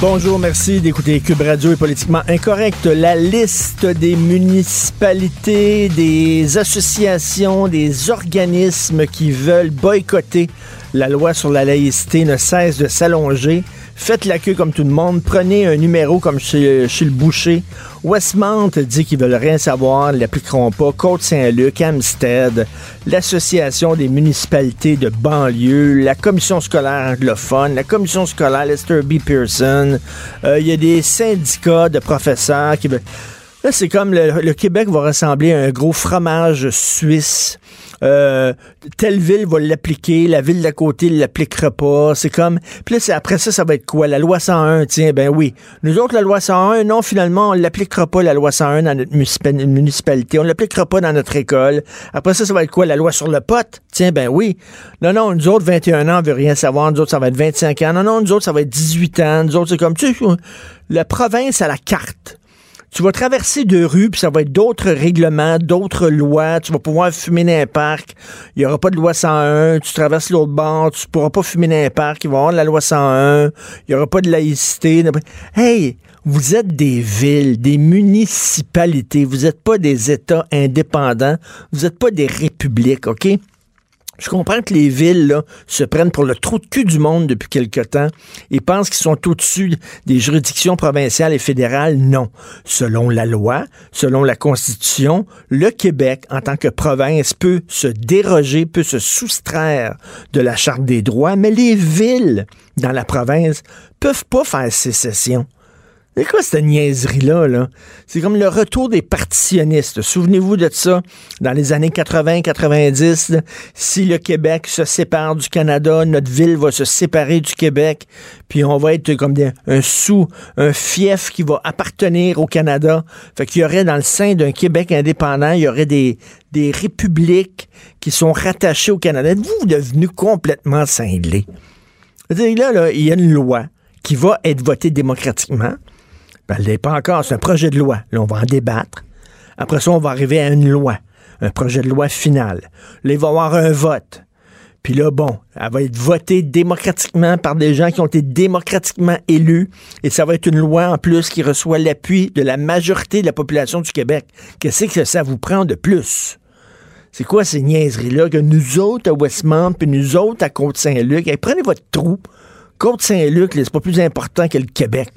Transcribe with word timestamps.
Bonjour, 0.00 0.38
merci 0.38 0.80
d'écouter 0.80 1.18
Cube 1.18 1.40
Radio 1.40 1.72
et 1.72 1.76
politiquement 1.76 2.22
incorrect. 2.28 2.86
La 2.86 3.16
liste 3.16 3.84
des 3.84 4.14
municipalités, 4.14 5.88
des 5.88 6.56
associations, 6.56 7.66
des 7.66 8.08
organismes 8.08 9.06
qui 9.06 9.32
veulent 9.32 9.70
boycotter 9.70 10.46
la 10.94 11.08
loi 11.08 11.34
sur 11.34 11.50
la 11.50 11.64
laïcité 11.64 12.24
ne 12.24 12.36
cesse 12.36 12.78
de 12.78 12.86
s'allonger. 12.86 13.64
Faites 14.00 14.24
la 14.24 14.38
queue 14.38 14.54
comme 14.54 14.72
tout 14.72 14.84
le 14.84 14.90
monde. 14.90 15.22
Prenez 15.22 15.66
un 15.66 15.76
numéro 15.76 16.18
comme 16.18 16.38
chez, 16.38 16.88
chez 16.88 17.04
le 17.04 17.10
boucher. 17.10 17.62
Westmount 18.04 18.70
dit 18.78 19.04
qu'ils 19.04 19.18
veulent 19.18 19.34
rien 19.34 19.58
savoir, 19.58 20.12
ne 20.14 20.18
l'appliqueront 20.18 20.70
pas. 20.70 20.92
Côte-Saint-Luc, 20.92 21.80
Amstead, 21.82 22.66
l'Association 23.06 23.96
des 23.96 24.08
municipalités 24.08 24.96
de 24.96 25.10
banlieue, 25.10 25.94
la 26.00 26.14
Commission 26.14 26.60
scolaire 26.60 27.12
anglophone, 27.12 27.74
la 27.74 27.82
Commission 27.82 28.24
scolaire 28.24 28.64
Lester 28.64 29.02
B. 29.02 29.18
Pearson. 29.22 29.98
Euh, 30.44 30.58
Il 30.58 30.66
y 30.66 30.72
a 30.72 30.76
des 30.78 31.02
syndicats 31.02 31.90
de 31.90 31.98
professeurs 31.98 32.78
qui 32.78 32.88
veulent... 32.88 33.02
Là, 33.64 33.72
c'est 33.72 33.88
comme 33.88 34.14
le, 34.14 34.40
le 34.40 34.54
Québec 34.54 34.88
va 34.88 35.02
ressembler 35.02 35.52
à 35.52 35.58
un 35.58 35.70
gros 35.70 35.92
fromage 35.92 36.70
suisse. 36.70 37.58
Euh, 38.02 38.52
telle 38.96 39.18
ville 39.18 39.46
va 39.46 39.58
l'appliquer, 39.58 40.28
la 40.28 40.40
ville 40.40 40.62
d'à 40.62 40.72
côté 40.72 41.10
ne 41.10 41.18
l'appliquera 41.18 41.70
pas. 41.70 42.14
C'est 42.14 42.30
comme. 42.30 42.58
Puis 42.84 42.96
là, 42.96 43.16
après 43.16 43.38
ça, 43.38 43.50
ça 43.52 43.64
va 43.64 43.74
être 43.74 43.86
quoi? 43.86 44.06
La 44.06 44.18
loi 44.18 44.38
101, 44.38 44.86
tiens, 44.86 45.12
ben 45.12 45.28
oui. 45.28 45.54
Nous 45.82 45.98
autres, 45.98 46.14
la 46.14 46.20
loi 46.20 46.40
101, 46.40 46.84
non, 46.84 47.02
finalement, 47.02 47.50
on 47.50 47.54
ne 47.54 47.60
l'appliquera 47.60 48.06
pas, 48.06 48.22
la 48.22 48.34
loi 48.34 48.52
101, 48.52 48.82
dans 48.82 48.96
notre 48.96 49.12
municipa- 49.12 49.66
municipalité. 49.66 50.38
On 50.38 50.42
ne 50.42 50.48
l'appliquera 50.48 50.86
pas 50.86 51.00
dans 51.00 51.12
notre 51.12 51.36
école. 51.36 51.82
Après 52.12 52.34
ça, 52.34 52.46
ça 52.46 52.54
va 52.54 52.62
être 52.64 52.70
quoi? 52.70 52.86
La 52.86 52.96
loi 52.96 53.12
sur 53.12 53.28
le 53.28 53.40
pot? 53.40 53.80
Tiens, 53.92 54.12
ben 54.12 54.28
oui. 54.28 54.56
Non, 55.02 55.12
non, 55.12 55.34
nous 55.34 55.48
autres, 55.48 55.64
21 55.64 56.08
ans, 56.08 56.18
on 56.20 56.22
veut 56.22 56.32
rien 56.34 56.54
savoir. 56.54 56.92
Nous 56.92 57.00
autres, 57.00 57.10
ça 57.10 57.18
va 57.18 57.28
être 57.28 57.36
25 57.36 57.82
ans. 57.82 57.92
Non, 57.92 58.02
non, 58.04 58.20
nous 58.20 58.32
autres, 58.32 58.44
ça 58.44 58.52
va 58.52 58.60
être 58.60 58.68
18 58.68 59.20
ans. 59.20 59.44
Nous 59.44 59.56
autres, 59.56 59.70
c'est 59.70 59.76
comme, 59.76 59.94
tu 59.94 60.14
sais, 60.14 60.24
la 60.90 61.04
province 61.04 61.60
à 61.62 61.68
la 61.68 61.76
carte. 61.76 62.37
Tu 62.90 63.02
vas 63.02 63.12
traverser 63.12 63.64
deux 63.64 63.84
rues, 63.84 64.10
puis 64.10 64.20
ça 64.20 64.30
va 64.30 64.42
être 64.42 64.52
d'autres 64.52 64.90
règlements, 64.90 65.58
d'autres 65.58 66.08
lois. 66.08 66.58
Tu 66.60 66.72
vas 66.72 66.78
pouvoir 66.78 67.12
fumer 67.12 67.44
dans 67.44 67.60
un 67.60 67.66
parc. 67.66 68.14
Il 68.56 68.60
n'y 68.60 68.66
aura 68.66 68.78
pas 68.78 68.90
de 68.90 68.96
loi 68.96 69.14
101. 69.14 69.80
Tu 69.80 69.92
traverses 69.92 70.30
l'autre 70.30 70.52
bord, 70.52 70.90
tu 70.90 71.06
pourras 71.06 71.30
pas 71.30 71.42
fumer 71.42 71.68
dans 71.68 71.86
un 71.86 71.90
parc. 71.90 72.24
Il 72.24 72.30
va 72.30 72.36
y 72.36 72.38
avoir 72.38 72.52
la 72.52 72.64
loi 72.64 72.80
101. 72.80 73.46
Il 73.46 73.50
n'y 73.90 73.94
aura 73.94 74.06
pas 74.06 74.20
de 74.20 74.30
laïcité. 74.30 75.04
Hey, 75.54 75.96
vous 76.24 76.54
êtes 76.56 76.74
des 76.74 77.00
villes, 77.00 77.60
des 77.60 77.78
municipalités. 77.78 79.24
Vous 79.24 79.38
n'êtes 79.38 79.62
pas 79.62 79.78
des 79.78 80.10
États 80.10 80.46
indépendants. 80.52 81.36
Vous 81.72 81.82
n'êtes 81.82 81.98
pas 81.98 82.10
des 82.10 82.26
républiques, 82.26 83.06
OK? 83.06 83.28
Je 84.18 84.28
comprends 84.28 84.62
que 84.62 84.74
les 84.74 84.88
villes 84.88 85.42
se 85.68 85.84
prennent 85.84 86.10
pour 86.10 86.24
le 86.24 86.34
trou 86.34 86.58
de 86.58 86.66
cul 86.66 86.84
du 86.84 86.98
monde 86.98 87.28
depuis 87.28 87.48
quelque 87.48 87.80
temps 87.80 88.08
et 88.50 88.60
pensent 88.60 88.90
qu'ils 88.90 88.98
sont 88.98 89.28
au-dessus 89.28 89.74
des 90.06 90.18
juridictions 90.18 90.74
provinciales 90.74 91.32
et 91.32 91.38
fédérales. 91.38 91.96
Non. 91.96 92.30
Selon 92.64 93.10
la 93.10 93.26
loi, 93.26 93.64
selon 93.92 94.24
la 94.24 94.34
Constitution, 94.34 95.24
le 95.48 95.70
Québec, 95.70 96.24
en 96.30 96.40
tant 96.40 96.56
que 96.56 96.68
province, 96.68 97.32
peut 97.32 97.60
se 97.68 97.86
déroger, 97.86 98.66
peut 98.66 98.82
se 98.82 98.98
soustraire 98.98 99.96
de 100.32 100.40
la 100.40 100.56
Charte 100.56 100.84
des 100.84 101.02
droits, 101.02 101.36
mais 101.36 101.52
les 101.52 101.76
villes 101.76 102.46
dans 102.76 102.92
la 102.92 103.04
province 103.04 103.62
peuvent 104.00 104.24
pas 104.24 104.44
faire 104.44 104.72
sécession. 104.72 105.46
C'est 106.18 106.24
quoi 106.24 106.42
cette 106.42 106.64
niaiserie-là? 106.64 107.46
Là? 107.46 107.68
C'est 108.08 108.20
comme 108.20 108.34
le 108.34 108.48
retour 108.48 108.88
des 108.88 109.02
partitionnistes. 109.02 110.02
Souvenez-vous 110.02 110.56
de 110.56 110.68
ça 110.68 111.00
dans 111.40 111.52
les 111.52 111.72
années 111.72 111.90
80-90. 111.90 113.34
là. 113.34 113.42
Si 113.72 114.04
le 114.04 114.18
Québec 114.18 114.66
se 114.66 114.84
sépare 114.84 115.36
du 115.36 115.48
Canada, 115.48 116.04
notre 116.04 116.28
ville 116.28 116.56
va 116.56 116.72
se 116.72 116.84
séparer 116.84 117.40
du 117.40 117.54
Québec, 117.54 118.08
puis 118.48 118.64
on 118.64 118.78
va 118.78 118.94
être 118.94 119.14
comme 119.14 119.32
un 119.68 119.80
sous, 119.80 120.26
un 120.56 120.72
fief 120.72 121.30
qui 121.30 121.44
va 121.44 121.60
appartenir 121.62 122.40
au 122.40 122.46
Canada. 122.46 123.04
Fait 123.36 123.46
qu'il 123.46 123.62
y 123.62 123.64
aurait 123.64 123.84
dans 123.84 123.94
le 123.94 124.02
sein 124.02 124.34
d'un 124.34 124.50
Québec 124.50 124.90
indépendant, 124.90 125.52
il 125.52 125.60
y 125.60 125.68
aurait 125.68 125.86
des, 125.86 126.18
des 126.50 126.72
républiques 126.72 127.68
qui 128.00 128.10
sont 128.10 128.32
rattachées 128.32 128.90
au 128.90 128.98
Canada. 128.98 129.30
Êtes-vous 129.30 129.66
devenu 129.66 130.08
complètement 130.08 130.84
cinglé? 130.84 131.46
Là, 132.28 132.90
il 132.90 133.02
y 133.02 133.12
a 133.12 133.14
une 133.14 133.30
loi 133.30 133.66
qui 134.02 134.16
va 134.16 134.40
être 134.42 134.64
votée 134.64 134.90
démocratiquement. 134.90 135.74
Ben, 136.48 136.56
elle 136.58 136.66
n'est 136.66 136.78
pas 136.78 136.94
encore. 136.94 137.24
C'est 137.24 137.34
un 137.34 137.38
projet 137.38 137.70
de 137.70 137.78
loi. 137.78 138.00
Là, 138.10 138.20
on 138.20 138.26
va 138.26 138.38
en 138.38 138.44
débattre. 138.44 139.04
Après 139.56 139.80
ça, 139.80 139.90
on 139.90 139.98
va 139.98 140.10
arriver 140.10 140.40
à 140.40 140.48
une 140.48 140.68
loi. 140.68 140.98
Un 141.40 141.50
projet 141.50 141.82
de 141.82 141.88
loi 141.88 142.08
final. 142.08 142.70
Là, 143.04 143.12
il 143.12 143.18
va 143.18 143.28
y 143.28 143.30
avoir 143.30 143.54
un 143.54 143.70
vote. 143.70 144.24
Puis 144.82 144.94
là, 144.94 145.10
bon, 145.10 145.38
elle 145.54 145.70
va 145.70 145.82
être 145.82 145.96
votée 145.96 146.42
démocratiquement 146.42 147.36
par 147.36 147.56
des 147.56 147.74
gens 147.74 147.90
qui 147.90 148.00
ont 148.00 148.06
été 148.06 148.22
démocratiquement 148.22 149.18
élus. 149.28 149.68
Et 150.02 150.10
ça 150.10 150.24
va 150.24 150.34
être 150.34 150.46
une 150.46 150.58
loi 150.58 150.88
en 150.88 150.98
plus 150.98 151.28
qui 151.28 151.42
reçoit 151.42 151.78
l'appui 151.78 152.30
de 152.30 152.42
la 152.42 152.56
majorité 152.56 153.20
de 153.20 153.26
la 153.26 153.32
population 153.32 153.80
du 153.80 153.92
Québec. 153.92 154.26
Qu'est-ce 154.60 154.86
que 154.86 155.04
ça 155.04 155.22
vous 155.22 155.36
prend 155.36 155.64
de 155.64 155.74
plus? 155.74 156.38
C'est 157.12 157.24
quoi 157.24 157.44
ces 157.44 157.62
niaiseries-là 157.62 158.28
que 158.28 158.38
nous 158.38 158.78
autres 158.78 159.10
à 159.10 159.12
Westmount, 159.12 159.72
puis 159.72 159.88
nous 159.88 160.16
autres 160.16 160.44
à 160.44 160.50
Côte-Saint-Luc, 160.50 161.36
prenez 161.40 161.62
votre 161.62 161.82
trou. 161.90 162.18
Côte-Saint-Luc, 162.78 163.52
c'est 163.54 163.70
pas 163.70 163.80
plus 163.80 163.98
important 164.00 164.46
que 164.48 164.58
le 164.58 164.66
Québec. 164.66 165.10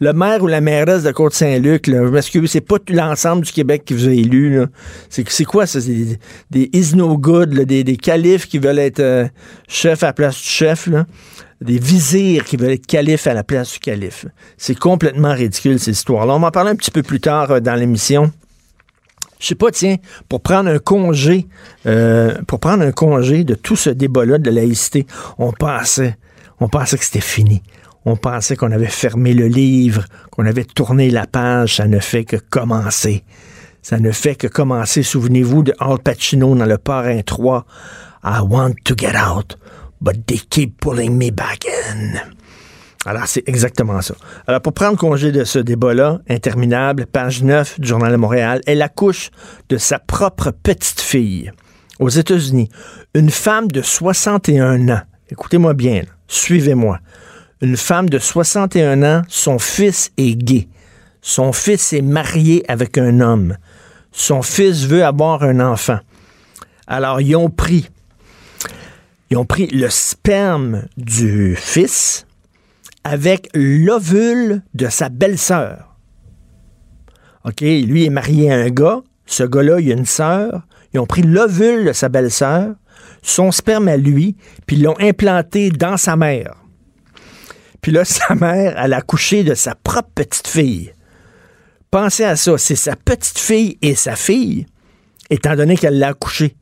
Le 0.00 0.12
maire 0.12 0.42
ou 0.42 0.46
la 0.46 0.60
mairesse 0.60 1.04
de 1.04 1.12
Côte-Saint-Luc, 1.12 1.86
je 1.86 1.92
m'excuse, 1.92 2.50
c'est 2.50 2.60
pas 2.60 2.76
l'ensemble 2.88 3.44
du 3.44 3.52
Québec 3.52 3.84
qui 3.84 3.94
vous 3.94 4.08
a 4.08 4.12
élu. 4.12 4.60
C'est 5.08 5.44
quoi 5.44 5.66
ça? 5.66 5.80
Des, 5.80 6.18
des 6.50 6.70
is 6.72 6.96
no 6.96 7.16
good, 7.16 7.50
des, 7.50 7.84
des 7.84 7.96
califes 7.96 8.48
qui 8.48 8.58
veulent 8.58 8.80
être 8.80 9.00
euh, 9.00 9.26
chef 9.68 10.02
à 10.02 10.06
la 10.06 10.12
place 10.12 10.36
du 10.36 10.48
chef, 10.48 10.88
des 11.60 11.78
vizirs 11.78 12.44
qui 12.44 12.56
veulent 12.56 12.72
être 12.72 12.86
califes 12.86 13.26
à 13.26 13.34
la 13.34 13.44
place 13.44 13.72
du 13.74 13.78
calife. 13.78 14.26
C'est 14.56 14.78
complètement 14.78 15.32
ridicule, 15.32 15.78
ces 15.78 15.92
histoires-là. 15.92 16.34
On 16.34 16.40
va 16.40 16.48
en 16.48 16.50
parler 16.50 16.70
un 16.70 16.76
petit 16.76 16.90
peu 16.90 17.02
plus 17.02 17.20
tard 17.20 17.50
euh, 17.50 17.60
dans 17.60 17.74
l'émission 17.74 18.32
je 19.44 19.48
sais 19.48 19.54
pas, 19.56 19.70
tiens, 19.70 19.96
pour 20.30 20.40
prendre 20.40 20.70
un 20.70 20.78
congé, 20.78 21.46
euh, 21.84 22.34
pour 22.46 22.60
prendre 22.60 22.82
un 22.82 22.92
congé 22.92 23.44
de 23.44 23.54
tout 23.54 23.76
ce 23.76 23.90
débat-là 23.90 24.38
de 24.38 24.46
la 24.48 24.62
laïcité, 24.62 25.06
on 25.36 25.52
pensait, 25.52 26.16
on 26.60 26.68
pensait 26.68 26.98
que 26.98 27.04
c'était 27.04 27.20
fini. 27.20 27.62
On 28.04 28.16
pensait 28.16 28.56
qu'on 28.56 28.70
avait 28.70 28.86
fermé 28.86 29.32
le 29.32 29.46
livre, 29.46 30.04
qu'on 30.30 30.46
avait 30.46 30.64
tourné 30.64 31.10
la 31.10 31.26
page. 31.26 31.76
Ça 31.76 31.86
ne 31.86 31.98
fait 31.98 32.24
que 32.24 32.36
commencer. 32.36 33.24
Ça 33.82 33.98
ne 33.98 34.12
fait 34.12 34.34
que 34.34 34.46
commencer. 34.46 35.02
Souvenez-vous 35.02 35.62
de 35.62 35.74
Al 35.78 35.98
Pacino 35.98 36.54
dans 36.54 36.66
Le 36.66 36.78
Parrain 36.78 37.22
3. 37.22 37.64
I 38.24 38.40
want 38.40 38.74
to 38.84 38.94
get 38.96 39.14
out, 39.16 39.56
but 40.00 40.26
they 40.26 40.38
keep 40.38 40.80
pulling 40.80 41.16
me 41.16 41.30
back 41.30 41.66
in. 41.66 42.18
Alors, 43.06 43.26
c'est 43.26 43.46
exactement 43.46 44.00
ça. 44.00 44.14
Alors, 44.46 44.62
pour 44.62 44.72
prendre 44.72 44.96
congé 44.96 45.30
de 45.30 45.44
ce 45.44 45.58
débat-là, 45.58 46.20
interminable, 46.28 47.04
page 47.06 47.42
9 47.42 47.80
du 47.80 47.86
Journal 47.86 48.12
de 48.12 48.16
Montréal, 48.16 48.62
elle 48.66 48.80
accouche 48.80 49.30
de 49.68 49.76
sa 49.76 49.98
propre 49.98 50.50
petite-fille. 50.50 51.52
Aux 52.00 52.08
États-Unis, 52.08 52.70
une 53.14 53.30
femme 53.30 53.68
de 53.68 53.82
61 53.82 54.88
ans, 54.88 55.02
écoutez-moi 55.30 55.74
bien, 55.74 56.02
suivez-moi, 56.28 56.98
une 57.60 57.76
femme 57.76 58.08
de 58.08 58.18
61 58.18 59.02
ans, 59.02 59.22
son 59.28 59.58
fils 59.58 60.12
est 60.16 60.34
gay. 60.34 60.68
Son 61.22 61.52
fils 61.52 61.92
est 61.92 62.02
marié 62.02 62.64
avec 62.68 62.98
un 62.98 63.20
homme. 63.20 63.56
Son 64.12 64.42
fils 64.42 64.84
veut 64.86 65.04
avoir 65.04 65.42
un 65.42 65.60
enfant. 65.60 65.98
Alors, 66.86 67.20
ils 67.20 67.34
ont 67.36 67.48
pris, 67.48 67.88
ils 69.30 69.38
ont 69.38 69.46
pris 69.46 69.66
le 69.68 69.88
sperme 69.88 70.82
du 70.96 71.56
fils, 71.56 72.26
avec 73.04 73.48
l'ovule 73.54 74.62
de 74.74 74.88
sa 74.88 75.08
belle-sœur. 75.08 75.96
OK, 77.44 77.60
lui 77.60 78.04
est 78.04 78.10
marié 78.10 78.52
à 78.52 78.56
un 78.56 78.70
gars, 78.70 79.02
ce 79.26 79.42
gars-là, 79.42 79.80
il 79.80 79.90
a 79.90 79.94
une 79.94 80.06
sœur, 80.06 80.62
ils 80.92 81.00
ont 81.00 81.06
pris 81.06 81.22
l'ovule 81.22 81.86
de 81.86 81.92
sa 81.92 82.08
belle-sœur, 82.08 82.74
son 83.24 83.50
sperme 83.50 83.88
à 83.88 83.96
lui, 83.96 84.36
puis 84.66 84.76
l'ont 84.76 84.98
implanté 85.00 85.70
dans 85.70 85.96
sa 85.96 86.14
mère. 86.14 86.54
Puis 87.80 87.90
là, 87.90 88.04
sa 88.04 88.34
mère, 88.34 88.74
elle 88.78 88.92
a 88.92 88.98
accouché 88.98 89.42
de 89.42 89.54
sa 89.54 89.74
propre 89.74 90.10
petite 90.14 90.46
fille. 90.46 90.92
Pensez 91.90 92.24
à 92.24 92.36
ça, 92.36 92.58
c'est 92.58 92.76
sa 92.76 92.96
petite 92.96 93.38
fille 93.38 93.78
et 93.80 93.94
sa 93.94 94.14
fille, 94.14 94.66
étant 95.30 95.56
donné 95.56 95.76
qu'elle 95.76 95.98
l'a 95.98 96.08
accouché. 96.08 96.54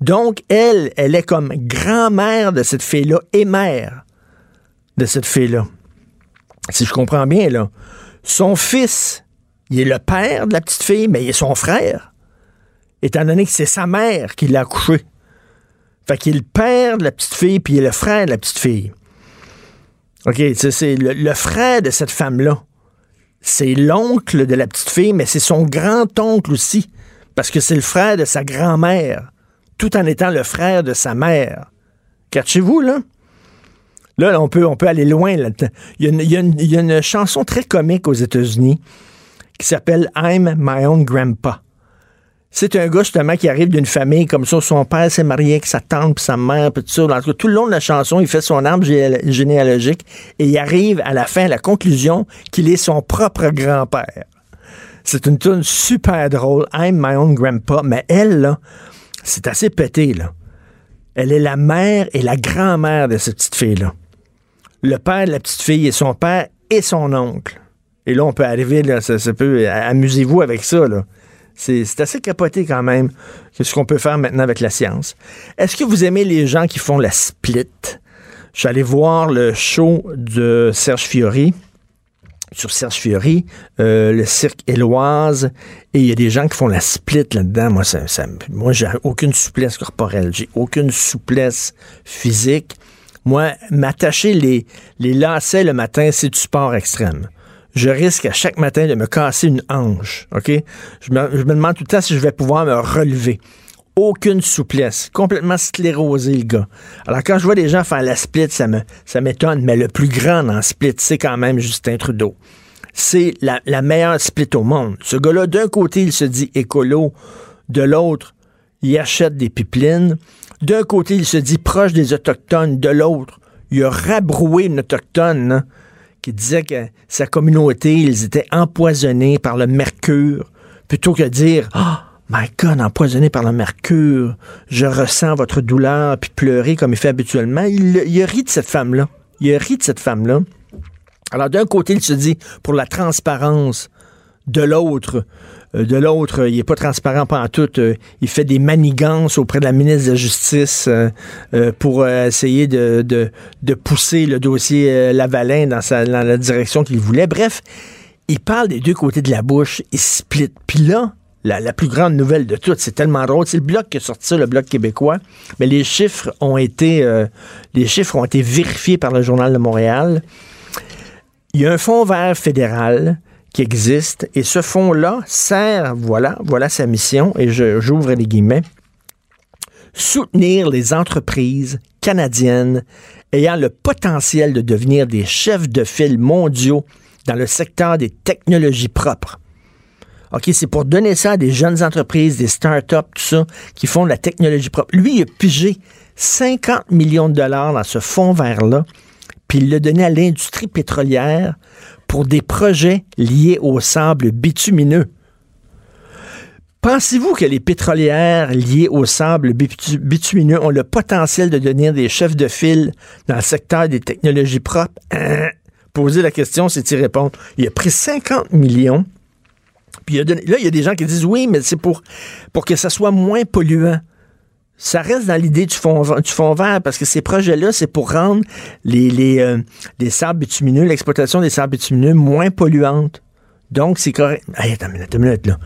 Donc, 0.00 0.42
elle, 0.48 0.92
elle 0.96 1.14
est 1.14 1.22
comme 1.22 1.52
grand-mère 1.54 2.52
de 2.52 2.62
cette 2.62 2.82
fille-là 2.82 3.20
et 3.32 3.44
mère 3.44 4.04
de 4.96 5.04
cette 5.04 5.26
fille-là. 5.26 5.66
Si 6.70 6.84
je 6.84 6.92
comprends 6.92 7.26
bien, 7.26 7.48
là, 7.48 7.70
son 8.22 8.56
fils, 8.56 9.24
il 9.68 9.78
est 9.78 9.84
le 9.84 9.98
père 9.98 10.46
de 10.46 10.54
la 10.54 10.60
petite 10.62 10.82
fille, 10.82 11.06
mais 11.06 11.22
il 11.22 11.28
est 11.28 11.32
son 11.32 11.54
frère, 11.54 12.12
étant 13.02 13.24
donné 13.24 13.44
que 13.44 13.50
c'est 13.50 13.66
sa 13.66 13.86
mère 13.86 14.34
qui 14.34 14.48
l'a 14.48 14.60
accouché. 14.60 15.04
Fait 16.10 16.18
qu'il 16.18 16.34
est 16.34 16.38
le 16.40 16.44
père 16.44 16.98
de 16.98 17.04
la 17.04 17.12
petite 17.12 17.34
fille, 17.34 17.60
puis 17.60 17.74
il 17.74 17.78
est 17.78 17.86
le 17.86 17.92
frère 17.92 18.26
de 18.26 18.30
la 18.30 18.38
petite 18.38 18.58
fille. 18.58 18.92
OK, 20.26 20.42
c'est 20.56 20.96
le, 20.96 21.34
frère 21.34 21.82
de 21.82 21.90
cette 21.90 22.10
femme-là. 22.10 22.64
C'est 23.40 23.76
l'oncle 23.76 24.44
de 24.44 24.54
la 24.56 24.66
petite 24.66 24.90
fille, 24.90 25.12
mais 25.12 25.24
c'est 25.24 25.38
son 25.38 25.62
grand-oncle 25.62 26.50
aussi, 26.50 26.90
parce 27.36 27.52
que 27.52 27.60
c'est 27.60 27.76
le 27.76 27.80
frère 27.80 28.16
de 28.16 28.24
sa 28.24 28.42
grand-mère, 28.42 29.30
tout 29.78 29.96
en 29.96 30.04
étant 30.04 30.30
le 30.30 30.42
frère 30.42 30.82
de 30.82 30.94
sa 30.94 31.14
mère. 31.14 31.66
Catchez-vous, 32.32 32.80
là? 32.80 32.98
Là, 34.18 34.40
on 34.40 34.48
peut, 34.48 34.66
on 34.66 34.74
peut 34.74 34.88
aller 34.88 35.04
loin 35.04 35.36
là-dedans. 35.36 35.68
Il, 36.00 36.06
y 36.06 36.36
a 36.36 36.40
une- 36.40 36.58
il 36.58 36.72
y 36.72 36.76
a 36.76 36.80
une 36.80 37.00
chanson 37.02 37.44
très 37.44 37.62
comique 37.62 38.08
aux 38.08 38.14
États-Unis 38.14 38.80
qui 39.60 39.64
s'appelle 39.64 40.10
I'm 40.16 40.56
My 40.58 40.86
Own 40.86 41.04
Grandpa. 41.04 41.62
C'est 42.52 42.74
un 42.74 42.88
gars 42.88 43.02
justement 43.04 43.36
qui 43.36 43.48
arrive 43.48 43.68
d'une 43.68 43.86
famille 43.86 44.26
comme 44.26 44.44
ça. 44.44 44.60
Son 44.60 44.84
père 44.84 45.10
s'est 45.10 45.22
marié 45.22 45.52
avec 45.52 45.66
sa 45.66 45.80
tante 45.80 46.16
puis 46.16 46.24
sa 46.24 46.36
mère 46.36 46.72
puis 46.72 46.82
tout 46.82 46.90
ça. 46.90 47.04
En 47.04 47.20
tout 47.20 47.46
le 47.46 47.54
long 47.54 47.66
de 47.66 47.70
la 47.70 47.78
chanson, 47.80 48.18
il 48.20 48.26
fait 48.26 48.40
son 48.40 48.64
arbre 48.64 48.84
gé- 48.84 49.20
généalogique 49.30 50.04
et 50.38 50.46
il 50.46 50.58
arrive 50.58 51.00
à 51.04 51.14
la 51.14 51.26
fin 51.26 51.44
à 51.44 51.48
la 51.48 51.58
conclusion 51.58 52.26
qu'il 52.50 52.68
est 52.68 52.76
son 52.76 53.02
propre 53.02 53.50
grand-père. 53.50 54.24
C'est 55.04 55.26
une 55.26 55.38
tune 55.38 55.62
super 55.62 56.28
drôle. 56.28 56.66
I'm 56.74 56.96
my 56.98 57.14
own 57.14 57.34
grandpa. 57.34 57.82
Mais 57.84 58.04
elle, 58.08 58.40
là, 58.40 58.58
c'est 59.22 59.46
assez 59.46 59.70
pété, 59.70 60.12
là. 60.12 60.32
Elle 61.14 61.32
est 61.32 61.38
la 61.40 61.56
mère 61.56 62.08
et 62.12 62.22
la 62.22 62.36
grand-mère 62.36 63.08
de 63.08 63.16
cette 63.16 63.36
petite 63.36 63.54
fille-là. 63.54 63.94
Le 64.82 64.96
père 64.98 65.26
de 65.26 65.32
la 65.32 65.40
petite 65.40 65.62
fille 65.62 65.86
est 65.86 65.92
son 65.92 66.14
père 66.14 66.48
et 66.68 66.82
son 66.82 67.12
oncle. 67.12 67.60
Et 68.06 68.14
là, 68.14 68.24
on 68.24 68.32
peut 68.32 68.44
arriver, 68.44 68.82
là, 68.82 69.00
ça, 69.00 69.18
ça 69.18 69.32
peut, 69.34 69.68
amusez-vous 69.68 70.42
avec 70.42 70.64
ça, 70.64 70.88
là. 70.88 71.04
C'est 71.60 72.00
assez 72.00 72.20
capoté 72.20 72.64
quand 72.64 72.82
même, 72.82 73.10
ce 73.60 73.74
qu'on 73.74 73.84
peut 73.84 73.98
faire 73.98 74.16
maintenant 74.16 74.42
avec 74.42 74.60
la 74.60 74.70
science. 74.70 75.14
Est-ce 75.58 75.76
que 75.76 75.84
vous 75.84 76.04
aimez 76.04 76.24
les 76.24 76.46
gens 76.46 76.66
qui 76.66 76.78
font 76.78 76.98
la 76.98 77.10
split? 77.10 77.66
Je 78.54 78.60
suis 78.60 78.68
allé 78.68 78.82
voir 78.82 79.28
le 79.30 79.52
show 79.52 80.02
de 80.16 80.70
Serge 80.72 81.02
Fiori 81.02 81.52
sur 82.52 82.70
Serge 82.70 82.96
Fiori, 82.96 83.44
euh, 83.78 84.12
le 84.12 84.24
cirque 84.24 84.60
Éloise, 84.66 85.52
et 85.94 86.00
il 86.00 86.06
y 86.06 86.12
a 86.12 86.16
des 86.16 86.30
gens 86.30 86.48
qui 86.48 86.56
font 86.56 86.66
la 86.66 86.80
split 86.80 87.26
là-dedans. 87.32 87.70
Moi, 87.70 87.84
ça, 87.84 88.00
j'ai 88.70 88.88
aucune 89.04 89.32
souplesse 89.32 89.78
corporelle, 89.78 90.30
j'ai 90.34 90.48
aucune 90.54 90.90
souplesse 90.90 91.74
physique. 92.04 92.74
Moi, 93.24 93.52
m'attacher 93.70 94.32
les, 94.32 94.66
les 94.98 95.12
lacets 95.12 95.62
le 95.62 95.74
matin, 95.74 96.10
c'est 96.10 96.30
du 96.30 96.38
sport 96.38 96.74
extrême. 96.74 97.28
Je 97.74 97.90
risque 97.90 98.26
à 98.26 98.32
chaque 98.32 98.58
matin 98.58 98.86
de 98.86 98.94
me 98.94 99.06
casser 99.06 99.48
une 99.48 99.62
hanche, 99.68 100.26
OK? 100.34 100.50
Je 101.00 101.12
me, 101.12 101.30
je 101.32 101.42
demande 101.42 101.76
tout 101.76 101.84
le 101.84 101.88
temps 101.88 102.00
si 102.00 102.14
je 102.14 102.18
vais 102.18 102.32
pouvoir 102.32 102.64
me 102.66 102.74
relever. 102.74 103.40
Aucune 103.96 104.40
souplesse. 104.40 105.10
Complètement 105.12 105.58
sclérosé, 105.58 106.34
le 106.34 106.44
gars. 106.44 106.68
Alors, 107.06 107.22
quand 107.24 107.38
je 107.38 107.44
vois 107.44 107.54
des 107.54 107.68
gens 107.68 107.84
faire 107.84 108.02
la 108.02 108.16
split, 108.16 108.48
ça 108.50 108.66
me, 108.66 108.80
ça 109.04 109.20
m'étonne. 109.20 109.62
Mais 109.62 109.76
le 109.76 109.88
plus 109.88 110.08
grand 110.08 110.42
dans 110.42 110.62
split, 110.62 110.94
c'est 110.98 111.18
quand 111.18 111.36
même 111.36 111.58
Justin 111.58 111.96
Trudeau. 111.96 112.34
C'est 112.92 113.34
la, 113.40 113.60
la 113.66 113.82
meilleure 113.82 114.20
split 114.20 114.48
au 114.54 114.62
monde. 114.62 114.96
Ce 115.02 115.16
gars-là, 115.16 115.46
d'un 115.46 115.68
côté, 115.68 116.02
il 116.02 116.12
se 116.12 116.24
dit 116.24 116.50
écolo. 116.54 117.12
De 117.68 117.82
l'autre, 117.82 118.34
il 118.82 118.98
achète 118.98 119.36
des 119.36 119.50
pipelines. 119.50 120.16
D'un 120.62 120.82
côté, 120.82 121.14
il 121.14 121.26
se 121.26 121.36
dit 121.36 121.58
proche 121.58 121.92
des 121.92 122.12
Autochtones. 122.12 122.80
De 122.80 122.88
l'autre, 122.88 123.38
il 123.70 123.84
a 123.84 123.90
rabroué 123.90 124.64
une 124.64 124.80
Autochtone 124.80 125.52
hein, 125.52 125.64
qui 126.22 126.32
disait 126.32 126.62
que 126.62 126.86
sa 127.08 127.26
communauté, 127.26 127.94
ils 127.94 128.24
étaient 128.24 128.46
empoisonnés 128.50 129.38
par 129.38 129.56
le 129.56 129.66
mercure. 129.66 130.50
Plutôt 130.88 131.14
que 131.14 131.22
dire 131.22 131.68
Ah, 131.72 132.04
my 132.28 132.48
God, 132.58 132.80
empoisonné 132.80 133.30
par 133.30 133.42
le 133.42 133.52
mercure, 133.52 134.36
je 134.68 134.86
ressens 134.86 135.34
votre 135.34 135.60
douleur, 135.60 136.18
puis 136.18 136.30
pleurer 136.34 136.76
comme 136.76 136.92
il 136.92 136.98
fait 136.98 137.08
habituellement. 137.08 137.62
Il, 137.62 138.02
il 138.06 138.22
a 138.22 138.26
ri 138.26 138.42
de 138.42 138.48
cette 138.48 138.68
femme-là. 138.68 139.08
Il 139.40 139.54
a 139.54 139.58
ri 139.58 139.76
de 139.76 139.82
cette 139.82 140.00
femme-là. 140.00 140.40
Alors, 141.32 141.48
d'un 141.48 141.64
côté, 141.64 141.94
il 141.94 142.02
se 142.02 142.12
dit 142.12 142.38
pour 142.62 142.74
la 142.74 142.86
transparence. 142.86 143.90
De 144.46 144.62
l'autre, 144.62 145.26
de 145.74 145.96
l'autre, 145.96 146.48
il 146.48 146.56
n'est 146.56 146.64
pas 146.64 146.74
transparent 146.74 147.26
pas 147.26 147.40
en 147.40 147.48
tout. 147.48 147.68
euh, 147.78 147.94
il 148.20 148.28
fait 148.28 148.44
des 148.44 148.58
manigances 148.58 149.38
auprès 149.38 149.60
de 149.60 149.64
la 149.64 149.72
ministre 149.72 150.06
de 150.06 150.10
la 150.10 150.16
Justice 150.16 150.86
euh, 150.88 151.10
euh, 151.54 151.72
pour 151.78 152.02
euh, 152.02 152.26
essayer 152.26 152.66
de, 152.66 153.02
de, 153.02 153.74
pousser 153.74 154.26
le 154.26 154.40
dossier 154.40 154.90
euh, 154.90 155.12
Lavalin 155.12 155.68
dans, 155.68 155.80
la 155.90 156.36
direction 156.36 156.82
qu'il 156.82 156.98
voulait. 156.98 157.26
Bref, 157.28 157.60
il 158.26 158.40
parle 158.40 158.68
des 158.68 158.80
deux 158.80 158.94
côtés 158.94 159.22
de 159.22 159.30
la 159.30 159.42
bouche, 159.42 159.82
il 159.92 159.98
split. 160.00 160.52
Puis 160.66 160.80
là, 160.80 161.14
la, 161.44 161.72
plus 161.72 161.88
grande 161.88 162.14
nouvelle 162.14 162.46
de 162.46 162.56
toutes, 162.56 162.80
c'est 162.80 162.94
tellement 162.94 163.24
drôle, 163.24 163.46
c'est 163.46 163.56
le 163.56 163.62
bloc 163.62 163.88
qui 163.90 163.96
a 163.96 164.00
sorti 164.00 164.26
ça, 164.26 164.36
le 164.36 164.46
bloc 164.46 164.66
québécois, 164.66 165.18
mais 165.58 165.66
les 165.66 165.84
chiffres 165.84 166.34
ont 166.40 166.56
été, 166.56 167.02
euh, 167.02 167.26
les 167.74 167.86
chiffres 167.86 168.16
ont 168.16 168.24
été 168.24 168.42
vérifiés 168.42 168.98
par 168.98 169.12
le 169.12 169.22
Journal 169.22 169.52
de 169.52 169.58
Montréal. 169.58 170.22
Il 171.54 171.60
y 171.60 171.66
a 171.66 171.72
un 171.72 171.78
fonds 171.78 172.04
vert 172.04 172.36
fédéral 172.36 173.18
qui 173.52 173.62
existe 173.62 174.28
et 174.34 174.42
ce 174.42 174.62
fonds-là 174.62 175.20
sert, 175.26 175.94
voilà, 175.96 176.38
voilà 176.44 176.68
sa 176.68 176.86
mission, 176.86 177.32
et 177.38 177.48
j'ouvre 177.50 178.12
les 178.12 178.26
guillemets, 178.26 178.62
soutenir 179.92 180.70
les 180.70 180.92
entreprises 180.92 181.78
canadiennes 182.00 182.84
ayant 183.32 183.56
le 183.56 183.68
potentiel 183.68 184.52
de 184.52 184.60
devenir 184.60 185.06
des 185.06 185.24
chefs 185.24 185.68
de 185.68 185.84
file 185.84 186.18
mondiaux 186.18 186.84
dans 187.26 187.34
le 187.34 187.46
secteur 187.46 187.98
des 187.98 188.10
technologies 188.10 188.88
propres. 188.88 189.38
OK, 190.32 190.48
c'est 190.52 190.68
pour 190.68 190.84
donner 190.84 191.16
ça 191.16 191.32
à 191.32 191.36
des 191.36 191.50
jeunes 191.50 191.82
entreprises, 191.82 192.36
des 192.36 192.46
start-up, 192.46 193.06
tout 193.16 193.22
ça, 193.22 193.46
qui 193.74 193.88
font 193.88 194.04
de 194.04 194.08
la 194.08 194.16
technologie 194.16 194.70
propre. 194.70 194.94
Lui, 194.96 195.16
il 195.16 195.22
a 195.22 195.26
pigé 195.38 195.76
50 196.14 196.90
millions 196.92 197.28
de 197.28 197.34
dollars 197.34 197.72
dans 197.72 197.82
ce 197.82 197.98
fonds 197.98 198.32
vert-là, 198.32 198.84
puis 199.48 199.58
il 199.58 199.70
l'a 199.70 199.80
donné 199.80 200.04
à 200.04 200.10
l'industrie 200.10 200.68
pétrolière 200.68 201.56
pour 202.10 202.26
des 202.26 202.42
projets 202.42 203.04
liés 203.18 203.56
au 203.62 203.78
sable 203.78 204.32
bitumineux. 204.32 205.06
Pensez-vous 206.80 207.34
que 207.34 207.44
les 207.44 207.60
pétrolières 207.60 208.50
liées 208.50 208.88
au 208.90 209.04
sable 209.04 209.52
bitu- 209.52 209.96
bitumineux 209.96 210.60
ont 210.60 210.70
le 210.70 210.82
potentiel 210.82 211.50
de 211.50 211.58
devenir 211.58 211.92
des 211.92 212.08
chefs 212.08 212.34
de 212.34 212.48
file 212.48 212.90
dans 213.28 213.36
le 213.36 213.42
secteur 213.42 213.88
des 213.88 214.00
technologies 214.00 214.58
propres? 214.58 215.00
Hein? 215.12 215.50
Poser 215.92 216.20
la 216.20 216.32
question, 216.32 216.68
c'est 216.68 216.90
y 216.90 216.96
répondre. 216.96 217.30
Il 217.58 217.68
a 217.68 217.70
pris 217.70 217.92
50 217.92 218.52
millions, 218.52 219.04
puis 220.04 220.16
là, 220.16 220.24
il 220.58 220.64
y 220.64 220.66
a 220.66 220.70
des 220.72 220.82
gens 220.82 220.96
qui 220.96 221.04
disent 221.06 221.24
oui, 221.24 221.46
mais 221.46 221.60
c'est 221.62 221.76
pour 221.76 222.02
que 222.66 222.74
ça 222.74 222.90
soit 222.90 223.12
moins 223.12 223.44
polluant. 223.44 224.00
Ça 224.82 225.02
reste 225.02 225.26
dans 225.26 225.36
l'idée 225.36 225.66
du 225.66 225.76
fond, 225.76 226.00
vert 226.54 226.80
parce 226.82 226.96
que 226.96 227.04
ces 227.04 227.20
projets-là, 227.20 227.70
c'est 227.70 227.86
pour 227.86 228.12
rendre 228.12 228.42
les, 228.82 229.10
les, 229.10 229.38
euh, 229.38 229.58
les 229.98 230.08
sables 230.08 230.38
bitumineux, 230.38 230.84
l'exploitation 230.84 231.42
des 231.42 231.50
sables 231.50 231.72
bitumineux 231.72 232.14
moins 232.14 232.50
polluante. 232.50 233.22
Donc, 233.70 233.98
c'est 233.98 234.12
correct. 234.12 234.42
Hey, 234.56 234.72
attends 234.72 234.86
une 234.86 234.92
minute, 234.92 235.12
une 235.12 235.20
minute, 235.20 235.46
là. 235.46 235.58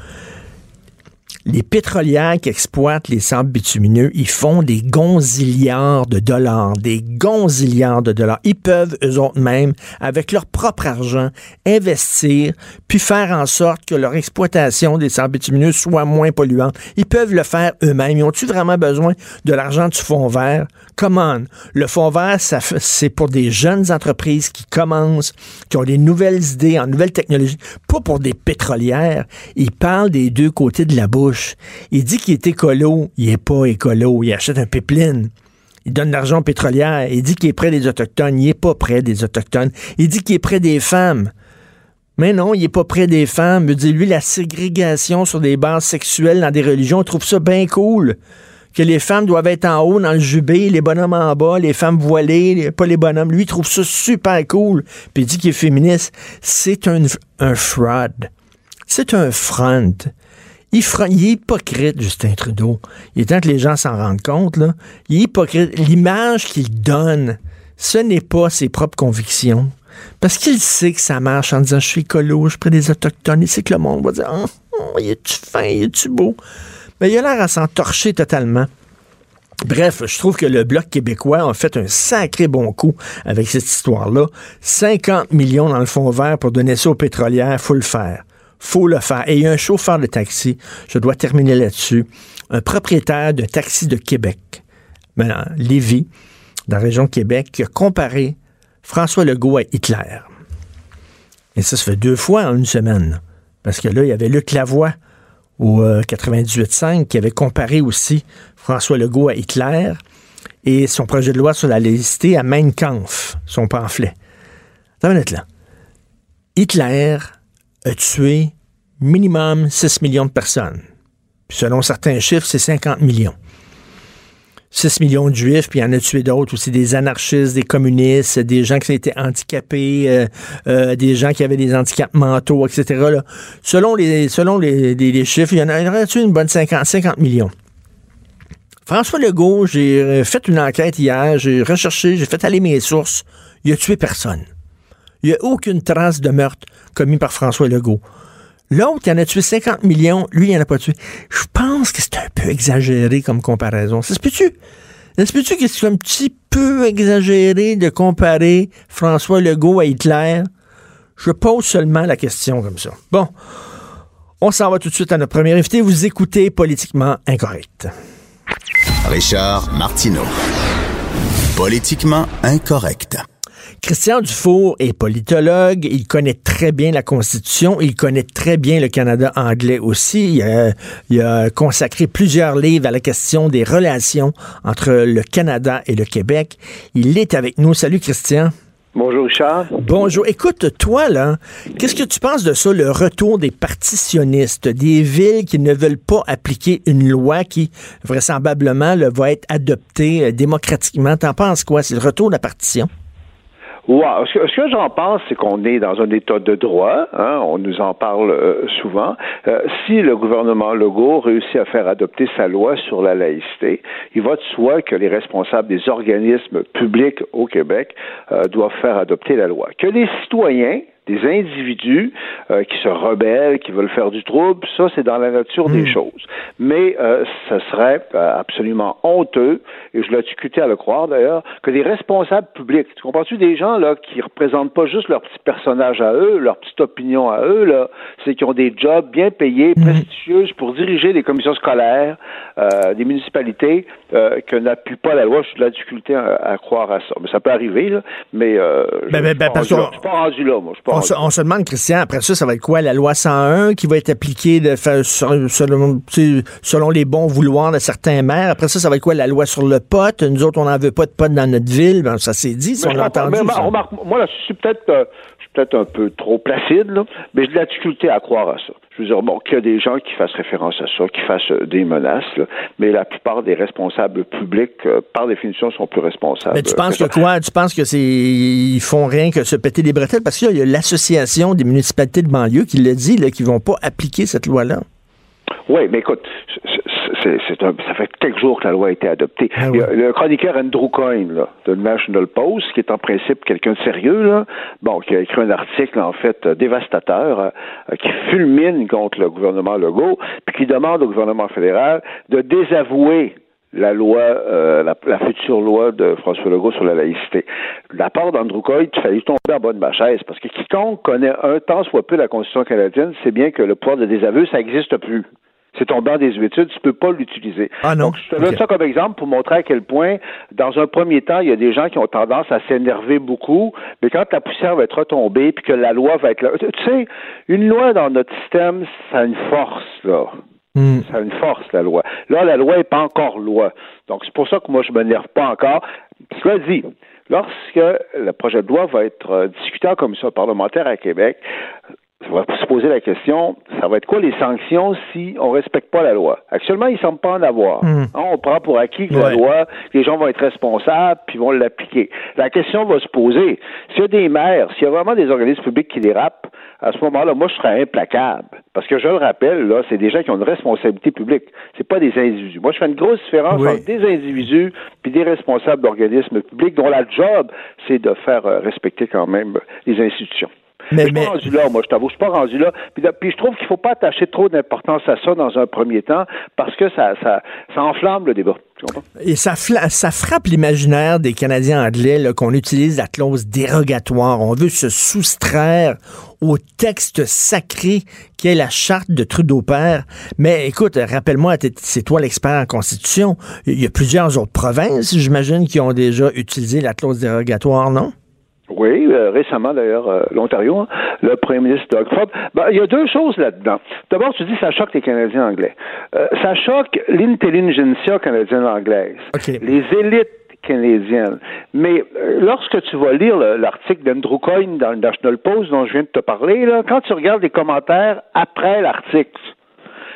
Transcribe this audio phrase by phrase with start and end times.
[1.46, 8.00] Les pétrolières qui exploitent les sables bitumineux, ils font des gonzillards de dollars, des gonzillards
[8.00, 8.40] de dollars.
[8.44, 11.28] Ils peuvent, eux autres mêmes, avec leur propre argent,
[11.66, 12.54] investir,
[12.88, 16.78] puis faire en sorte que leur exploitation des sables bitumineux soit moins polluante.
[16.96, 18.16] Ils peuvent le faire eux-mêmes.
[18.16, 19.12] Ils ont-tu vraiment besoin
[19.44, 20.66] de l'argent du fonds vert?
[20.96, 21.44] Come on.
[21.72, 25.32] Le fonds vert, c'est pour des jeunes entreprises qui commencent,
[25.68, 27.58] qui ont des nouvelles idées en nouvelles technologies,
[27.88, 29.24] pas pour des pétrolières.
[29.56, 31.56] Il parle des deux côtés de la bouche.
[31.90, 33.10] Il dit qu'il est écolo.
[33.16, 34.22] Il est pas écolo.
[34.22, 35.30] Il achète un pipeline.
[35.84, 37.08] Il donne l'argent aux pétrolières.
[37.12, 38.38] Il dit qu'il est près des Autochtones.
[38.38, 39.70] Il est pas près des Autochtones.
[39.98, 41.30] Il dit qu'il est près des femmes.
[42.16, 43.68] Mais non, il est pas près des femmes.
[43.68, 47.40] Il dit, lui, la ségrégation sur des bases sexuelles dans des religions, il trouve ça
[47.40, 48.16] bien cool.
[48.74, 51.72] Que les femmes doivent être en haut dans le jubé, les bonhommes en bas, les
[51.72, 53.30] femmes voilées, pas les bonhommes.
[53.30, 54.84] Lui, il trouve ça super cool.
[55.14, 56.12] Puis il dit qu'il est féministe.
[56.40, 57.02] C'est un,
[57.38, 58.08] un fraud.
[58.86, 59.94] C'est un front.
[60.72, 62.80] Il, fra- il est hypocrite, Justin Trudeau.
[63.14, 64.58] Il est temps que les gens s'en rendent compte.
[65.08, 65.78] Il est hypocrite.
[65.78, 67.38] L'image qu'il donne,
[67.76, 69.70] ce n'est pas ses propres convictions.
[70.18, 72.90] Parce qu'il sait que ça marche en disant je suis écolo, je suis près des
[72.90, 73.42] Autochtones.
[73.42, 74.46] Il sait que le monde va dire oh,
[74.80, 76.36] oh, il est-tu fin, il est-tu beau?
[77.04, 78.64] Mais il a l'air à s'en torcher totalement.
[79.66, 82.94] Bref, je trouve que le Bloc québécois a fait un sacré bon coup
[83.26, 84.28] avec cette histoire-là.
[84.62, 88.24] 50 millions dans le fond vert pour donner ça aux pétrolières, faut le faire.
[88.58, 89.22] Faut le faire.
[89.26, 90.56] Et il y a un chauffeur de taxi,
[90.88, 92.06] je dois terminer là-dessus,
[92.48, 94.64] un propriétaire de taxi de Québec,
[95.16, 96.06] maintenant, Lévis,
[96.68, 98.38] dans la région de Québec, qui a comparé
[98.82, 100.20] François Legault à Hitler.
[101.54, 103.20] Et ça se fait deux fois en une semaine.
[103.62, 104.94] Parce que là, il y avait Luc Lavoie
[105.58, 108.24] au 98.5 euh, qui avait comparé aussi
[108.56, 109.92] François Legault à Hitler
[110.64, 114.14] et son projet de loi sur la laïcité à Mein Kampf, son pamphlet.
[115.02, 115.46] Être là.
[116.56, 117.18] Hitler
[117.84, 118.52] a tué
[119.00, 120.80] minimum 6 millions de personnes.
[121.50, 123.34] selon certains chiffres, c'est 50 millions.
[124.74, 127.62] 6 millions de juifs, puis il y en a tué d'autres aussi, des anarchistes, des
[127.62, 130.26] communistes, des gens qui étaient handicapés, euh,
[130.66, 133.20] euh, des gens qui avaient des handicaps mentaux, etc.
[133.62, 134.60] Selon, les, selon
[135.24, 137.50] chiffres, il y en a, tué une bonne 50, 50 millions?
[138.84, 143.22] François Legault, j'ai euh, fait une enquête hier, j'ai recherché, j'ai fait aller mes sources.
[143.62, 144.44] Il a tué personne.
[145.22, 148.00] Il n'y a aucune trace de meurtre commis par François Legault.
[148.70, 150.94] L'autre, il en a tué 50 millions, lui, il n'en a pas tué.
[151.30, 154.02] Je pense que c'est un peu exagéré comme comparaison.
[154.02, 154.50] Ça se peut-tu?
[155.18, 160.42] Ça se peut-tu que c'est un petit peu exagéré de comparer François Legault à Hitler?
[161.16, 162.90] Je pose seulement la question comme ça.
[163.12, 163.28] Bon,
[164.40, 165.80] on s'en va tout de suite à notre premier invité.
[165.80, 167.88] Vous écoutez Politiquement Incorrect.
[169.08, 170.24] Richard Martineau.
[171.56, 173.16] Politiquement Incorrect.
[173.84, 178.88] Christian Dufour est politologue, il connaît très bien la Constitution, il connaît très bien le
[178.88, 180.40] Canada anglais aussi.
[181.10, 184.32] Il a, consacré plusieurs livres à la question des relations
[184.64, 186.56] entre le Canada et le Québec.
[186.94, 187.74] Il est avec nous.
[187.74, 188.48] Salut Christian.
[188.94, 189.66] Bonjour Richard.
[189.82, 190.26] Bonjour.
[190.26, 191.36] Écoute, toi là,
[191.78, 195.98] qu'est-ce que tu penses de ça, le retour des partitionnistes, des villes qui ne veulent
[195.98, 197.70] pas appliquer une loi qui
[198.02, 201.18] vraisemblablement va être adoptée euh, démocratiquement?
[201.18, 201.82] T'en penses quoi?
[201.82, 202.88] C'est le retour de la partition?
[203.86, 204.24] Wow.
[204.26, 207.06] Ce que, j'en pense, c'est qu'on est dans un état de droit.
[207.12, 209.14] Hein, on nous en parle euh, souvent.
[209.46, 213.82] Euh, si le gouvernement Legault réussit à faire adopter sa loi sur la laïcité,
[214.14, 217.94] il va de soi que les responsables des organismes publics au Québec
[218.32, 219.68] euh, doivent faire adopter la loi.
[219.78, 222.12] Que les citoyens des individus
[222.50, 225.82] euh, qui se rebellent, qui veulent faire du trouble, ça c'est dans la nature des
[225.82, 225.86] hmm.
[225.86, 226.26] choses.
[226.58, 229.60] Mais euh, ça serait euh, absolument honteux,
[229.92, 233.56] et je l'ai discuté à le croire d'ailleurs, que des responsables publics, tu comprends-tu, des
[233.56, 237.42] gens là qui représentent pas juste leur petit personnage à eux, leur petite opinion à
[237.42, 237.90] eux, là,
[238.24, 239.82] c'est qui ont des jobs bien payés, hmm.
[239.82, 242.16] prestigieux pour diriger des commissions scolaires,
[242.56, 243.86] euh, des municipalités,
[244.46, 245.42] que n'appuient pas la loi.
[245.42, 247.14] Je suis de la difficulté à, croire à ça.
[247.20, 248.02] Mais ça peut arriver, là,
[248.32, 250.72] mais je, ben, ben, ben, suis pas rendu là, moi.
[250.76, 252.80] Je on se, demande, Christian, après ça, ça va être quoi?
[252.80, 255.98] La loi 101 qui va être appliquée de, selon,
[256.62, 258.50] selon, les bons vouloirs de certains maires?
[258.50, 259.14] Après ça, ça va être quoi?
[259.14, 260.22] La loi sur le pot?
[260.22, 262.02] Nous autres, on n'en veut pas de pot dans notre ville.
[262.02, 263.38] Ben, ça s'est dit, si on l'a entendu.
[263.42, 265.04] moi, là, je suis peut-être euh,
[265.54, 268.74] peut-être un peu trop placide, là, mais j'ai de la difficulté à croire à ça.
[268.96, 271.20] Je veux dire, bon, qu'il y a des gens qui fassent référence à ça, qui
[271.22, 272.24] fassent euh, des menaces,
[272.78, 276.54] mais la plupart des responsables publics, euh, par définition, sont plus responsables.
[276.54, 277.40] Mais tu penses que, quoi?
[277.40, 280.22] Tu penses que c'est ils font rien que se péter les bretelles?
[280.22, 283.58] Parce qu'il y a l'association des municipalités de banlieue qui le dit, là, qu'ils vont
[283.58, 284.80] pas appliquer cette loi-là.
[285.68, 286.22] Oui, mais écoute,
[287.48, 289.50] c'est un, ça fait quelques jours que la loi a été adoptée.
[289.56, 293.78] Ah le chroniqueur Andrew Coyne là, de National Post, qui est en principe quelqu'un de
[293.78, 294.44] sérieux, là,
[294.82, 299.76] bon, qui a écrit un article en fait dévastateur, euh, qui fulmine contre le gouvernement
[299.76, 303.34] Legault, puis qui demande au gouvernement fédéral de désavouer
[303.72, 307.44] la loi, euh, la, future loi de François Legault sur la laïcité.
[307.92, 311.02] La part d'Andrew Coyne, il fallait tomber en bas de ma chaise, parce que quiconque
[311.02, 314.46] connaît un temps soit peu la Constitution canadienne, c'est bien que le pouvoir de désaveu,
[314.46, 315.24] ça n'existe plus
[315.78, 317.70] c'est ton banc des études, tu peux pas l'utiliser.
[317.82, 318.06] Ah non.
[318.06, 320.16] Donc, je te donne ça comme exemple pour montrer à quel point,
[320.52, 323.72] dans un premier temps, il y a des gens qui ont tendance à s'énerver beaucoup,
[324.02, 326.84] mais quand la poussière va être retombée, puis que la loi va être là, tu
[326.84, 327.06] sais,
[327.48, 330.26] une loi dans notre système, ça a une force, là.
[330.76, 331.02] Hmm.
[331.10, 332.02] Ça a une force, la loi.
[332.28, 333.72] Là, la loi n'est pas encore loi.
[334.08, 335.86] Donc, c'est pour ça que moi, je ne m'énerve pas encore.
[336.42, 336.82] Cela dit,
[337.30, 341.36] lorsque le projet de loi va être discuté en commission parlementaire à Québec,
[342.34, 345.90] on va se poser la question, ça va être quoi les sanctions si on respecte
[345.90, 346.40] pas la loi?
[346.50, 347.84] Actuellement, il ne semble pas en avoir.
[347.84, 348.06] Hmm.
[348.14, 351.52] Hein, on prend pour acquis que la loi, les gens vont être responsables puis vont
[351.52, 352.10] l'appliquer.
[352.36, 353.60] La question va se poser,
[353.92, 356.46] s'il y a des maires, s'il y a vraiment des organismes publics qui dérapent,
[356.80, 358.62] à ce moment-là, moi, je serais implacable.
[358.74, 361.44] Parce que je le rappelle, là, c'est des gens qui ont une responsabilité publique.
[361.78, 362.60] C'est pas des individus.
[362.60, 366.88] Moi, je fais une grosse différence entre des individus puis des responsables d'organismes publics dont
[366.88, 367.50] la job,
[367.86, 370.50] c'est de faire euh, respecter quand même les institutions.
[370.92, 372.72] Mais, je suis pas rendu là, moi, je t'avoue, je suis pas rendu là.
[372.94, 376.24] Puis, je trouve qu'il faut pas attacher trop d'importance à ça dans un premier temps
[376.56, 377.42] parce que ça, ça,
[377.74, 378.56] ça enflamme le débat.
[379.20, 384.40] Et ça, ça frappe l'imaginaire des Canadiens anglais qu'on utilise la clause dérogatoire.
[384.40, 385.96] On veut se soustraire
[386.40, 388.02] au texte sacré
[388.36, 390.04] qui est la charte de Trudeau-Père.
[390.38, 393.36] Mais écoute, rappelle-moi, c'est toi l'expert en constitution.
[393.66, 398.12] Il y a plusieurs autres provinces, j'imagine, qui ont déjà utilisé la clause dérogatoire, non?
[398.76, 400.88] Oui, euh, récemment d'ailleurs, euh, l'Ontario, hein,
[401.22, 402.26] le premier ministre Doug Ford.
[402.54, 403.80] Ben, il y a deux choses là-dedans.
[404.10, 405.74] D'abord, tu dis ça choque les Canadiens anglais.
[406.14, 409.16] Euh, ça choque l'intelligentsia canadienne-anglaise.
[409.46, 410.28] Les élites
[410.62, 411.38] canadiennes.
[411.74, 412.02] Mais
[412.40, 416.08] lorsque tu vas lire l'article d'Andrew Coyne dans le National Post dont je viens de
[416.08, 419.38] te parler, là, quand tu regardes les commentaires après l'article,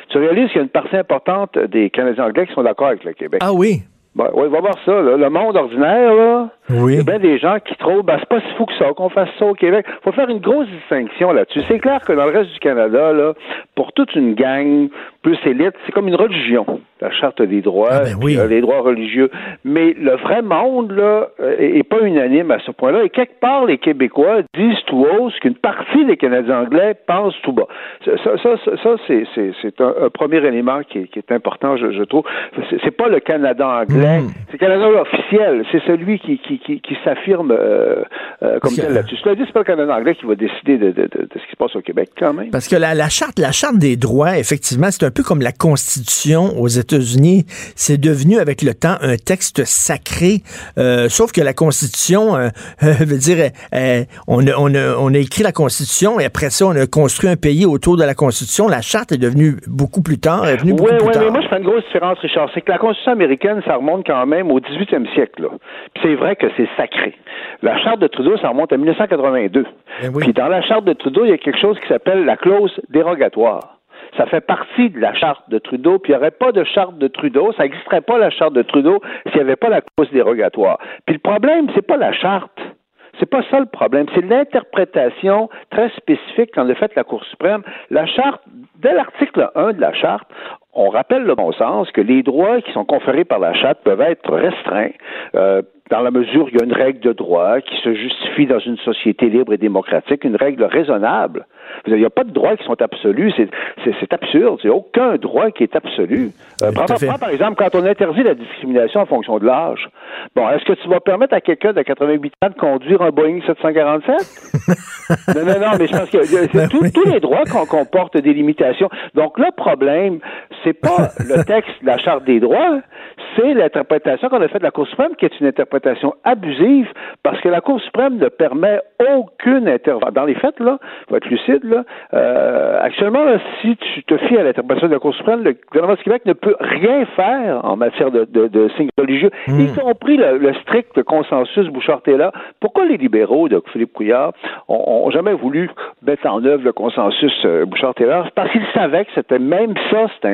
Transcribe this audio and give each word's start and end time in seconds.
tu 0.09 0.17
réalises 0.17 0.47
qu'il 0.47 0.57
y 0.57 0.59
a 0.59 0.63
une 0.63 0.69
partie 0.69 0.97
importante 0.97 1.57
des 1.57 1.91
Canadiens 1.91 2.25
anglais 2.25 2.47
qui 2.47 2.53
sont 2.53 2.63
d'accord 2.63 2.87
avec 2.87 3.03
le 3.03 3.13
Québec. 3.13 3.41
Ah 3.43 3.53
oui? 3.53 3.83
Ben, 4.15 4.29
oui, 4.33 4.49
va 4.49 4.59
voir 4.59 4.75
ça. 4.85 4.99
Le 5.01 5.29
monde 5.29 5.55
ordinaire, 5.55 6.15
là, 6.15 6.49
oui. 6.69 6.93
il 6.93 6.97
y 6.97 6.99
a 6.99 7.03
bien 7.03 7.19
des 7.19 7.37
gens 7.37 7.57
qui 7.59 7.75
trouvent, 7.75 8.03
ben, 8.03 8.17
c'est 8.19 8.29
pas 8.29 8.39
si 8.39 8.53
fou 8.57 8.65
que 8.65 8.73
ça, 8.77 8.85
qu'on 8.95 9.09
fasse 9.09 9.29
ça 9.37 9.45
au 9.45 9.53
Québec. 9.53 9.85
faut 10.03 10.11
faire 10.11 10.29
une 10.29 10.39
grosse 10.39 10.67
distinction 10.67 11.31
là-dessus. 11.31 11.61
C'est 11.67 11.79
clair 11.79 12.01
que 12.01 12.13
dans 12.13 12.25
le 12.25 12.31
reste 12.31 12.51
du 12.51 12.59
Canada, 12.59 13.11
là, 13.13 13.33
pour 13.75 13.93
toute 13.93 14.13
une 14.15 14.33
gang 14.33 14.89
plus 15.21 15.37
élite, 15.45 15.73
c'est 15.85 15.91
comme 15.91 16.07
une 16.07 16.15
religion, 16.15 16.79
la 17.01 17.11
charte 17.11 17.41
des 17.41 17.61
droits, 17.61 17.89
ah, 17.91 18.03
ben 18.03 18.37
euh, 18.37 18.47
les 18.47 18.61
droits 18.61 18.81
religieux. 18.81 19.29
Mais 19.65 19.93
le 19.93 20.15
vrai 20.15 20.41
monde, 20.41 20.91
là, 20.91 21.29
euh, 21.41 21.55
est, 21.59 21.83
pas 21.83 22.01
unanime 22.01 22.51
à 22.51 22.59
ce 22.59 22.71
point-là. 22.71 23.03
Et 23.03 23.09
quelque 23.09 23.39
part, 23.39 23.65
les 23.65 23.77
Québécois 23.77 24.41
disent 24.53 24.81
tout 24.85 25.05
haut 25.05 25.29
ce 25.29 25.39
qu'une 25.39 25.55
partie 25.55 26.05
des 26.05 26.15
Canadiens 26.15 26.61
anglais 26.61 26.95
pensent 27.07 27.35
tout 27.43 27.51
bas. 27.51 27.67
Ça, 28.05 28.11
ça, 28.23 28.55
ça, 28.83 28.95
c'est 29.07 29.81
un, 29.81 30.09
premier 30.09 30.37
élément 30.37 30.81
qui 30.87 30.99
est, 30.99 31.31
important, 31.31 31.75
je, 31.77 31.91
je 31.91 32.03
trouve. 32.03 32.23
C'est 32.83 32.95
pas 32.95 33.07
le 33.07 33.19
Canada 33.19 33.67
anglais, 33.67 34.21
hmm. 34.21 34.29
c'est 34.47 34.53
le 34.53 34.57
Canada 34.57 35.01
officiel. 35.01 35.65
C'est 35.71 35.83
celui 35.83 36.19
qui, 36.19 36.37
qui, 36.39 36.58
qui, 36.59 36.97
s'affirme 37.03 37.51
euh, 37.51 38.03
comme 38.61 38.73
tel 38.73 38.93
là-dessus. 38.93 39.17
Cela 39.23 39.35
dit, 39.35 39.43
c'est 39.45 39.53
pas 39.53 39.59
le 39.59 39.65
Canada 39.65 39.95
anglais 39.95 40.15
qui 40.15 40.25
va 40.25 40.35
décider 40.35 40.77
de, 40.77 40.91
de, 40.91 41.07
de, 41.07 41.27
ce 41.33 41.45
qui 41.45 41.51
se 41.51 41.57
passe 41.57 41.75
au 41.75 41.81
Québec, 41.81 42.09
quand 42.17 42.33
même. 42.33 42.51
Parce 42.51 42.67
que 42.67 42.75
la, 42.75 42.93
la 42.93 43.09
charte, 43.09 43.39
la 43.39 43.51
charte 43.51 43.77
des 43.77 43.95
droits, 43.95 44.37
effectivement, 44.37 44.87
c'est 44.91 45.05
un 45.05 45.11
peu 45.11 45.23
comme 45.23 45.41
la 45.41 45.51
Constitution 45.51 46.59
aux 46.59 46.67
États-Unis. 46.67 47.45
C'est 47.75 47.99
devenu 47.99 48.37
avec 48.39 48.61
le 48.61 48.73
temps 48.73 48.95
un 49.01 49.17
texte 49.17 49.63
sacré, 49.65 50.41
euh, 50.77 51.09
sauf 51.09 51.31
que 51.31 51.41
la 51.41 51.53
Constitution, 51.53 52.35
euh, 52.35 52.49
veut 52.81 53.17
dire, 53.17 53.51
euh, 53.73 54.03
on, 54.27 54.45
a, 54.47 54.51
on, 54.57 54.73
a, 54.73 54.95
on, 54.97 55.13
a, 55.13 55.17
écrit 55.17 55.43
la 55.43 55.51
Constitution 55.51 56.19
et 56.19 56.25
après 56.25 56.49
ça, 56.49 56.65
on 56.65 56.75
a 56.75 56.87
construit 56.87 57.29
un 57.29 57.35
pays 57.35 57.65
autour 57.65 57.97
de 57.97 58.03
la 58.03 58.13
Constitution. 58.13 58.67
La 58.67 58.81
charte 58.81 59.11
est 59.11 59.17
devenue 59.17 59.57
beaucoup 59.67 60.01
plus 60.01 60.19
tard. 60.19 60.47
Est 60.47 60.57
venue 60.57 60.73
beaucoup 60.73 60.89
plus 60.89 61.11
tard. 61.11 61.23
mais 61.23 61.31
moi, 61.31 61.41
je 61.41 61.47
fais 61.47 61.57
une 61.57 61.63
grosse 61.63 61.85
différence, 61.85 62.19
Richard. 62.19 62.49
C'est 62.53 62.61
que 62.61 62.71
la 62.71 62.77
Constitution 62.77 63.11
américaine, 63.11 63.61
ça 63.65 63.75
remonte 63.75 64.05
quand 64.05 64.25
même 64.25 64.51
au 64.51 64.59
18e 64.59 65.11
siècle. 65.13 65.47
Puis 65.93 66.03
c'est 66.03 66.15
vrai 66.15 66.35
que 66.35 66.47
c'est 66.57 66.67
sacré. 66.77 67.15
La 67.61 67.77
charte 67.77 67.99
de 67.99 68.07
Trudeau, 68.07 68.37
ça 68.37 68.49
remonte 68.49 68.71
à 68.73 68.77
1982. 68.77 69.65
Ben 70.01 70.13
Puis 70.19 70.33
dans 70.33 70.47
la 70.47 70.61
charte 70.61 70.85
de 70.85 70.93
Trudeau, 70.93 71.25
il 71.25 71.31
y 71.31 71.33
a 71.33 71.37
quelque 71.37 71.59
chose 71.59 71.79
qui 71.79 71.87
s'appelle 71.87 72.25
la 72.25 72.37
clause 72.37 72.79
dérogatoire. 72.89 73.79
Ça 74.17 74.25
fait 74.25 74.41
partie 74.41 74.89
de 74.89 74.99
la 74.99 75.13
charte 75.13 75.49
de 75.49 75.59
Trudeau, 75.59 75.99
puis 75.99 76.11
il 76.11 76.15
n'y 76.15 76.19
aurait 76.19 76.31
pas 76.31 76.51
de 76.51 76.63
charte 76.63 76.97
de 76.97 77.07
Trudeau, 77.07 77.51
ça 77.53 77.63
n'existerait 77.63 78.01
pas 78.01 78.17
la 78.17 78.29
charte 78.29 78.53
de 78.53 78.63
Trudeau 78.63 79.01
s'il 79.27 79.35
n'y 79.35 79.41
avait 79.41 79.55
pas 79.55 79.69
la 79.69 79.81
clause 79.81 80.11
dérogatoire. 80.11 80.79
Puis 81.05 81.15
le 81.15 81.19
problème, 81.19 81.67
c'est 81.75 81.85
pas 81.85 81.97
la 81.97 82.11
charte. 82.13 82.59
C'est 83.19 83.29
pas 83.29 83.43
ça 83.51 83.59
le 83.59 83.65
problème, 83.65 84.05
c'est 84.15 84.21
l'interprétation 84.21 85.49
très 85.71 85.89
spécifique 85.89 86.51
qu'en 86.53 86.69
a 86.69 86.75
fait 86.75 86.95
la 86.95 87.03
Cour 87.03 87.23
suprême. 87.25 87.63
La 87.89 88.05
charte, 88.05 88.41
dès 88.77 88.93
l'article 88.93 89.49
1 89.55 89.73
de 89.73 89.81
la 89.81 89.93
charte, 89.93 90.29
on 90.73 90.89
rappelle 90.89 91.23
le 91.23 91.35
bon 91.35 91.51
sens 91.53 91.91
que 91.91 92.01
les 92.01 92.23
droits 92.23 92.61
qui 92.61 92.71
sont 92.73 92.85
conférés 92.85 93.25
par 93.25 93.39
la 93.39 93.53
charte 93.53 93.79
peuvent 93.83 94.01
être 94.01 94.31
restreints. 94.33 94.91
Euh, 95.35 95.61
dans 95.89 96.01
la 96.01 96.11
mesure 96.11 96.45
où 96.45 96.49
il 96.49 96.57
y 96.57 96.61
a 96.61 96.65
une 96.65 96.73
règle 96.73 96.99
de 96.99 97.13
droit 97.13 97.61
qui 97.61 97.75
se 97.81 97.93
justifie 97.95 98.45
dans 98.45 98.59
une 98.59 98.77
société 98.77 99.27
libre 99.27 99.53
et 99.53 99.57
démocratique, 99.57 100.23
une 100.23 100.35
règle 100.35 100.63
raisonnable. 100.63 101.47
Il 101.87 101.95
n'y 101.95 102.05
a 102.05 102.09
pas 102.09 102.23
de 102.23 102.31
droits 102.31 102.55
qui 102.57 102.63
sont 102.65 102.79
absolus. 102.81 103.33
C'est 103.83 104.13
absurde. 104.13 104.59
Il 104.63 104.67
n'y 104.69 104.73
a 104.73 104.77
aucun 104.77 105.15
droit 105.15 105.49
qui 105.51 105.63
est 105.63 105.75
absolu. 105.75 106.31
Euh, 106.61 106.71
prends, 106.73 107.17
par 107.17 107.29
exemple, 107.29 107.55
quand 107.57 107.79
on 107.79 107.85
interdit 107.85 108.23
la 108.23 108.35
discrimination 108.35 109.01
en 109.01 109.05
fonction 109.05 109.39
de 109.39 109.45
l'âge. 109.45 109.89
Bon, 110.35 110.47
est-ce 110.49 110.65
que 110.65 110.73
tu 110.73 110.89
vas 110.89 110.99
permettre 110.99 111.33
à 111.33 111.41
quelqu'un 111.41 111.73
de 111.73 111.81
88 111.81 112.33
ans 112.43 112.49
de 112.49 112.53
conduire 112.53 113.01
un 113.01 113.09
Boeing 113.09 113.39
747? 113.45 114.15
non, 115.35 115.45
non, 115.45 115.59
non, 115.59 115.77
mais 115.79 115.87
je 115.87 115.97
pense 115.97 116.09
que 116.09 116.53
ben 116.53 116.67
tous 116.69 117.05
les 117.05 117.19
droits 117.19 117.43
qu'on 117.51 117.65
comportent 117.65 118.17
des 118.17 118.33
limitations. 118.33 118.89
Donc, 119.15 119.39
le 119.39 119.51
problème, 119.55 120.19
c'est 120.63 120.73
pas 120.73 121.09
le 121.19 121.43
texte 121.43 121.81
de 121.81 121.87
la 121.87 121.97
Charte 121.97 122.23
des 122.23 122.39
droits, 122.39 122.79
c'est 123.35 123.53
l'interprétation 123.53 124.29
qu'on 124.29 124.41
a 124.41 124.47
faite 124.47 124.61
de 124.61 124.67
la 124.67 124.71
Cour 124.71 124.87
suprême, 124.87 125.15
qui 125.15 125.25
est 125.25 125.39
une 125.39 125.47
interprétation 125.47 126.13
abusive, 126.23 126.87
parce 127.23 127.39
que 127.41 127.49
la 127.49 127.61
Cour 127.61 127.79
suprême 127.81 128.17
ne 128.17 128.27
permet 128.27 128.79
aucune 129.15 129.67
intervention. 129.67 130.11
Dans 130.11 130.25
les 130.25 130.35
faits, 130.35 130.59
là, 130.59 130.77
faut 131.07 131.15
être 131.15 131.29
lucide, 131.29 131.63
là, 131.63 131.83
euh, 132.13 132.79
actuellement, 132.81 133.25
si 133.61 133.75
tu 133.77 134.03
te 134.03 134.17
fies 134.17 134.37
à 134.37 134.43
l'interprétation 134.43 134.87
de 134.87 134.93
la 134.93 134.99
Cour 134.99 135.13
suprême, 135.15 135.43
le 135.43 135.55
gouvernement 135.69 135.95
du 135.95 136.03
Québec 136.03 136.23
ne 136.25 136.33
peut 136.33 136.55
rien 136.59 137.05
faire 137.15 137.63
en 137.63 137.75
matière 137.75 138.11
de, 138.11 138.25
de, 138.25 138.69
signes 138.77 138.89
religieux, 138.97 139.31
y 139.47 139.51
hmm. 139.51 139.75
compris 139.75 140.17
le, 140.17 140.53
strict 140.61 141.01
consensus 141.03 141.67
Bouchard-Taylor. 141.67 142.31
Pourquoi 142.59 142.85
les 142.85 142.97
libéraux 142.97 143.47
de 143.47 143.61
Philippe 143.71 143.93
Couillard 143.93 144.33
ont, 144.67 145.09
jamais 145.11 145.33
voulu 145.33 145.69
mettre 146.05 146.27
en 146.27 146.43
œuvre 146.43 146.63
le 146.63 146.71
consensus 146.71 147.33
euh, 147.45 147.65
Bouchard-Taylor? 147.65 148.29
Parce 148.35 148.51
qu'ils 148.51 148.65
savaient 148.73 149.05
que 149.05 149.11
c'était 149.15 149.39
même 149.39 149.73
ça, 149.89 150.07
c'était 150.15 150.29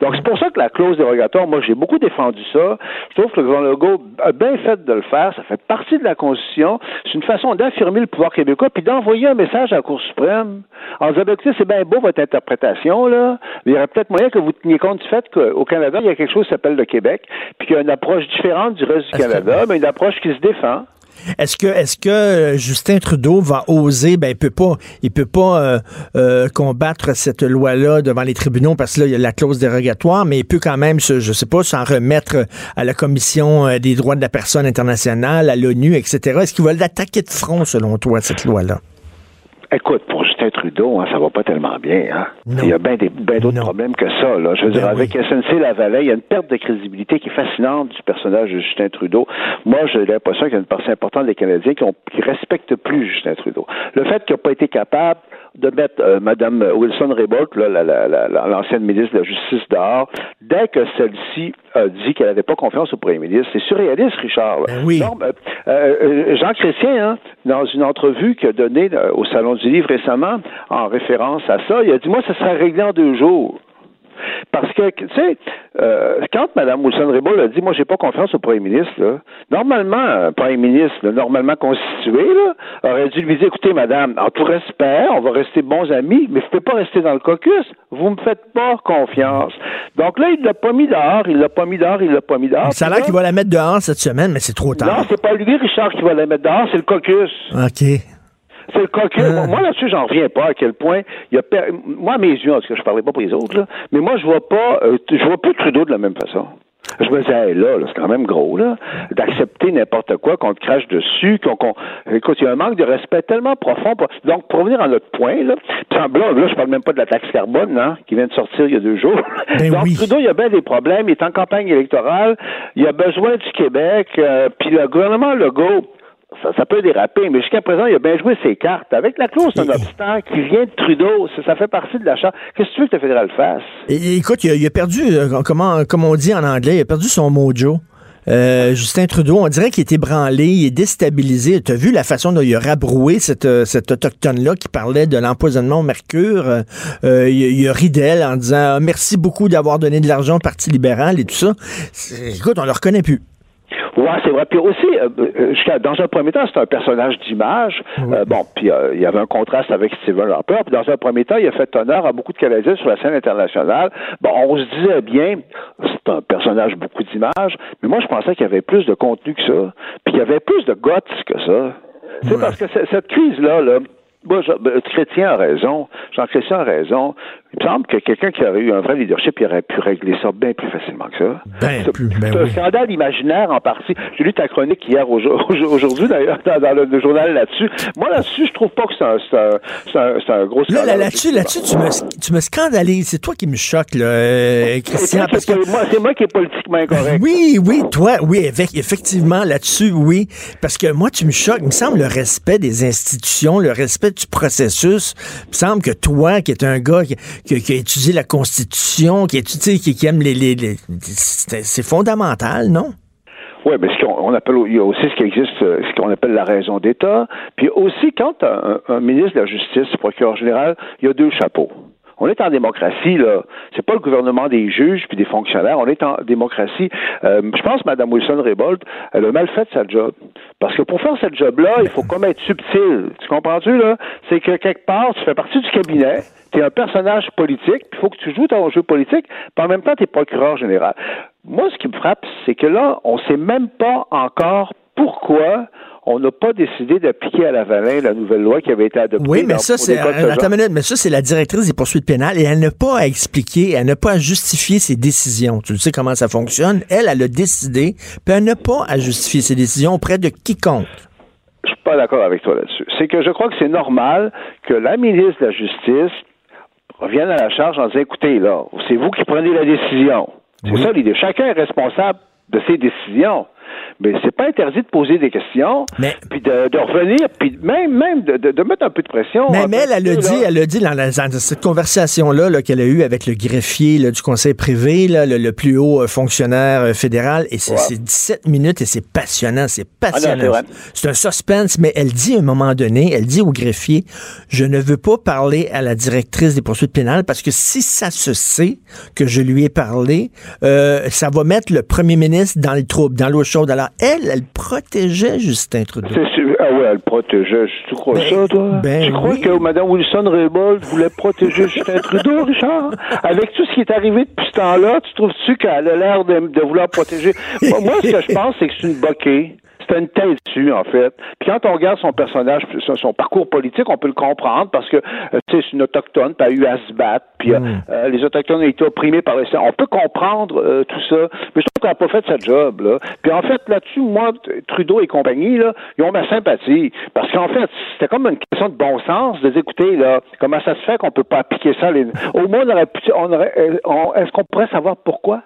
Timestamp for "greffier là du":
283.34-284.20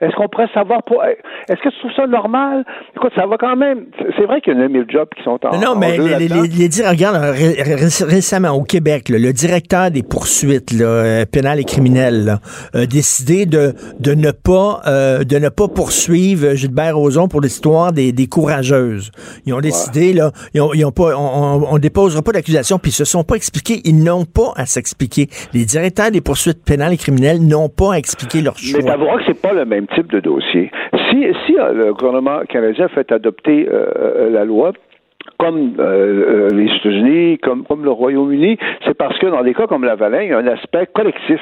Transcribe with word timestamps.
Est-ce 0.00 0.14
qu'on 0.14 0.28
pourrait 0.28 0.46
savoir 0.54 0.82
pour. 0.84 1.02
Est-ce 1.04 1.60
que 1.60 1.68
tu 1.70 1.78
trouves 1.80 1.92
ça 1.96 2.06
normal? 2.06 2.64
Écoute, 2.96 3.12
ça 3.16 3.26
va 3.26 3.36
quand 3.36 3.56
même. 3.56 3.86
C'est 4.16 4.26
vrai 4.26 4.40
qu'il 4.40 4.52
y 4.54 4.56
en 4.56 4.60
a 4.60 4.68
mille 4.68 4.86
jobs 4.88 5.08
qui 5.16 5.24
sont 5.24 5.38
en. 5.44 5.58
Non, 5.58 5.70
en 5.70 5.76
mais 5.76 5.96
jeu 5.96 6.04
les, 6.16 6.28
les, 6.28 6.28
les, 6.28 6.46
les 6.48 6.68
dir- 6.68 6.88
regarde, 6.88 7.16
euh, 7.16 7.32
ré- 7.32 7.60
ré- 7.62 7.74
récemment 8.06 8.50
au 8.50 8.62
Québec, 8.62 9.08
là, 9.08 9.18
le 9.18 9.32
directeur 9.32 9.90
des 9.90 10.04
poursuites 10.04 10.70
là, 10.72 10.84
euh, 10.86 11.24
pénales 11.24 11.58
et 11.58 11.64
criminelles 11.64 12.24
là, 12.24 12.38
a 12.74 12.86
décidé 12.86 13.44
de, 13.44 13.74
de 13.98 14.14
ne 14.14 14.30
pas 14.30 14.82
euh, 14.86 15.24
de 15.24 15.36
ne 15.38 15.48
pas 15.48 15.66
poursuivre 15.66 16.54
Gilbert 16.54 16.96
Rozon 16.96 17.26
pour 17.26 17.40
l'histoire 17.40 17.92
des, 17.92 18.12
des 18.12 18.28
courageuses. 18.28 19.10
Ils 19.46 19.52
ont 19.54 19.60
décidé 19.60 20.12
là, 20.12 20.30
ils 20.54 20.60
ont, 20.60 20.72
ils 20.74 20.84
ont 20.84 20.92
pas, 20.92 21.16
on, 21.18 21.62
on, 21.64 21.74
on 21.74 21.78
déposera 21.78 22.22
pas 22.22 22.30
d'accusation, 22.30 22.78
puis 22.78 22.92
ils 22.92 22.94
se 22.94 23.04
sont 23.04 23.24
pas 23.24 23.34
expliqués. 23.34 23.80
Ils 23.84 24.04
n'ont 24.04 24.26
pas 24.26 24.52
à 24.54 24.64
s'expliquer. 24.64 25.26
Les 25.52 25.64
directeurs 25.64 26.12
des 26.12 26.20
poursuites 26.20 26.64
pénales 26.64 26.92
et 26.92 26.96
criminelles 26.98 27.44
n'ont 27.44 27.68
pas 27.68 27.94
à 27.94 27.98
expliquer 27.98 28.42
leur 28.42 28.56
choix. 28.56 28.78
Mais 28.80 28.84
t'avoueras 28.88 29.18
que 29.18 29.24
c'est 29.26 29.40
pas 29.42 29.52
le 29.52 29.64
même 29.64 29.86
type 29.94 30.10
de 30.10 30.20
dossier. 30.20 30.70
Si, 31.10 31.24
euh, 31.58 31.72
le 31.72 31.94
gouvernement 31.94 32.40
canadien 32.48 32.88
fait 32.88 33.10
adopter 33.12 33.68
euh, 33.68 33.86
euh, 33.96 34.30
la 34.30 34.44
loi, 34.44 34.72
comme 35.38 35.74
les 36.52 36.64
États-Unis, 36.64 37.38
comme, 37.38 37.64
comme 37.64 37.84
le 37.84 37.90
Royaume-Uni, 37.90 38.58
c'est 38.84 38.96
parce 38.96 39.18
que 39.18 39.26
dans 39.26 39.42
des 39.42 39.54
cas 39.54 39.66
comme 39.66 39.84
la 39.84 39.94
Valin, 39.94 40.22
il 40.22 40.30
y 40.30 40.32
a 40.32 40.38
un 40.38 40.46
aspect 40.46 40.86
collectif. 40.92 41.40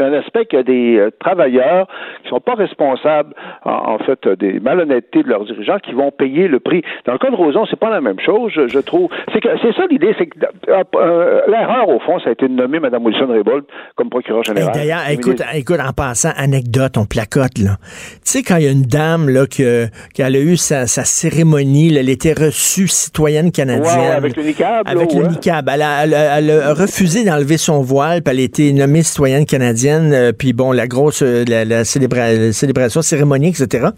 Il 0.00 0.06
Il 0.06 0.12
y 0.12 0.16
a 0.16 0.18
un 0.18 0.20
aspect 0.20 0.46
qu'il 0.46 0.58
y 0.58 0.60
a 0.60 0.62
des 0.62 0.98
euh, 0.98 1.10
travailleurs 1.18 1.86
qui 2.22 2.30
sont 2.30 2.40
pas 2.40 2.54
responsables, 2.54 3.34
en, 3.64 3.98
fait, 3.98 4.26
des 4.38 4.60
malhonnêtetés 4.60 5.22
de 5.22 5.28
leurs 5.28 5.44
dirigeants 5.44 5.78
qui 5.78 5.92
vont 5.92 6.10
payer 6.10 6.48
le 6.48 6.60
prix. 6.60 6.82
Dans 7.06 7.12
le 7.12 7.18
cas 7.18 7.30
de 7.30 7.36
Roson, 7.36 7.66
c'est 7.68 7.78
pas 7.78 7.90
la 7.90 8.00
même 8.00 8.18
chose, 8.20 8.52
je, 8.54 8.78
trouve. 8.78 9.10
C'est 9.32 9.40
que 9.40 9.48
c'est 9.62 9.74
ça 9.74 9.86
l'idée, 9.90 10.14
c'est 10.18 10.26
que 10.26 10.38
euh, 10.68 10.82
euh, 10.96 11.40
l'erreur, 11.48 11.88
au 11.88 12.00
fond, 12.00 12.18
ça 12.20 12.30
a 12.30 12.32
été 12.32 12.48
de 12.48 12.54
nommer 12.54 12.80
Mme 12.80 13.04
Wilson-Raybould 13.04 13.64
comme 13.96 14.10
procureur 14.10 14.44
général. 14.44 14.72
D'ailleurs, 14.72 15.08
écoute, 15.10 15.42
écoute, 15.54 15.80
en 15.80 15.92
passant, 15.92 16.30
anecdote, 16.36 16.96
on 16.96 17.04
placote, 17.04 17.58
là. 17.58 17.76
Tu 18.24 18.38
sais, 18.38 18.42
quand 18.42 18.56
il 18.56 18.64
y 18.64 18.68
a 18.68 18.72
une 18.72 18.82
dame, 18.82 19.28
là, 19.28 19.46
que, 19.46 19.86
qui 20.14 20.22
a 20.22 20.30
eu 20.30 20.56
sa, 20.56 20.86
cérémonie, 20.86 21.94
elle 21.94 22.08
était 22.08 22.32
reçue 22.32 22.88
citoyenne 22.88 23.50
canadienne. 23.52 24.12
avec 24.12 24.36
le 24.36 24.42
niqab. 24.44 24.88
Avec 24.88 25.12
le 25.12 25.26
niqab. 25.26 25.68
Elle 25.72 25.82
a, 25.82 26.38
elle 26.38 26.50
a 26.50 26.74
refusé 26.74 27.24
d'enlever 27.24 27.56
son 27.56 27.82
voile, 27.82 28.22
puis 28.22 28.32
elle 28.32 28.40
a 28.40 28.44
été 28.44 28.72
nommée 28.72 29.02
citoyenne 29.02 29.44
canadienne, 29.44 29.89
euh, 29.98 30.32
puis 30.32 30.52
bon, 30.52 30.72
la 30.72 30.86
grosse 30.86 31.22
euh, 31.22 31.44
la, 31.46 31.84
célébration 31.84 33.02
cérémonielle, 33.02 33.52
etc. 33.58 33.88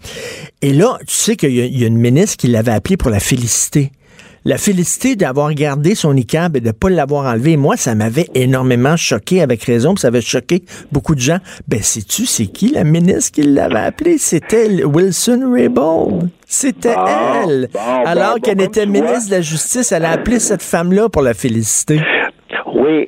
Et 0.61 0.73
là, 0.73 0.97
tu 1.07 1.13
sais 1.13 1.35
qu'il 1.35 1.51
y, 1.53 1.83
a 1.83 1.87
une 1.87 1.97
ministre 1.97 2.37
qui 2.37 2.47
l'avait 2.47 2.71
appelée 2.71 2.97
pour 2.97 3.09
la 3.09 3.19
féliciter 3.19 3.91
la 4.45 4.57
félicité 4.57 5.15
d'avoir 5.15 5.53
gardé 5.53 5.95
son 5.95 6.13
niqab 6.13 6.57
et 6.57 6.59
de 6.59 6.67
ne 6.67 6.71
pas 6.71 6.89
l'avoir 6.89 7.31
enlevé. 7.31 7.55
Moi, 7.57 7.77
ça 7.77 7.95
m'avait 7.95 8.27
énormément 8.35 8.97
choqué, 8.97 9.41
avec 9.41 9.63
raison, 9.63 9.93
puis 9.93 10.01
ça 10.01 10.09
avait 10.09 10.21
choqué 10.21 10.63
beaucoup 10.91 11.15
de 11.15 11.21
gens. 11.21 11.37
Ben, 11.67 11.81
sais-tu, 11.81 12.25
c'est 12.25 12.47
qui 12.47 12.69
la 12.69 12.83
ministre 12.83 13.31
qui 13.31 13.43
l'avait 13.43 13.79
appelée? 13.79 14.17
C'était 14.17 14.83
Wilson 14.83 15.49
Raybould. 15.53 16.29
C'était 16.45 16.95
elle. 17.45 17.69
Alors 18.05 18.35
qu'elle 18.41 18.61
était 18.61 18.85
ministre 18.85 19.27
de 19.27 19.35
la 19.35 19.41
Justice, 19.41 19.91
elle 19.91 20.05
a 20.05 20.11
appelé 20.11 20.39
cette 20.39 20.61
femme-là 20.61 21.09
pour 21.09 21.21
la 21.21 21.33
féliciter. 21.33 22.01
Oui, 22.75 23.07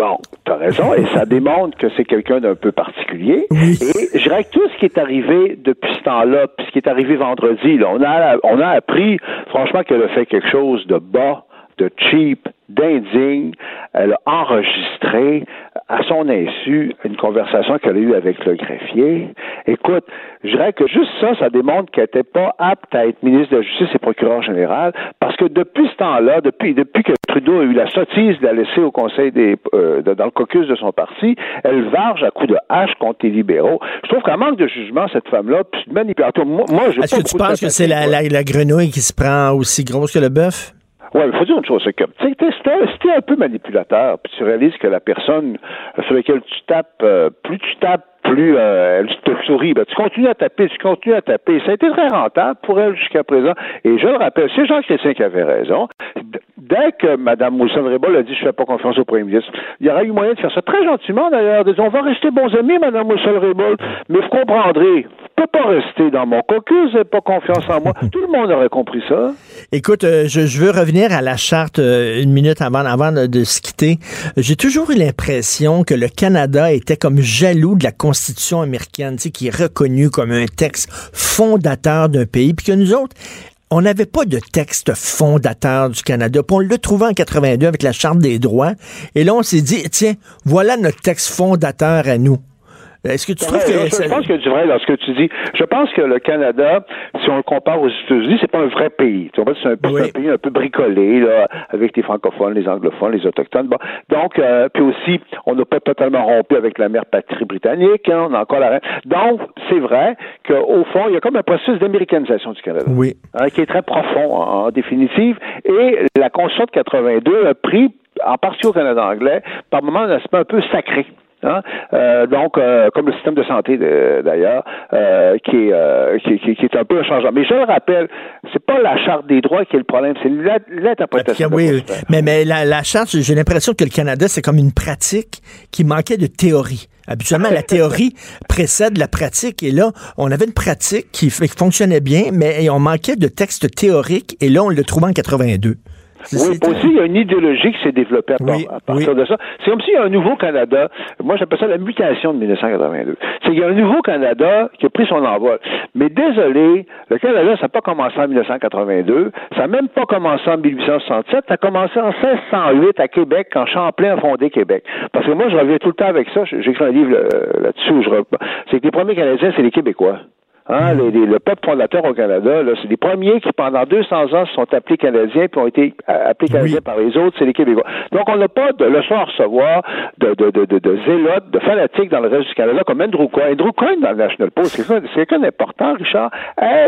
Bon, 0.00 0.16
tu 0.46 0.50
as 0.50 0.56
raison, 0.56 0.94
et 0.94 1.04
ça 1.12 1.26
démontre 1.26 1.76
que 1.76 1.88
c'est 1.94 2.06
quelqu'un 2.06 2.40
d'un 2.40 2.54
peu 2.54 2.72
particulier. 2.72 3.44
Et 3.50 3.74
je 4.18 4.22
dirais 4.22 4.44
que 4.44 4.50
tout 4.50 4.66
ce 4.72 4.78
qui 4.78 4.86
est 4.86 4.96
arrivé 4.96 5.58
depuis 5.62 5.92
ce 5.94 6.02
temps-là, 6.04 6.46
puis 6.56 6.64
ce 6.66 6.72
qui 6.72 6.78
est 6.78 6.88
arrivé 6.88 7.16
vendredi, 7.16 7.76
là, 7.76 7.88
on, 7.92 8.02
a, 8.02 8.36
on 8.44 8.60
a 8.60 8.68
appris, 8.68 9.18
franchement, 9.48 9.82
qu'elle 9.82 10.02
a 10.02 10.08
fait 10.08 10.24
quelque 10.24 10.48
chose 10.48 10.86
de 10.86 10.96
bas, 10.96 11.44
de 11.80 11.90
cheap, 12.10 12.48
d'indigne. 12.68 13.52
Elle 13.92 14.12
a 14.12 14.20
enregistré 14.26 15.44
à 15.88 16.02
son 16.04 16.28
insu 16.28 16.94
une 17.04 17.16
conversation 17.16 17.78
qu'elle 17.78 17.96
a 17.96 18.00
eue 18.00 18.14
avec 18.14 18.44
le 18.44 18.54
greffier. 18.54 19.28
Écoute, 19.66 20.04
je 20.44 20.50
dirais 20.50 20.72
que 20.72 20.86
juste 20.86 21.10
ça, 21.20 21.34
ça 21.38 21.50
démontre 21.50 21.90
qu'elle 21.90 22.04
n'était 22.04 22.22
pas 22.22 22.54
apte 22.58 22.94
à 22.94 23.06
être 23.06 23.22
ministre 23.22 23.52
de 23.52 23.56
la 23.58 23.62
Justice 23.62 23.88
et 23.94 23.98
procureur 23.98 24.42
général, 24.42 24.92
parce 25.18 25.36
que 25.36 25.46
depuis 25.46 25.88
ce 25.88 25.96
temps-là, 25.96 26.40
depuis, 26.40 26.74
depuis 26.74 27.02
que 27.02 27.12
Trudeau 27.26 27.60
a 27.60 27.64
eu 27.64 27.72
la 27.72 27.90
sottise 27.90 28.38
de 28.38 28.44
la 28.44 28.52
laisser 28.52 28.80
au 28.80 28.92
Conseil 28.92 29.32
des, 29.32 29.56
euh, 29.74 30.02
dans 30.02 30.26
le 30.26 30.30
caucus 30.30 30.68
de 30.68 30.76
son 30.76 30.92
parti, 30.92 31.34
elle 31.64 31.88
varge 31.90 32.22
à 32.22 32.30
coups 32.30 32.50
de 32.50 32.56
hache 32.68 32.94
contre 33.00 33.18
les 33.24 33.30
libéraux. 33.30 33.80
Je 34.04 34.08
trouve 34.08 34.22
qu'elle 34.22 34.36
manque 34.36 34.56
de 34.56 34.68
jugement, 34.68 35.06
cette 35.12 35.28
femme-là, 35.28 35.64
puis 35.64 35.82
de 35.88 35.92
manipulation. 35.92 36.44
Moi, 36.44 36.64
Est-ce 37.02 37.16
que 37.16 37.22
tu 37.22 37.36
penses 37.36 37.60
que 37.60 37.68
c'est 37.68 37.88
la, 37.88 38.06
la 38.06 38.44
grenouille 38.44 38.90
qui 38.90 39.00
se 39.00 39.12
prend 39.12 39.50
aussi 39.52 39.84
grosse 39.84 40.12
que 40.12 40.18
le 40.18 40.28
bœuf? 40.28 40.72
Oui, 41.14 41.22
il 41.26 41.36
faut 41.36 41.44
dire 41.44 41.58
une 41.58 41.64
chose, 41.64 41.82
c'est 41.84 41.92
que 41.92 42.04
c'était 42.20 43.12
un 43.16 43.20
peu 43.20 43.36
manipulateur, 43.36 44.18
puis 44.18 44.32
tu 44.36 44.44
réalises 44.44 44.76
que 44.78 44.86
la 44.86 45.00
personne 45.00 45.58
sur 46.06 46.14
laquelle 46.14 46.40
tu 46.42 46.62
tapes, 46.66 47.02
euh, 47.02 47.30
plus 47.42 47.58
tu 47.58 47.76
tapes, 47.76 48.04
plus 48.22 48.56
euh, 48.56 49.00
elle 49.00 49.08
te 49.08 49.42
sourit. 49.44 49.74
Ben, 49.74 49.84
tu 49.86 49.94
continues 49.94 50.28
à 50.28 50.34
taper, 50.34 50.68
tu 50.68 50.78
continues 50.78 51.14
à 51.14 51.22
taper. 51.22 51.60
Ça 51.64 51.72
a 51.72 51.74
été 51.74 51.88
très 51.90 52.08
rentable 52.08 52.58
pour 52.62 52.80
elle 52.80 52.94
jusqu'à 52.96 53.24
présent. 53.24 53.52
Et 53.84 53.98
je 53.98 54.06
le 54.06 54.16
rappelle, 54.16 54.50
c'est 54.54 54.66
Jean 54.66 54.82
Chrétien 54.82 55.14
qui 55.14 55.22
avait 55.22 55.42
raison. 55.42 55.88
Dès 56.58 56.92
que 56.98 57.16
Mme 57.16 57.60
Wilson 57.60 57.84
Raybould 57.84 58.14
a 58.14 58.22
dit 58.22 58.34
je 58.34 58.44
fais 58.44 58.52
pas 58.52 58.64
confiance 58.64 58.98
au 58.98 59.04
premier 59.04 59.24
ministre, 59.24 59.50
il 59.80 59.86
y 59.86 59.90
aurait 59.90 60.04
eu 60.04 60.12
moyen 60.12 60.34
de 60.34 60.38
faire 60.38 60.52
ça 60.52 60.62
très 60.62 60.84
gentiment 60.84 61.30
d'ailleurs. 61.30 61.64
Disons, 61.64 61.86
on 61.86 61.88
va 61.88 62.02
rester 62.02 62.30
bons 62.30 62.54
amis, 62.54 62.78
Mme 62.78 63.08
Wilson 63.08 63.40
Raybould, 63.40 63.78
mais 64.08 64.18
vous 64.20 64.28
comprendrez, 64.28 65.02
je 65.02 65.42
peux 65.42 65.46
pas 65.46 65.66
rester 65.66 66.10
dans 66.10 66.26
mon 66.26 66.42
caucus, 66.42 66.94
n'ai 66.94 67.04
pas 67.04 67.20
confiance 67.20 67.68
en 67.68 67.80
moi. 67.80 67.92
Tout 68.12 68.20
le 68.20 68.28
monde 68.28 68.50
aurait 68.50 68.68
compris 68.68 69.02
ça. 69.08 69.30
Écoute, 69.72 70.02
euh, 70.02 70.26
je, 70.26 70.40
veux 70.58 70.72
revenir 70.72 71.12
à 71.12 71.22
la 71.22 71.36
charte 71.36 71.78
euh, 71.78 72.20
une 72.20 72.32
minute 72.32 72.60
avant, 72.60 73.12
de, 73.12 73.44
se 73.44 73.60
quitter. 73.60 74.00
J'ai 74.36 74.56
toujours 74.56 74.90
eu 74.90 74.96
l'impression 74.96 75.84
que 75.84 75.94
le 75.94 76.08
Canada 76.08 76.72
était 76.72 76.96
comme 76.96 77.20
jaloux 77.20 77.76
de 77.76 77.84
la 77.84 77.92
Constitution 77.92 78.62
américaine, 78.62 79.16
qui 79.16 79.46
est 79.46 79.56
reconnue 79.56 80.10
comme 80.10 80.32
un 80.32 80.46
texte 80.46 80.88
fondateur 81.12 82.08
d'un 82.08 82.26
pays, 82.26 82.52
puis 82.52 82.66
que 82.66 82.72
nous 82.72 82.92
autres, 82.92 83.14
on 83.70 83.82
n'avait 83.82 84.06
pas 84.06 84.24
de 84.24 84.40
texte 84.40 84.92
fondateur 84.94 85.88
du 85.88 86.02
Canada. 86.02 86.42
Puis 86.42 86.56
on 86.56 86.58
l'a 86.58 86.76
trouvé 86.76 87.06
en 87.06 87.12
82 87.12 87.64
avec 87.68 87.84
la 87.84 87.92
Charte 87.92 88.18
des 88.18 88.40
droits. 88.40 88.72
Et 89.14 89.22
là, 89.22 89.34
on 89.36 89.44
s'est 89.44 89.62
dit, 89.62 89.84
tiens, 89.88 90.14
voilà 90.44 90.76
notre 90.78 91.00
texte 91.00 91.28
fondateur 91.28 92.08
à 92.08 92.18
nous. 92.18 92.38
Est-ce 93.04 93.26
que 93.26 93.32
tu 93.32 93.46
trouves 93.46 93.64
que... 93.64 93.72
Je, 93.72 94.08
pense 94.08 94.26
que 94.26 94.34
tu 94.34 94.48
vrai 94.50 94.66
dans 94.66 94.78
ce 94.78 94.86
que 94.86 94.92
tu 94.92 95.12
dis. 95.14 95.28
Je 95.54 95.64
pense 95.64 95.90
que 95.92 96.02
le 96.02 96.18
Canada, 96.18 96.84
si 97.22 97.30
on 97.30 97.36
le 97.36 97.42
compare 97.42 97.80
aux 97.80 97.88
États-Unis, 97.88 98.38
c'est 98.40 98.50
pas 98.50 98.58
un 98.58 98.66
vrai 98.66 98.90
pays. 98.90 99.30
C'est 99.34 99.40
un, 99.66 99.76
pays 99.76 100.28
un 100.28 100.38
peu 100.38 100.50
bricolé, 100.50 101.20
là, 101.20 101.48
avec 101.70 101.96
les 101.96 102.02
francophones, 102.02 102.54
les 102.54 102.68
anglophones, 102.68 103.12
les 103.12 103.26
autochtones. 103.26 103.68
Bon. 103.68 103.78
Donc, 104.10 104.38
euh, 104.38 104.68
puis 104.72 104.82
aussi, 104.82 105.20
on 105.46 105.54
n'a 105.54 105.64
pas 105.64 105.80
totalement 105.80 106.24
rompu 106.24 106.56
avec 106.56 106.78
la 106.78 106.88
mère 106.88 107.06
patrie 107.06 107.44
britannique. 107.44 108.08
Hein, 108.08 108.28
on 108.30 108.34
a 108.34 108.40
encore 108.40 108.60
la 108.60 108.80
Donc, 109.06 109.40
c'est 109.68 109.80
vrai 109.80 110.16
qu'au 110.46 110.84
fond, 110.92 111.04
il 111.08 111.14
y 111.14 111.16
a 111.16 111.20
comme 111.20 111.36
un 111.36 111.42
processus 111.42 111.78
d'américanisation 111.78 112.52
du 112.52 112.60
Canada. 112.60 112.84
Oui. 112.88 113.14
Hein, 113.34 113.48
qui 113.48 113.62
est 113.62 113.66
très 113.66 113.82
profond, 113.82 114.34
en, 114.34 114.70
définitive. 114.70 115.38
Et 115.64 116.04
la 116.18 116.28
Constitution 116.28 116.66
de 116.66 116.70
82 116.70 117.46
a 117.46 117.54
pris 117.54 117.94
en 118.24 118.36
partie 118.36 118.66
au 118.66 118.72
Canada 118.72 119.06
anglais, 119.06 119.42
par 119.70 119.82
moments 119.82 120.00
un 120.00 120.10
aspect 120.10 120.38
un 120.38 120.44
peu 120.44 120.60
sacré. 120.72 121.06
Hein? 121.42 121.62
Euh, 121.92 122.26
donc, 122.26 122.58
euh, 122.58 122.90
comme 122.94 123.06
le 123.06 123.12
système 123.14 123.34
de 123.34 123.42
santé 123.44 123.78
d'ailleurs, 123.78 124.64
euh, 124.92 125.38
qui, 125.44 125.56
est, 125.56 126.38
qui, 126.44 126.54
qui, 126.54 126.64
est 126.64 126.76
un 126.76 126.84
peu 126.84 126.98
un 126.98 127.04
changement. 127.04 127.30
Mais 127.32 127.44
je 127.44 127.54
le 127.54 127.64
rappelle, 127.64 128.08
c'est 128.52 128.64
pas 128.64 128.80
la 128.80 128.96
charte 129.04 129.26
des 129.26 129.40
droits 129.40 129.64
qui 129.64 129.76
est 129.76 129.78
le 129.78 129.84
problème, 129.84 130.14
c'est 130.22 130.28
l'interprétation. 130.28 131.48
Oui, 131.52 131.82
mais, 132.08 132.22
mais 132.22 132.44
la, 132.44 132.64
la 132.64 132.82
charte, 132.82 133.08
j'ai 133.10 133.34
l'impression 133.34 133.72
que 133.72 133.84
le 133.84 133.90
Canada, 133.90 134.26
c'est 134.28 134.42
comme 134.42 134.58
une 134.58 134.72
pratique 134.72 135.40
qui 135.72 135.84
manquait 135.84 136.18
de 136.18 136.26
théorie. 136.26 136.88
Habituellement, 137.08 137.50
la 137.50 137.62
théorie 137.62 138.14
précède 138.48 138.98
la 138.98 139.08
pratique. 139.08 139.62
Et 139.62 139.72
là, 139.72 139.90
on 140.16 140.30
avait 140.30 140.44
une 140.44 140.52
pratique 140.52 141.10
qui, 141.10 141.28
qui 141.28 141.48
fonctionnait 141.48 142.00
bien, 142.00 142.24
mais 142.32 142.68
on 142.70 142.78
manquait 142.78 143.16
de 143.16 143.28
texte 143.28 143.74
théorique. 143.74 144.36
Et 144.40 144.48
là, 144.48 144.62
on 144.62 144.68
le 144.68 144.84
trouve 144.84 145.04
en 145.04 145.12
82. 145.12 145.76
Oui, 146.32 146.58
aussi, 146.68 146.86
il 146.86 146.96
y 146.96 147.00
a 147.00 147.04
une 147.04 147.16
idéologie 147.16 147.72
qui 147.72 147.82
s'est 147.82 147.92
développée 147.92 148.34
à, 148.34 148.80
partir 148.80 149.14
de 149.14 149.24
ça. 149.24 149.36
C'est 149.64 149.70
comme 149.70 149.80
s'il 149.80 149.94
y 149.94 149.96
a 149.96 150.04
un 150.04 150.08
nouveau 150.08 150.36
Canada. 150.36 150.88
Moi, 151.22 151.36
j'appelle 151.36 151.58
ça 151.58 151.66
la 151.66 151.78
mutation 151.78 152.32
de 152.32 152.38
1982. 152.38 153.16
C'est 153.42 153.50
qu'il 153.50 153.58
y 153.58 153.62
a 153.62 153.68
un 153.68 153.74
nouveau 153.74 154.00
Canada 154.02 154.70
qui 154.78 154.86
a 154.86 154.90
pris 154.90 155.06
son 155.06 155.24
envol. 155.24 155.58
Mais 155.94 156.08
désolé, 156.08 156.86
le 157.08 157.18
Canada, 157.18 157.56
ça 157.56 157.62
n'a 157.62 157.68
pas 157.68 157.80
commencé 157.80 158.18
en 158.18 158.28
1982. 158.28 159.32
Ça 159.54 159.60
n'a 159.62 159.66
même 159.68 159.88
pas 159.88 160.06
commencé 160.06 160.48
en 160.48 160.58
1867. 160.58 161.44
Ça 161.48 161.54
a 161.54 161.56
commencé 161.56 161.98
en 161.98 162.12
1608 162.12 163.00
à 163.00 163.08
Québec, 163.08 163.48
quand 163.52 163.66
Champlain 163.66 164.16
a 164.16 164.20
fondé 164.20 164.50
Québec. 164.50 164.84
Parce 165.12 165.26
que 165.26 165.32
moi, 165.32 165.48
je 165.48 165.56
reviens 165.56 165.78
tout 165.78 165.88
le 165.88 165.94
temps 165.94 166.06
avec 166.06 166.28
ça. 166.34 166.44
J'écris 166.44 166.84
un 166.84 166.90
livre 166.90 167.14
euh, 167.14 167.62
là-dessus 167.62 167.92
où 167.92 168.02
je 168.02 168.10
C'est 168.70 168.80
que 168.80 168.84
les 168.84 168.90
premiers 168.90 169.14
Canadiens, 169.14 169.52
c'est 169.56 169.62
les 169.62 169.70
Québécois. 169.70 170.20
Hein, 170.70 170.94
le 170.94 171.38
peuple 171.38 171.64
fondateur 171.64 172.04
au 172.04 172.14
Canada, 172.14 172.62
c'est 172.80 172.88
les 172.88 172.96
premiers 172.96 173.40
qui, 173.40 173.50
pendant 173.52 173.84
200 173.84 174.32
ans, 174.34 174.46
se 174.46 174.52
sont 174.54 174.72
appelés 174.72 174.96
Canadiens 174.96 175.48
puis 175.48 175.60
ont 175.60 175.66
été 175.66 175.94
euh, 176.08 176.30
appelés 176.30 176.48
Canadiens 176.48 176.80
par 176.80 176.96
les 176.96 177.16
autres, 177.16 177.36
c'est 177.38 177.44
les 177.44 177.52
Québécois. 177.52 177.84
Donc, 178.12 178.22
on 178.28 178.36
n'a 178.36 178.48
pas 178.48 178.72
de 178.72 178.84
leçon 178.84 179.14
à 179.14 179.24
recevoir 179.24 179.82
de, 180.18 180.34
de, 180.34 180.50
de, 180.50 180.78
de, 180.78 180.98
zélotes, 181.06 181.50
de 181.50 181.58
fanatiques 181.58 182.10
dans 182.10 182.20
le 182.20 182.28
reste 182.28 182.48
du 182.48 182.54
Canada, 182.54 182.82
comme 182.86 183.00
Andrew 183.00 183.28
Coyne. 183.28 183.52
Andrew 183.52 183.72
Coyne 183.72 184.00
dans 184.00 184.10
le 184.10 184.16
National 184.16 184.50
Post, 184.52 184.76
c'est 184.76 185.14
quelqu'un 185.14 185.40
d'important, 185.40 185.94
Richard. 185.94 186.30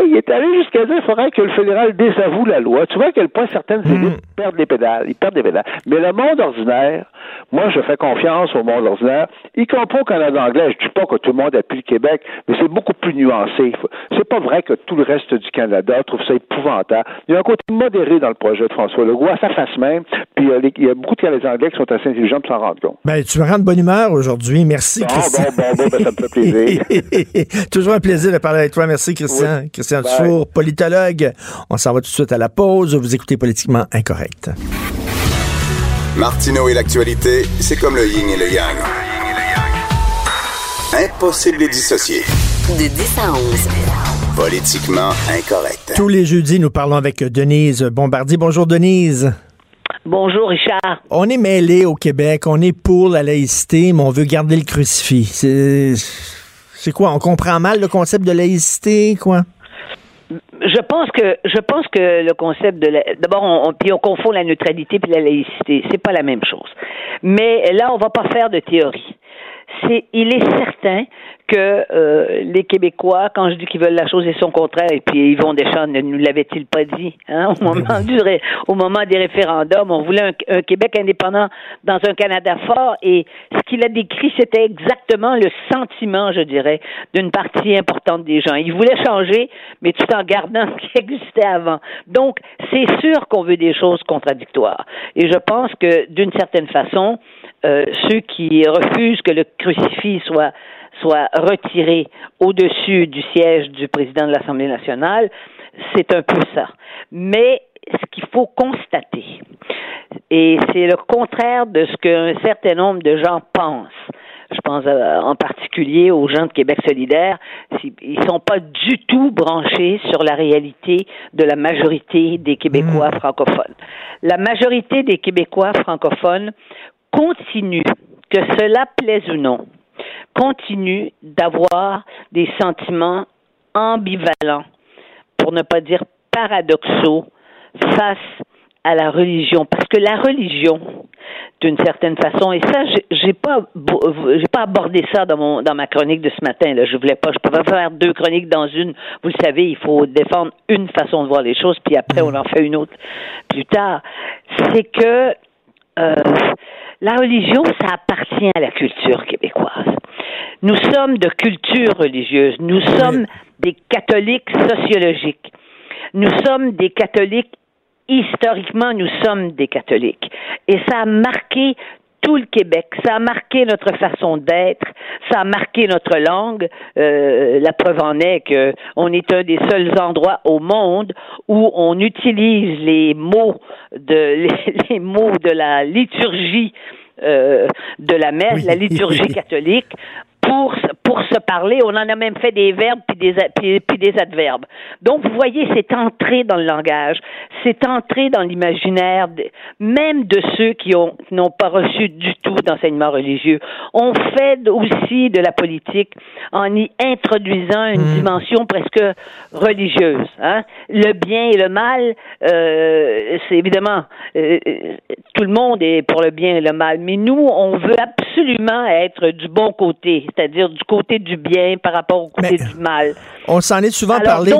il 0.05 0.15
est 0.15 0.29
allé 0.29 0.47
jusqu'à 0.61 0.85
dire 0.85 0.95
qu'il 0.95 1.03
faudrait 1.03 1.31
que 1.31 1.41
le 1.41 1.49
fédéral 1.49 1.93
désavoue 1.95 2.45
la 2.45 2.59
loi. 2.61 2.85
Tu 2.87 2.97
vois 2.97 3.07
à 3.07 3.11
quel 3.11 3.29
point 3.29 3.47
certaines 3.47 3.81
hmm. 3.81 3.95
élites 3.95 4.21
perdent 4.35 4.57
les 4.57 4.65
pédales. 4.65 5.05
Ils 5.09 5.15
perdent 5.15 5.35
les 5.35 5.43
pédales. 5.43 5.65
Mais 5.85 5.99
le 5.99 6.13
monde 6.13 6.39
ordinaire, 6.39 7.05
moi, 7.51 7.69
je 7.69 7.81
fais 7.81 7.97
confiance 7.97 8.55
au 8.55 8.63
monde 8.63 8.85
ordinaire, 8.85 9.27
y 9.55 9.67
compris 9.67 9.99
au 9.99 10.05
Canada 10.05 10.45
anglais. 10.45 10.71
Je 10.71 10.87
dis 10.87 10.93
pas 10.93 11.05
que 11.05 11.17
tout 11.17 11.31
le 11.31 11.43
monde 11.43 11.55
appuie 11.55 11.77
le 11.77 11.83
Québec, 11.83 12.21
mais 12.47 12.55
c'est 12.59 12.67
beaucoup 12.67 12.93
plus 12.93 13.13
nuancé. 13.13 13.72
C'est 14.11 14.27
pas 14.27 14.39
vrai 14.39 14.63
que 14.63 14.73
tout 14.73 14.95
le 14.95 15.03
reste 15.03 15.33
du 15.33 15.49
Canada 15.51 16.01
trouve 16.05 16.21
ça 16.27 16.33
épouvantable. 16.33 17.03
Il 17.27 17.33
y 17.33 17.35
a 17.35 17.39
un 17.39 17.43
côté 17.43 17.63
modéré 17.69 18.19
dans 18.19 18.29
le 18.29 18.33
projet 18.35 18.67
de 18.67 18.73
François 18.73 19.05
Legault, 19.05 19.27
à 19.27 19.37
sa 19.37 19.49
face 19.49 19.77
même, 19.77 20.03
puis 20.35 20.49
euh, 20.49 20.61
il 20.77 20.85
y 20.85 20.89
a 20.89 20.93
beaucoup 20.93 21.15
de 21.15 21.21
Canadiens 21.21 21.53
anglais 21.53 21.71
qui 21.71 21.77
sont 21.77 21.91
assez 21.91 22.09
intelligents 22.09 22.41
pour 22.41 22.49
s'en 22.55 22.59
rendre 22.59 22.79
compte. 22.81 22.97
Ben, 23.05 23.23
tu 23.23 23.39
me 23.39 23.45
rends 23.45 23.59
de 23.59 23.63
bonne 23.63 23.79
humeur 23.79 24.11
aujourd'hui. 24.11 24.65
Merci, 24.65 25.01
bon, 25.01 25.07
Christian. 25.07 25.43
Bon, 25.55 25.63
bon, 25.63 25.83
bon, 25.83 25.89
ben, 25.91 26.03
ça 26.03 26.11
me 26.11 26.15
fait 26.15 26.31
plaisir. 26.31 27.65
Toujours 27.71 27.93
un 27.93 27.99
plaisir 27.99 28.31
de 28.31 28.37
parler 28.37 28.59
avec 28.59 28.71
toi. 28.71 28.87
Merci, 28.87 29.13
Christian. 29.13 29.65
Christian 29.71 30.01
Dufour, 30.01 30.47
politologue. 30.47 31.31
On 31.69 31.77
s'en 31.77 31.93
va 31.93 31.99
tout 31.99 32.03
de 32.03 32.07
suite 32.07 32.31
à 32.31 32.37
la 32.37 32.49
pause. 32.49 32.95
Vous 32.95 33.15
écoutez 33.15 33.37
Politiquement 33.37 33.83
Incorrect. 33.91 34.51
Martineau 36.17 36.69
et 36.69 36.75
l'actualité, 36.75 37.43
c'est 37.59 37.79
comme 37.79 37.95
le 37.95 38.05
yin 38.05 38.29
et 38.29 38.37
le 38.37 38.53
yang. 38.53 38.77
Impossible 40.93 41.57
de 41.57 41.67
dissocier. 41.67 42.21
De 42.69 42.87
10 42.87 43.19
à 43.19 43.31
11. 43.33 43.67
Politiquement 44.37 45.09
incorrect. 45.29 45.93
Tous 45.97 46.07
les 46.07 46.23
jeudis, 46.23 46.61
nous 46.61 46.69
parlons 46.69 46.95
avec 46.95 47.21
Denise 47.21 47.83
Bombardier. 47.83 48.37
Bonjour, 48.37 48.65
Denise. 48.65 49.33
Bonjour, 50.05 50.47
Richard. 50.47 51.01
On 51.09 51.29
est 51.29 51.37
mêlé 51.37 51.85
au 51.85 51.93
Québec, 51.95 52.47
on 52.47 52.61
est 52.61 52.71
pour 52.71 53.09
la 53.09 53.21
laïcité, 53.21 53.91
mais 53.91 54.01
on 54.01 54.11
veut 54.11 54.23
garder 54.23 54.55
le 54.55 54.63
crucifix. 54.63 55.45
C'est 56.73 56.91
quoi? 56.93 57.11
On 57.11 57.19
comprend 57.19 57.59
mal 57.59 57.81
le 57.81 57.89
concept 57.89 58.25
de 58.25 58.31
laïcité, 58.31 59.17
quoi? 59.21 59.41
je 60.65 60.81
pense 60.81 61.09
que 61.11 61.37
je 61.45 61.59
pense 61.59 61.85
que 61.87 62.23
le 62.23 62.33
concept 62.33 62.79
de 62.79 62.89
d'abord 63.19 63.43
on, 63.43 63.69
on, 63.69 63.73
puis 63.73 63.91
on 63.91 63.97
confond 63.97 64.31
la 64.31 64.43
neutralité 64.43 64.99
puis 64.99 65.11
la 65.11 65.21
laïcité, 65.21 65.83
c'est 65.91 66.01
pas 66.01 66.11
la 66.11 66.23
même 66.23 66.41
chose. 66.49 66.69
Mais 67.21 67.71
là 67.73 67.91
on 67.93 67.97
va 67.97 68.09
pas 68.09 68.23
faire 68.29 68.49
de 68.49 68.59
théorie. 68.59 69.15
C'est 69.81 70.05
il 70.13 70.33
est 70.33 70.49
certain 70.57 71.05
que 71.47 71.85
euh, 71.91 72.41
les 72.43 72.63
Québécois, 72.63 73.29
quand 73.33 73.49
je 73.49 73.55
dis 73.55 73.65
qu'ils 73.65 73.81
veulent 73.81 73.95
la 73.95 74.07
chose 74.07 74.25
et 74.25 74.35
son 74.39 74.51
contraire, 74.51 74.87
et 74.91 75.01
puis 75.01 75.31
Yvon 75.33 75.53
Deschamps 75.53 75.87
ne 75.87 76.01
nous 76.01 76.17
l'avait-il 76.17 76.65
pas 76.65 76.85
dit, 76.85 77.15
hein, 77.27 77.53
au 77.53 77.63
moment 77.63 77.99
du 78.05 78.17
au 78.67 78.75
moment 78.75 79.03
des 79.09 79.17
référendums, 79.17 79.91
on 79.91 80.03
voulait 80.03 80.33
un, 80.49 80.61
Québec 80.61 80.97
indépendant 80.97 81.49
dans 81.83 81.99
un 82.07 82.13
Canada 82.13 82.55
fort, 82.65 82.95
et 83.01 83.25
ce 83.51 83.59
qu'il 83.67 83.83
a 83.83 83.89
décrit, 83.89 84.33
c'était 84.39 84.63
exactement 84.63 85.35
le 85.35 85.49
sentiment, 85.71 86.31
je 86.31 86.41
dirais, 86.41 86.79
d'une 87.13 87.31
partie 87.31 87.77
importante 87.77 88.23
des 88.23 88.41
gens. 88.41 88.55
Ils 88.55 88.73
voulaient 88.73 89.03
changer, 89.05 89.49
mais 89.81 89.91
tout 89.93 90.15
en 90.15 90.23
gardant 90.23 90.65
ce 90.81 90.87
qui 90.87 90.97
existait 90.97 91.45
avant. 91.45 91.79
Donc, 92.07 92.37
c'est 92.71 92.85
sûr 93.01 93.27
qu'on 93.29 93.43
veut 93.43 93.57
des 93.57 93.73
choses 93.73 94.01
contradictoires. 94.07 94.85
Et 95.15 95.27
je 95.27 95.37
pense 95.37 95.71
que, 95.79 96.09
d'une 96.09 96.31
certaine 96.31 96.67
façon, 96.67 97.19
euh, 97.65 97.85
ceux 98.09 98.19
qui 98.19 98.63
refusent 98.67 99.21
que 99.21 99.31
le 99.31 99.45
crucifix 99.57 100.21
soit 100.25 100.53
soit 101.01 101.27
retiré 101.35 102.07
au-dessus 102.39 103.07
du 103.07 103.21
siège 103.35 103.69
du 103.71 103.87
président 103.87 104.27
de 104.27 104.31
l'Assemblée 104.31 104.67
nationale, 104.67 105.29
c'est 105.95 106.13
un 106.13 106.21
peu 106.21 106.39
ça. 106.53 106.67
Mais 107.11 107.61
ce 107.91 108.05
qu'il 108.11 108.25
faut 108.31 108.47
constater, 108.47 109.41
et 110.29 110.57
c'est 110.71 110.87
le 110.87 110.97
contraire 111.07 111.65
de 111.65 111.85
ce 111.85 111.95
qu'un 111.97 112.39
certain 112.43 112.75
nombre 112.75 113.01
de 113.01 113.17
gens 113.17 113.41
pensent, 113.53 113.89
je 114.51 114.59
pense 114.63 114.83
euh, 114.85 115.19
en 115.19 115.35
particulier 115.35 116.11
aux 116.11 116.27
gens 116.27 116.45
de 116.45 116.53
Québec 116.53 116.77
solidaire, 116.87 117.37
ils 118.01 118.23
sont 118.27 118.39
pas 118.39 118.59
du 118.59 118.99
tout 119.07 119.31
branchés 119.31 119.99
sur 120.11 120.23
la 120.23 120.35
réalité 120.35 121.07
de 121.33 121.43
la 121.43 121.55
majorité 121.55 122.37
des 122.37 122.57
Québécois 122.57 123.09
mmh. 123.09 123.19
francophones. 123.19 123.75
La 124.21 124.37
majorité 124.37 125.03
des 125.03 125.17
Québécois 125.17 125.73
francophones 125.73 126.51
continuent, 127.13 127.83
que 128.29 128.39
cela 128.57 128.85
plaise 128.97 129.29
ou 129.29 129.37
non, 129.37 129.67
continue 130.33 131.11
d'avoir 131.21 132.03
des 132.31 132.49
sentiments 132.59 133.25
ambivalents, 133.75 134.65
pour 135.37 135.51
ne 135.51 135.61
pas 135.61 135.81
dire 135.81 136.03
paradoxaux, 136.31 137.25
face 137.95 138.17
à 138.83 138.95
la 138.95 139.11
religion. 139.11 139.65
Parce 139.65 139.85
que 139.87 139.99
la 139.99 140.17
religion, 140.17 140.79
d'une 141.61 141.77
certaine 141.77 142.15
façon, 142.17 142.51
et 142.51 142.59
ça, 142.61 142.83
j'ai 143.11 143.33
pas, 143.33 143.61
pas 144.51 144.61
abordé 144.61 145.05
ça 145.13 145.25
dans 145.25 145.75
ma 145.75 145.87
chronique 145.87 146.21
de 146.21 146.29
ce 146.29 146.43
matin. 146.43 146.73
Là, 146.73 146.85
je 146.85 146.97
voulais 146.97 147.15
pas, 147.15 147.31
je 147.31 147.39
pouvais 147.39 147.63
faire 147.63 147.91
deux 147.91 148.13
chroniques 148.13 148.49
dans 148.49 148.67
une. 148.67 148.93
Vous 149.23 149.29
le 149.29 149.35
savez, 149.41 149.69
il 149.69 149.77
faut 149.77 150.05
défendre 150.05 150.51
une 150.67 150.89
façon 150.89 151.23
de 151.23 151.29
voir 151.29 151.41
les 151.41 151.55
choses, 151.55 151.77
puis 151.85 151.95
après 151.95 152.21
on 152.21 152.33
en 152.35 152.43
fait 152.43 152.63
une 152.63 152.75
autre 152.75 152.93
plus 153.47 153.65
tard. 153.65 154.01
C'est 154.73 154.83
que 154.83 155.33
euh, 155.99 156.15
la 157.01 157.15
religion, 157.15 157.63
ça 157.81 157.95
appartient 157.95 158.51
à 158.55 158.59
la 158.59 158.71
culture 158.71 159.25
québécoise. 159.25 159.95
Nous 160.61 160.75
sommes 160.93 161.17
de 161.17 161.29
culture 161.29 161.97
religieuse. 161.97 162.55
Nous 162.59 162.81
sommes 162.81 163.25
des 163.59 163.75
catholiques 163.89 164.49
sociologiques. 164.51 165.51
Nous 166.13 166.29
sommes 166.45 166.71
des 166.71 166.89
catholiques 166.89 167.53
historiquement, 168.07 168.93
nous 168.93 169.09
sommes 169.23 169.51
des 169.53 169.67
catholiques. 169.67 170.29
Et 170.67 170.79
ça 170.87 171.01
a 171.01 171.05
marqué 171.05 171.75
tout 172.23 172.37
le 172.37 172.45
Québec. 172.45 172.87
Ça 173.05 173.15
a 173.15 173.19
marqué 173.19 173.65
notre 173.65 173.95
façon 173.97 174.37
d'être, 174.37 174.87
ça 175.29 175.41
a 175.41 175.43
marqué 175.43 175.87
notre 175.87 176.17
langue. 176.17 176.67
Euh, 176.97 177.59
la 177.59 177.73
preuve 177.73 178.01
en 178.01 178.19
est 178.19 178.41
que 178.41 178.73
on 178.95 179.13
est 179.13 179.31
un 179.31 179.43
des 179.43 179.59
seuls 179.69 179.91
endroits 179.99 180.39
au 180.45 180.59
monde 180.59 181.13
où 181.47 181.69
on 181.73 181.99
utilise 181.99 182.79
les 182.79 183.13
mots 183.13 183.59
de 183.91 184.47
les, 184.89 184.99
mots 184.99 185.31
de 185.31 185.51
la 185.51 185.83
liturgie 185.83 186.73
euh, 187.21 187.67
de 187.99 188.15
la 188.15 188.31
messe, 188.31 188.65
la 188.65 188.75
liturgie 188.75 189.27
catholique, 189.33 189.93
pour, 190.53 190.75
pour 191.03 191.21
se 191.23 191.39
parler. 191.39 191.79
On 191.83 191.89
en 191.89 192.07
a 192.09 192.15
même 192.15 192.35
fait 192.37 192.51
des 192.51 192.71
verbes 192.71 192.99
puis 193.07 193.17
des, 193.17 193.79
puis, 193.87 193.97
des 193.97 194.13
adverbes. 194.19 194.65
Donc, 195.01 195.25
vous 195.25 195.33
voyez, 195.35 195.67
c'est 195.73 195.93
entré 195.93 196.43
dans 196.43 196.57
le 196.57 196.65
langage, 196.65 197.17
c'est 197.63 197.85
entré 197.87 198.29
dans 198.29 198.41
l'imaginaire, 198.41 199.27
même 199.79 200.25
de 200.25 200.41
ceux 200.57 200.73
qui 200.73 200.95
ont 200.95 201.15
n'ont 201.31 201.49
pas 201.49 201.69
reçu 201.69 202.09
du 202.09 202.35
tout 202.43 202.55
d'enseignement 202.55 203.11
religieux. 203.11 203.59
On 203.93 204.13
fait 204.13 204.67
aussi 204.69 205.29
de 205.29 205.41
la 205.41 205.51
politique 205.51 206.13
en 206.51 206.75
y 206.75 206.91
introduisant 207.03 207.85
une 207.85 208.01
hmm. 208.01 208.15
dimension 208.15 208.65
presque 208.65 209.03
religieuse. 209.51 210.27
Hein? 210.39 210.63
Le 210.89 211.13
bien 211.13 211.49
et 211.49 211.57
le 211.57 211.69
mal, 211.69 212.13
euh, 212.43 213.37
c'est 213.47 213.55
évidemment 213.55 214.03
euh, 214.35 214.59
tout 215.33 215.43
le 215.43 215.49
monde 215.49 215.81
est 215.81 216.03
pour 216.03 216.21
le 216.21 216.29
bien 216.29 216.55
et 216.57 216.61
le 216.61 216.73
mal, 216.73 216.99
mais 216.99 217.17
nous, 217.17 217.47
on 217.51 217.77
veut 217.77 217.95
absolument 217.99 218.85
être 218.85 219.29
du 219.29 219.47
bon 219.47 219.73
côté 219.73 220.27
c'est-à-dire 220.43 220.69
du 220.69 220.83
côté 220.87 221.19
du 221.19 221.37
bien 221.37 221.75
par 221.81 221.93
rapport 221.93 222.23
au 222.23 222.29
côté 222.29 222.57
du 222.57 222.75
mal. 222.79 223.15
On 223.47 223.61
s'en 223.61 223.79
est 223.79 223.91
souvent 223.91 224.19
parlé, 224.19 224.53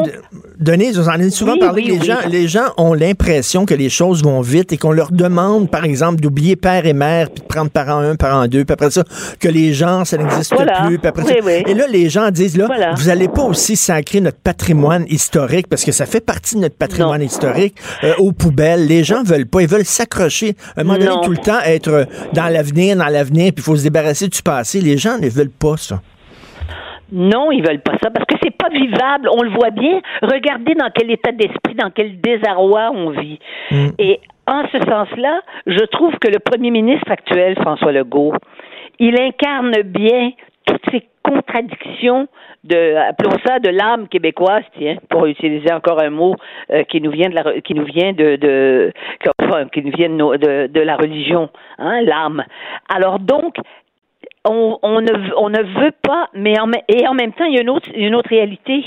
Denise, 0.60 0.98
on 1.00 1.04
s'en 1.04 1.20
est 1.20 1.30
souvent 1.30 1.58
parlé. 1.58 1.84
les, 1.84 2.02
gens, 2.02 2.18
les 2.30 2.48
gens 2.48 2.74
ont 2.78 2.94
l'impression 2.94 3.66
que 3.66 3.74
les 3.74 3.90
choses 3.90 4.24
vont 4.24 4.42
vite 4.42 4.72
et 4.72 4.78
qu'on 4.78 4.92
leur 4.92 5.12
demande, 5.12 5.70
par 5.70 5.84
exemple, 5.84 6.22
d'oublier 6.22 6.56
père 6.56 6.86
et 6.86 6.94
mère, 6.94 7.30
puis 7.30 7.42
de 7.42 7.48
prendre 7.48 7.70
parent 7.70 8.00
un, 8.00 8.16
parent 8.16 8.48
deux, 8.48 8.64
puis 8.64 8.74
après 8.74 8.92
ça, 8.92 9.04
que 9.40 9.48
les 9.48 9.74
gens, 9.74 10.06
ça 10.06 10.18
n'existe 10.18 10.56
plus. 10.56 11.00
Puis 11.00 11.08
après 11.08 11.24
ça, 11.24 11.34
et 11.50 11.74
là, 11.74 11.86
les 11.90 12.10
gens 12.10 12.30
disent, 12.32 12.58
là, 12.58 12.68
vous 12.96 13.10
allez 13.10 13.28
pas 13.28 13.44
aussi 13.44 13.76
sacrer 13.76 14.22
notre 14.22 14.38
patrimoine 14.38 15.06
historique, 15.10 15.68
parce 15.68 15.84
que 15.84 15.92
ça 15.92 16.06
fait 16.06 16.22
partie 16.22 16.56
de 16.56 16.62
notre 16.62 16.78
patrimoine 16.78 17.22
historique, 17.22 17.76
euh, 18.04 18.14
aux 18.20 18.32
poubelles. 18.32 18.86
Les 18.86 19.04
gens 19.04 19.24
veulent 19.24 19.48
pas, 19.48 19.62
ils 19.62 19.68
veulent 19.68 19.86
s'accrocher. 19.86 20.56
À 20.76 20.82
un 20.82 20.84
moment 20.84 21.00
donné, 21.00 21.12
tout 21.24 21.32
le 21.32 21.38
temps, 21.38 21.60
être 21.66 22.08
dans 22.34 22.48
l'avenir, 22.48 22.96
dans 22.96 23.08
l'avenir, 23.08 23.52
puis 23.54 23.62
il 23.62 23.64
faut 23.64 23.76
se 23.76 23.84
débarrasser 23.84 24.28
du 24.28 24.42
passé. 24.42 24.82
Les 24.82 24.98
gens 24.98 25.18
ne 25.18 25.30
veulent 25.30 25.50
pas 25.50 25.73
ça. 25.78 26.02
Non, 27.12 27.52
ils 27.52 27.66
veulent 27.66 27.82
pas 27.82 27.98
ça 28.02 28.10
parce 28.10 28.26
que 28.26 28.36
c'est 28.42 28.56
pas 28.56 28.70
vivable. 28.70 29.30
On 29.32 29.44
le 29.44 29.52
voit 29.52 29.70
bien. 29.70 30.02
Regardez 30.22 30.74
dans 30.74 30.90
quel 30.90 31.12
état 31.12 31.32
d'esprit, 31.32 31.76
dans 31.76 31.92
quel 31.92 32.20
désarroi 32.20 32.92
on 32.92 33.12
vit. 33.12 33.40
Mm. 33.70 33.90
Et 34.00 34.20
en 34.48 34.64
ce 34.72 34.80
sens-là, 34.80 35.42
je 35.68 35.86
trouve 35.86 36.18
que 36.20 36.28
le 36.28 36.40
premier 36.40 36.72
ministre 36.72 37.12
actuel, 37.12 37.56
François 37.62 37.92
Legault, 37.92 38.34
il 39.00 39.20
incarne 39.22 39.82
bien 39.84 40.32
toutes 40.66 40.82
ces 40.92 41.04
contradictions 41.24 42.28
de 42.64 42.96
appelons 42.96 43.38
ça 43.46 43.60
de 43.60 43.70
l'âme 43.70 44.08
québécoise 44.08 44.64
tiens 44.78 44.98
pour 45.10 45.26
utiliser 45.26 45.72
encore 45.74 46.02
un 46.02 46.10
mot 46.10 46.36
euh, 46.72 46.84
qui 46.84 47.02
nous 47.02 47.12
vient 47.12 47.30
de 47.30 47.36
la 47.36 47.62
qui 47.62 47.74
nous 47.74 47.86
vient 47.86 48.14
de, 48.14 48.36
de 48.36 48.94
qui 49.72 49.82
nous 49.82 49.92
vient 49.92 50.10
de, 50.10 50.68
de, 50.68 50.82
la 50.82 50.96
religion 50.96 51.50
hein 51.78 52.02
l'âme 52.02 52.44
alors 52.94 53.20
donc 53.20 53.56
on, 54.46 54.80
on, 54.82 55.02
ne, 55.02 55.34
on 55.38 55.50
ne 55.50 55.64
veut 55.82 55.94
pas, 56.02 56.30
mais 56.34 56.60
en, 56.60 56.70
et 56.88 57.08
en 57.08 57.14
même 57.14 57.34
temps, 57.34 57.46
il 57.46 57.56
y 57.56 57.58
a 57.58 57.62
une 57.62 57.70
autre, 57.70 57.90
une 57.96 58.16
autre 58.16 58.30
réalité. 58.30 58.84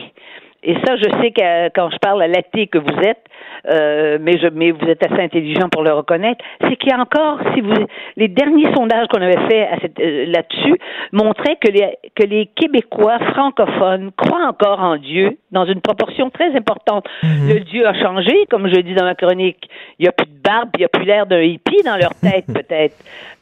Et 0.62 0.74
ça, 0.84 0.96
je 0.96 1.08
sais 1.22 1.30
que 1.30 1.68
quand 1.70 1.90
je 1.90 1.98
parle 1.98 2.22
à 2.22 2.28
l'athée 2.28 2.66
que 2.66 2.78
vous 2.78 2.98
êtes, 3.02 3.24
euh, 3.68 4.18
mais, 4.20 4.38
je, 4.38 4.48
mais 4.48 4.70
vous 4.70 4.86
êtes 4.86 5.04
assez 5.04 5.20
intelligent 5.20 5.68
pour 5.70 5.82
le 5.82 5.92
reconnaître, 5.92 6.44
c'est 6.60 6.76
qu'il 6.76 6.90
y 6.90 6.92
a 6.92 7.00
encore, 7.00 7.38
si 7.54 7.60
vous, 7.60 7.72
les 8.16 8.28
derniers 8.28 8.72
sondages 8.74 9.06
qu'on 9.08 9.20
avait 9.20 9.48
fait 9.48 9.68
euh, 10.00 10.26
là-dessus 10.26 10.76
montraient 11.12 11.56
que 11.60 11.70
les, 11.70 11.96
que 12.14 12.24
les 12.24 12.46
Québécois 12.46 13.18
francophones 13.32 14.10
croient 14.16 14.46
encore 14.46 14.80
en 14.80 14.96
Dieu 14.96 15.38
dans 15.50 15.64
une 15.64 15.80
proportion 15.80 16.30
très 16.30 16.54
importante. 16.56 17.06
Mhm. 17.22 17.48
Le 17.48 17.60
Dieu 17.60 17.86
a 17.86 17.94
changé, 17.94 18.46
comme 18.50 18.68
je 18.68 18.80
dis 18.80 18.94
dans 18.94 19.04
ma 19.04 19.14
chronique. 19.14 19.68
Il 19.98 20.02
n'y 20.02 20.08
a 20.08 20.12
plus 20.12 20.26
de 20.26 20.42
barbe, 20.42 20.70
il 20.76 20.80
n'y 20.80 20.84
a 20.84 20.88
plus 20.88 21.04
l'air 21.04 21.26
d'un 21.26 21.42
hippie 21.42 21.82
dans 21.84 21.96
leur 21.96 22.14
tête, 22.14 22.46
peut-être 22.52 22.96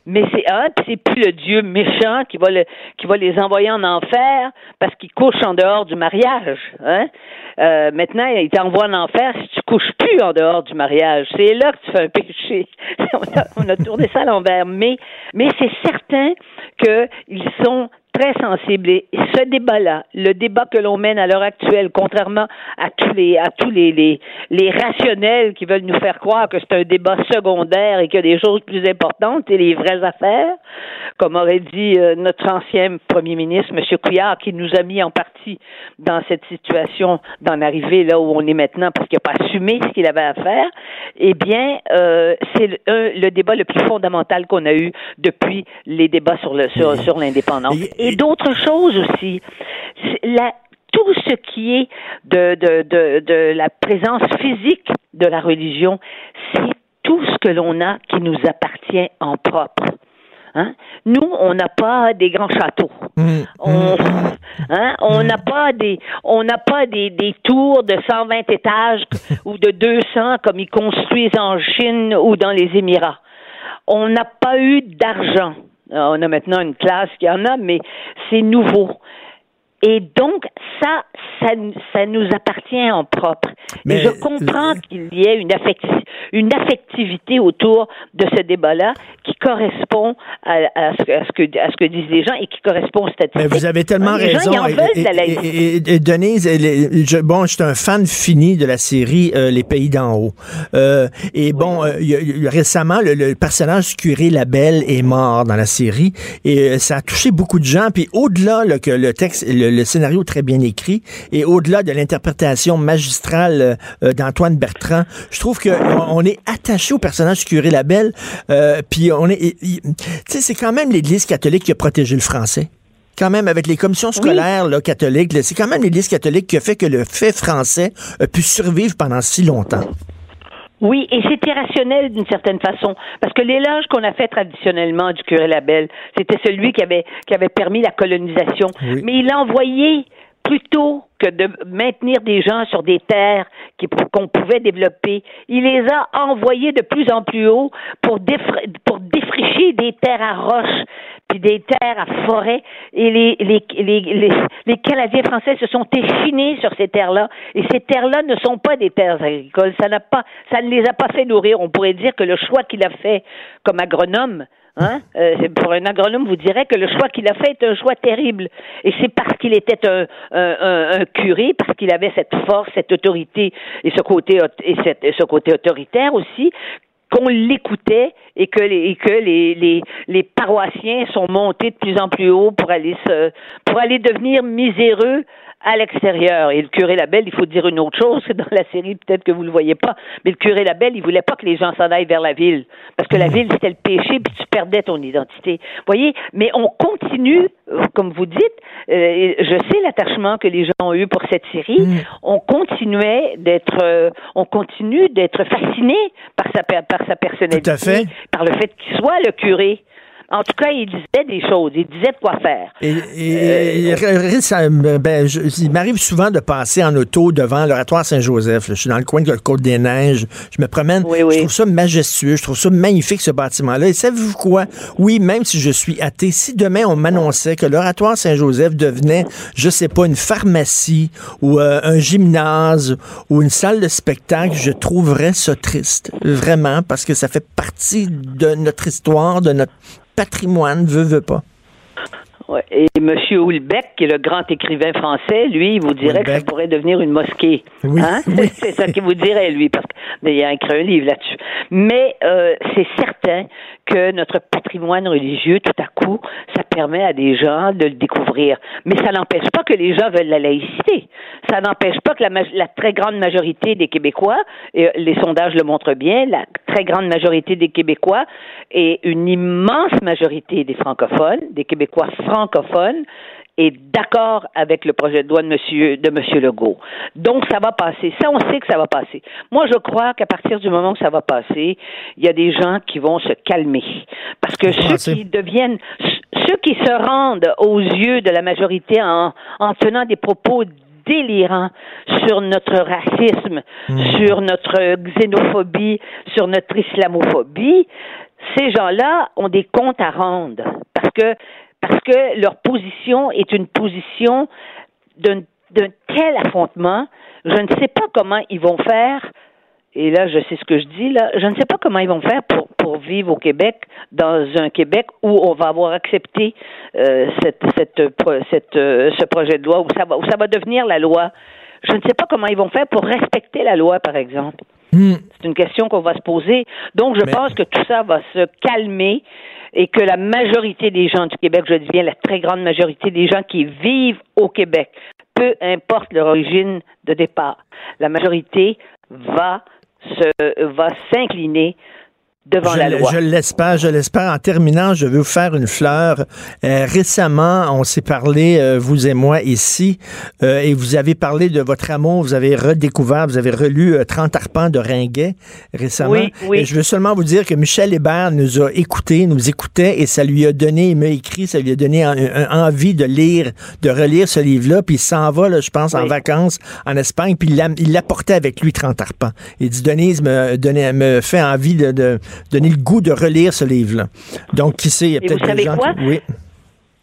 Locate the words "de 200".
69.58-70.36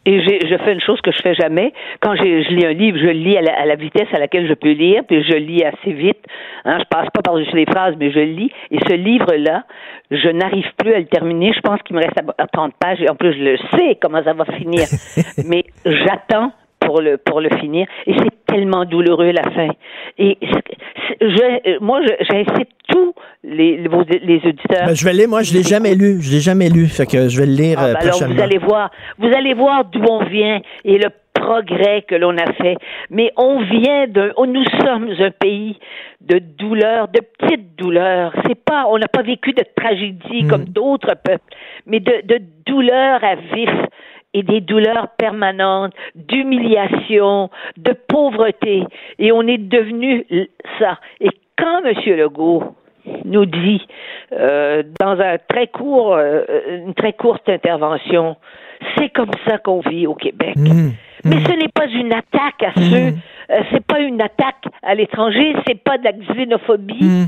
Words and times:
Et 0.04 0.20
je 0.20 0.58
fais 0.64 0.74
une 0.74 0.82
chose 0.82 1.00
que 1.02 1.12
je 1.12 1.20
fais 1.22 1.36
jamais. 1.36 1.74
Quand 2.00 2.16
je 2.16 2.24
lis 2.24 2.66
un 2.66 2.74
livre, 2.74 2.98
je 2.98 3.06
le 3.06 3.12
lis 3.12 3.38
à 3.38 3.42
la, 3.42 3.76
vitesse 3.76 4.08
à 4.14 4.18
laquelle 4.18 4.48
je 4.48 4.56
peux 4.56 4.72
lire, 4.72 5.04
puis 5.08 5.24
je 5.24 5.36
lis 5.36 5.64
assez 5.64 5.94
vite. 5.94 6.18
Hein, 6.66 6.80
je 6.80 6.86
passe 6.86 7.08
pas 7.14 7.22
par-dessus 7.22 7.56
les 7.56 7.68
phrases, 7.68 7.94
mais 8.00 8.12
je 8.12 8.20
lis. 8.20 8.52
Et 8.72 8.80
ce 8.80 8.94
livre-là, 8.94 9.64
je 10.10 10.30
n'arrive 10.30 10.66
plus 10.78 10.94
à 10.94 11.00
le 11.00 11.06
terminer. 11.06 11.54
Je 11.54 11.60
pense 11.60 11.80
qu'il 11.84 11.96
me 11.96 12.02
reste 12.02 12.18
à 12.18 12.48
30 12.48 12.74
pages, 12.80 13.00
et 13.00 13.12
en 13.12 13.16
plus, 13.16 13.34
je 13.34 13.44
le 13.44 13.58
sais 13.76 14.00
comment 14.02 14.24
ça 14.24 14.34
va 14.34 14.46
finir. 14.46 14.88
mais 15.46 15.66
j'attends 15.86 16.52
pour 16.82 17.02
le 17.02 17.18
pour 17.18 17.42
le 17.42 17.50
finir. 17.60 17.88
Et 18.08 18.14
c'est 18.18 18.46
tellement 18.48 18.86
douloureux 18.86 19.32
la 19.32 19.44
fin. 19.44 19.70
Et 20.18 20.38
je, 21.22 21.80
moi 21.80 22.02
j'incite 22.22 22.70
tous 22.88 23.14
les 23.44 23.78
les, 23.78 24.20
les 24.24 24.38
auditeurs. 24.38 24.88
Ben, 24.88 24.96
je 24.96 25.06
vais 25.06 25.14
lire. 25.14 25.30
Moi 25.30 25.44
je 25.44 25.54
l'ai 25.54 25.64
jamais 25.64 25.96
lu. 25.96 26.22
Je 26.22 26.32
l'ai 26.32 26.42
jamais 26.42 26.70
lu. 26.70 26.88
Fait 26.88 27.06
que 27.06 27.30
je 27.30 27.40
vais 27.40 27.46
le 27.46 27.54
lire 27.54 27.78
ah, 27.80 27.86
euh, 27.86 27.94
ben 27.94 28.02
alors 28.02 28.24
vous 28.28 28.42
allez 28.42 28.58
voir 28.58 28.92
vous 29.18 29.30
allez 29.34 29.54
voir 29.54 29.86
d'où 29.86 30.04
on 30.10 30.26
vient 30.26 30.62
et 30.84 30.98
le 30.98 31.10
progrès 31.34 32.04
que 32.08 32.16
l'on 32.16 32.38
a 32.38 32.52
fait. 32.54 32.76
Mais 33.10 33.32
on 33.38 33.62
vient 33.62 34.08
de 34.08 34.34
oh, 34.36 34.46
nous 34.46 34.66
sommes 34.84 35.10
un 35.20 35.32
pays 35.32 35.78
de 36.22 36.40
douleurs 36.40 37.08
de 37.08 37.22
petites 37.38 37.76
douleurs. 37.78 38.34
C'est 38.48 38.62
pas 38.64 38.86
on 38.90 38.98
n'a 38.98 39.08
pas 39.08 39.22
vécu 39.22 39.54
de 39.54 39.64
tragédie 39.76 40.44
hmm. 40.44 40.48
comme 40.48 40.66
d'autres 40.66 41.16
peuples 41.24 41.56
mais 41.86 42.00
de 42.00 42.22
de 42.26 42.42
douleurs 42.66 43.24
à 43.24 43.36
vif 43.36 43.70
et 44.34 44.44
des 44.44 44.62
douleurs 44.62 45.10
permanentes, 45.18 45.94
d'humiliation, 46.16 47.50
de 47.78 47.94
pauvreté. 48.08 48.84
Et 49.20 49.32
on 49.32 49.42
est 49.44 49.58
devenu 49.58 50.26
ça. 50.80 51.00
Et 51.20 51.30
quand 51.58 51.84
M. 51.84 51.94
Legault 52.18 52.76
nous 53.26 53.46
dit 53.46 53.86
euh, 54.34 54.84
dans 55.00 55.20
un 55.20 55.38
très 55.50 55.68
court, 55.68 56.16
euh, 56.16 56.44
une 56.86 56.94
très 56.94 57.14
courte 57.14 57.48
intervention, 57.50 58.38
c'est 58.98 59.10
comme 59.10 59.32
ça 59.48 59.58
qu'on 59.58 59.82
vit 59.82 60.08
au 60.08 60.16
Québec. 60.16 60.56
Mmh. 60.56 60.92
Mais 61.26 61.36
mmh. 61.36 61.46
ce 61.46 61.52
n'est 61.54 61.68
pas 61.74 61.88
une 61.88 62.14
attaque 62.14 62.64
à 62.64 62.74
ceux, 62.76 63.12
mmh. 63.12 63.20
euh, 63.52 63.62
c'est 63.72 63.86
pas 63.86 64.00
une 64.00 64.22
attaque 64.22 64.66
à 64.82 64.96
l'étranger, 64.96 65.56
c'est 65.68 65.82
pas 65.84 65.98
de 65.98 66.04
la 66.04 66.14
xénophobie, 66.14 67.28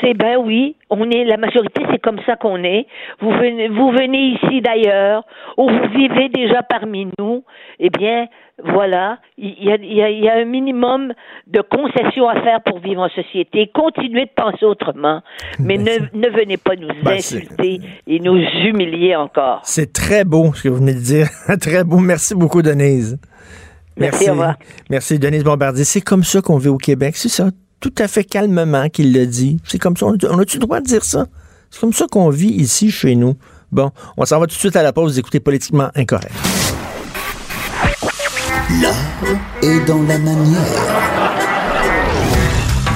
c'est 0.00 0.14
ben 0.14 0.36
oui, 0.36 0.76
on 0.90 1.10
est 1.10 1.24
la 1.24 1.36
majorité, 1.36 1.82
c'est 1.90 2.00
comme 2.00 2.20
ça 2.26 2.36
qu'on 2.36 2.62
est. 2.64 2.86
Vous 3.20 3.30
venez, 3.30 3.68
vous 3.68 3.90
venez 3.90 4.34
ici 4.34 4.60
d'ailleurs, 4.60 5.24
ou 5.56 5.68
vous 5.68 5.88
vivez 5.96 6.28
déjà 6.28 6.62
parmi 6.62 7.08
nous. 7.18 7.44
Eh 7.78 7.90
bien, 7.90 8.26
voilà, 8.64 9.18
il 9.38 9.54
y 9.60 9.70
a, 9.70 9.76
y 10.10 10.28
a, 10.28 10.34
un 10.34 10.44
minimum 10.44 11.12
de 11.46 11.60
concessions 11.62 12.28
à 12.28 12.40
faire 12.42 12.62
pour 12.62 12.78
vivre 12.80 13.02
en 13.02 13.08
société. 13.08 13.70
Continuez 13.74 14.26
de 14.26 14.30
penser 14.36 14.64
autrement, 14.64 15.22
mais 15.58 15.78
ne, 15.78 15.98
ne, 16.16 16.28
venez 16.28 16.56
pas 16.56 16.76
nous 16.76 16.88
ben, 17.02 17.12
insulter 17.12 17.80
et 18.06 18.20
nous 18.20 18.36
humilier 18.36 19.16
encore. 19.16 19.60
C'est 19.64 19.92
très 19.92 20.24
beau 20.24 20.52
ce 20.54 20.64
que 20.64 20.68
vous 20.68 20.76
venez 20.76 20.94
de 20.94 21.00
dire, 21.00 21.26
très 21.60 21.84
beau. 21.84 21.98
Merci 21.98 22.34
beaucoup, 22.34 22.62
Denise. 22.62 23.18
Merci, 23.96 24.30
Merci. 24.30 24.58
Merci, 24.90 25.18
Denise 25.18 25.44
Bombardier. 25.44 25.84
C'est 25.84 26.00
comme 26.00 26.22
ça 26.22 26.40
qu'on 26.40 26.56
vit 26.56 26.68
au 26.68 26.78
Québec, 26.78 27.16
c'est 27.16 27.28
ça? 27.28 27.48
Tout 27.82 27.92
à 27.98 28.08
fait 28.08 28.24
calmement 28.24 28.88
qu'il 28.88 29.12
le 29.12 29.26
dit. 29.26 29.58
C'est 29.64 29.78
comme 29.78 29.96
ça. 29.96 30.06
On 30.06 30.38
a-tu 30.38 30.56
le 30.56 30.62
droit 30.62 30.80
de 30.80 30.86
dire 30.86 31.04
ça? 31.04 31.26
C'est 31.70 31.80
comme 31.80 31.92
ça 31.92 32.06
qu'on 32.10 32.30
vit 32.30 32.48
ici 32.48 32.90
chez 32.90 33.16
nous. 33.16 33.34
Bon, 33.72 33.90
on 34.16 34.24
s'en 34.24 34.38
va 34.38 34.46
tout 34.46 34.54
de 34.54 34.60
suite 34.60 34.76
à 34.76 34.82
la 34.82 34.92
pause 34.92 35.16
d'écouter 35.16 35.40
Politiquement 35.40 35.90
Incorrect. 35.96 36.32
L'art 38.80 38.94
est 39.62 39.80
dans 39.84 40.02
la 40.02 40.18
manière. 40.18 40.62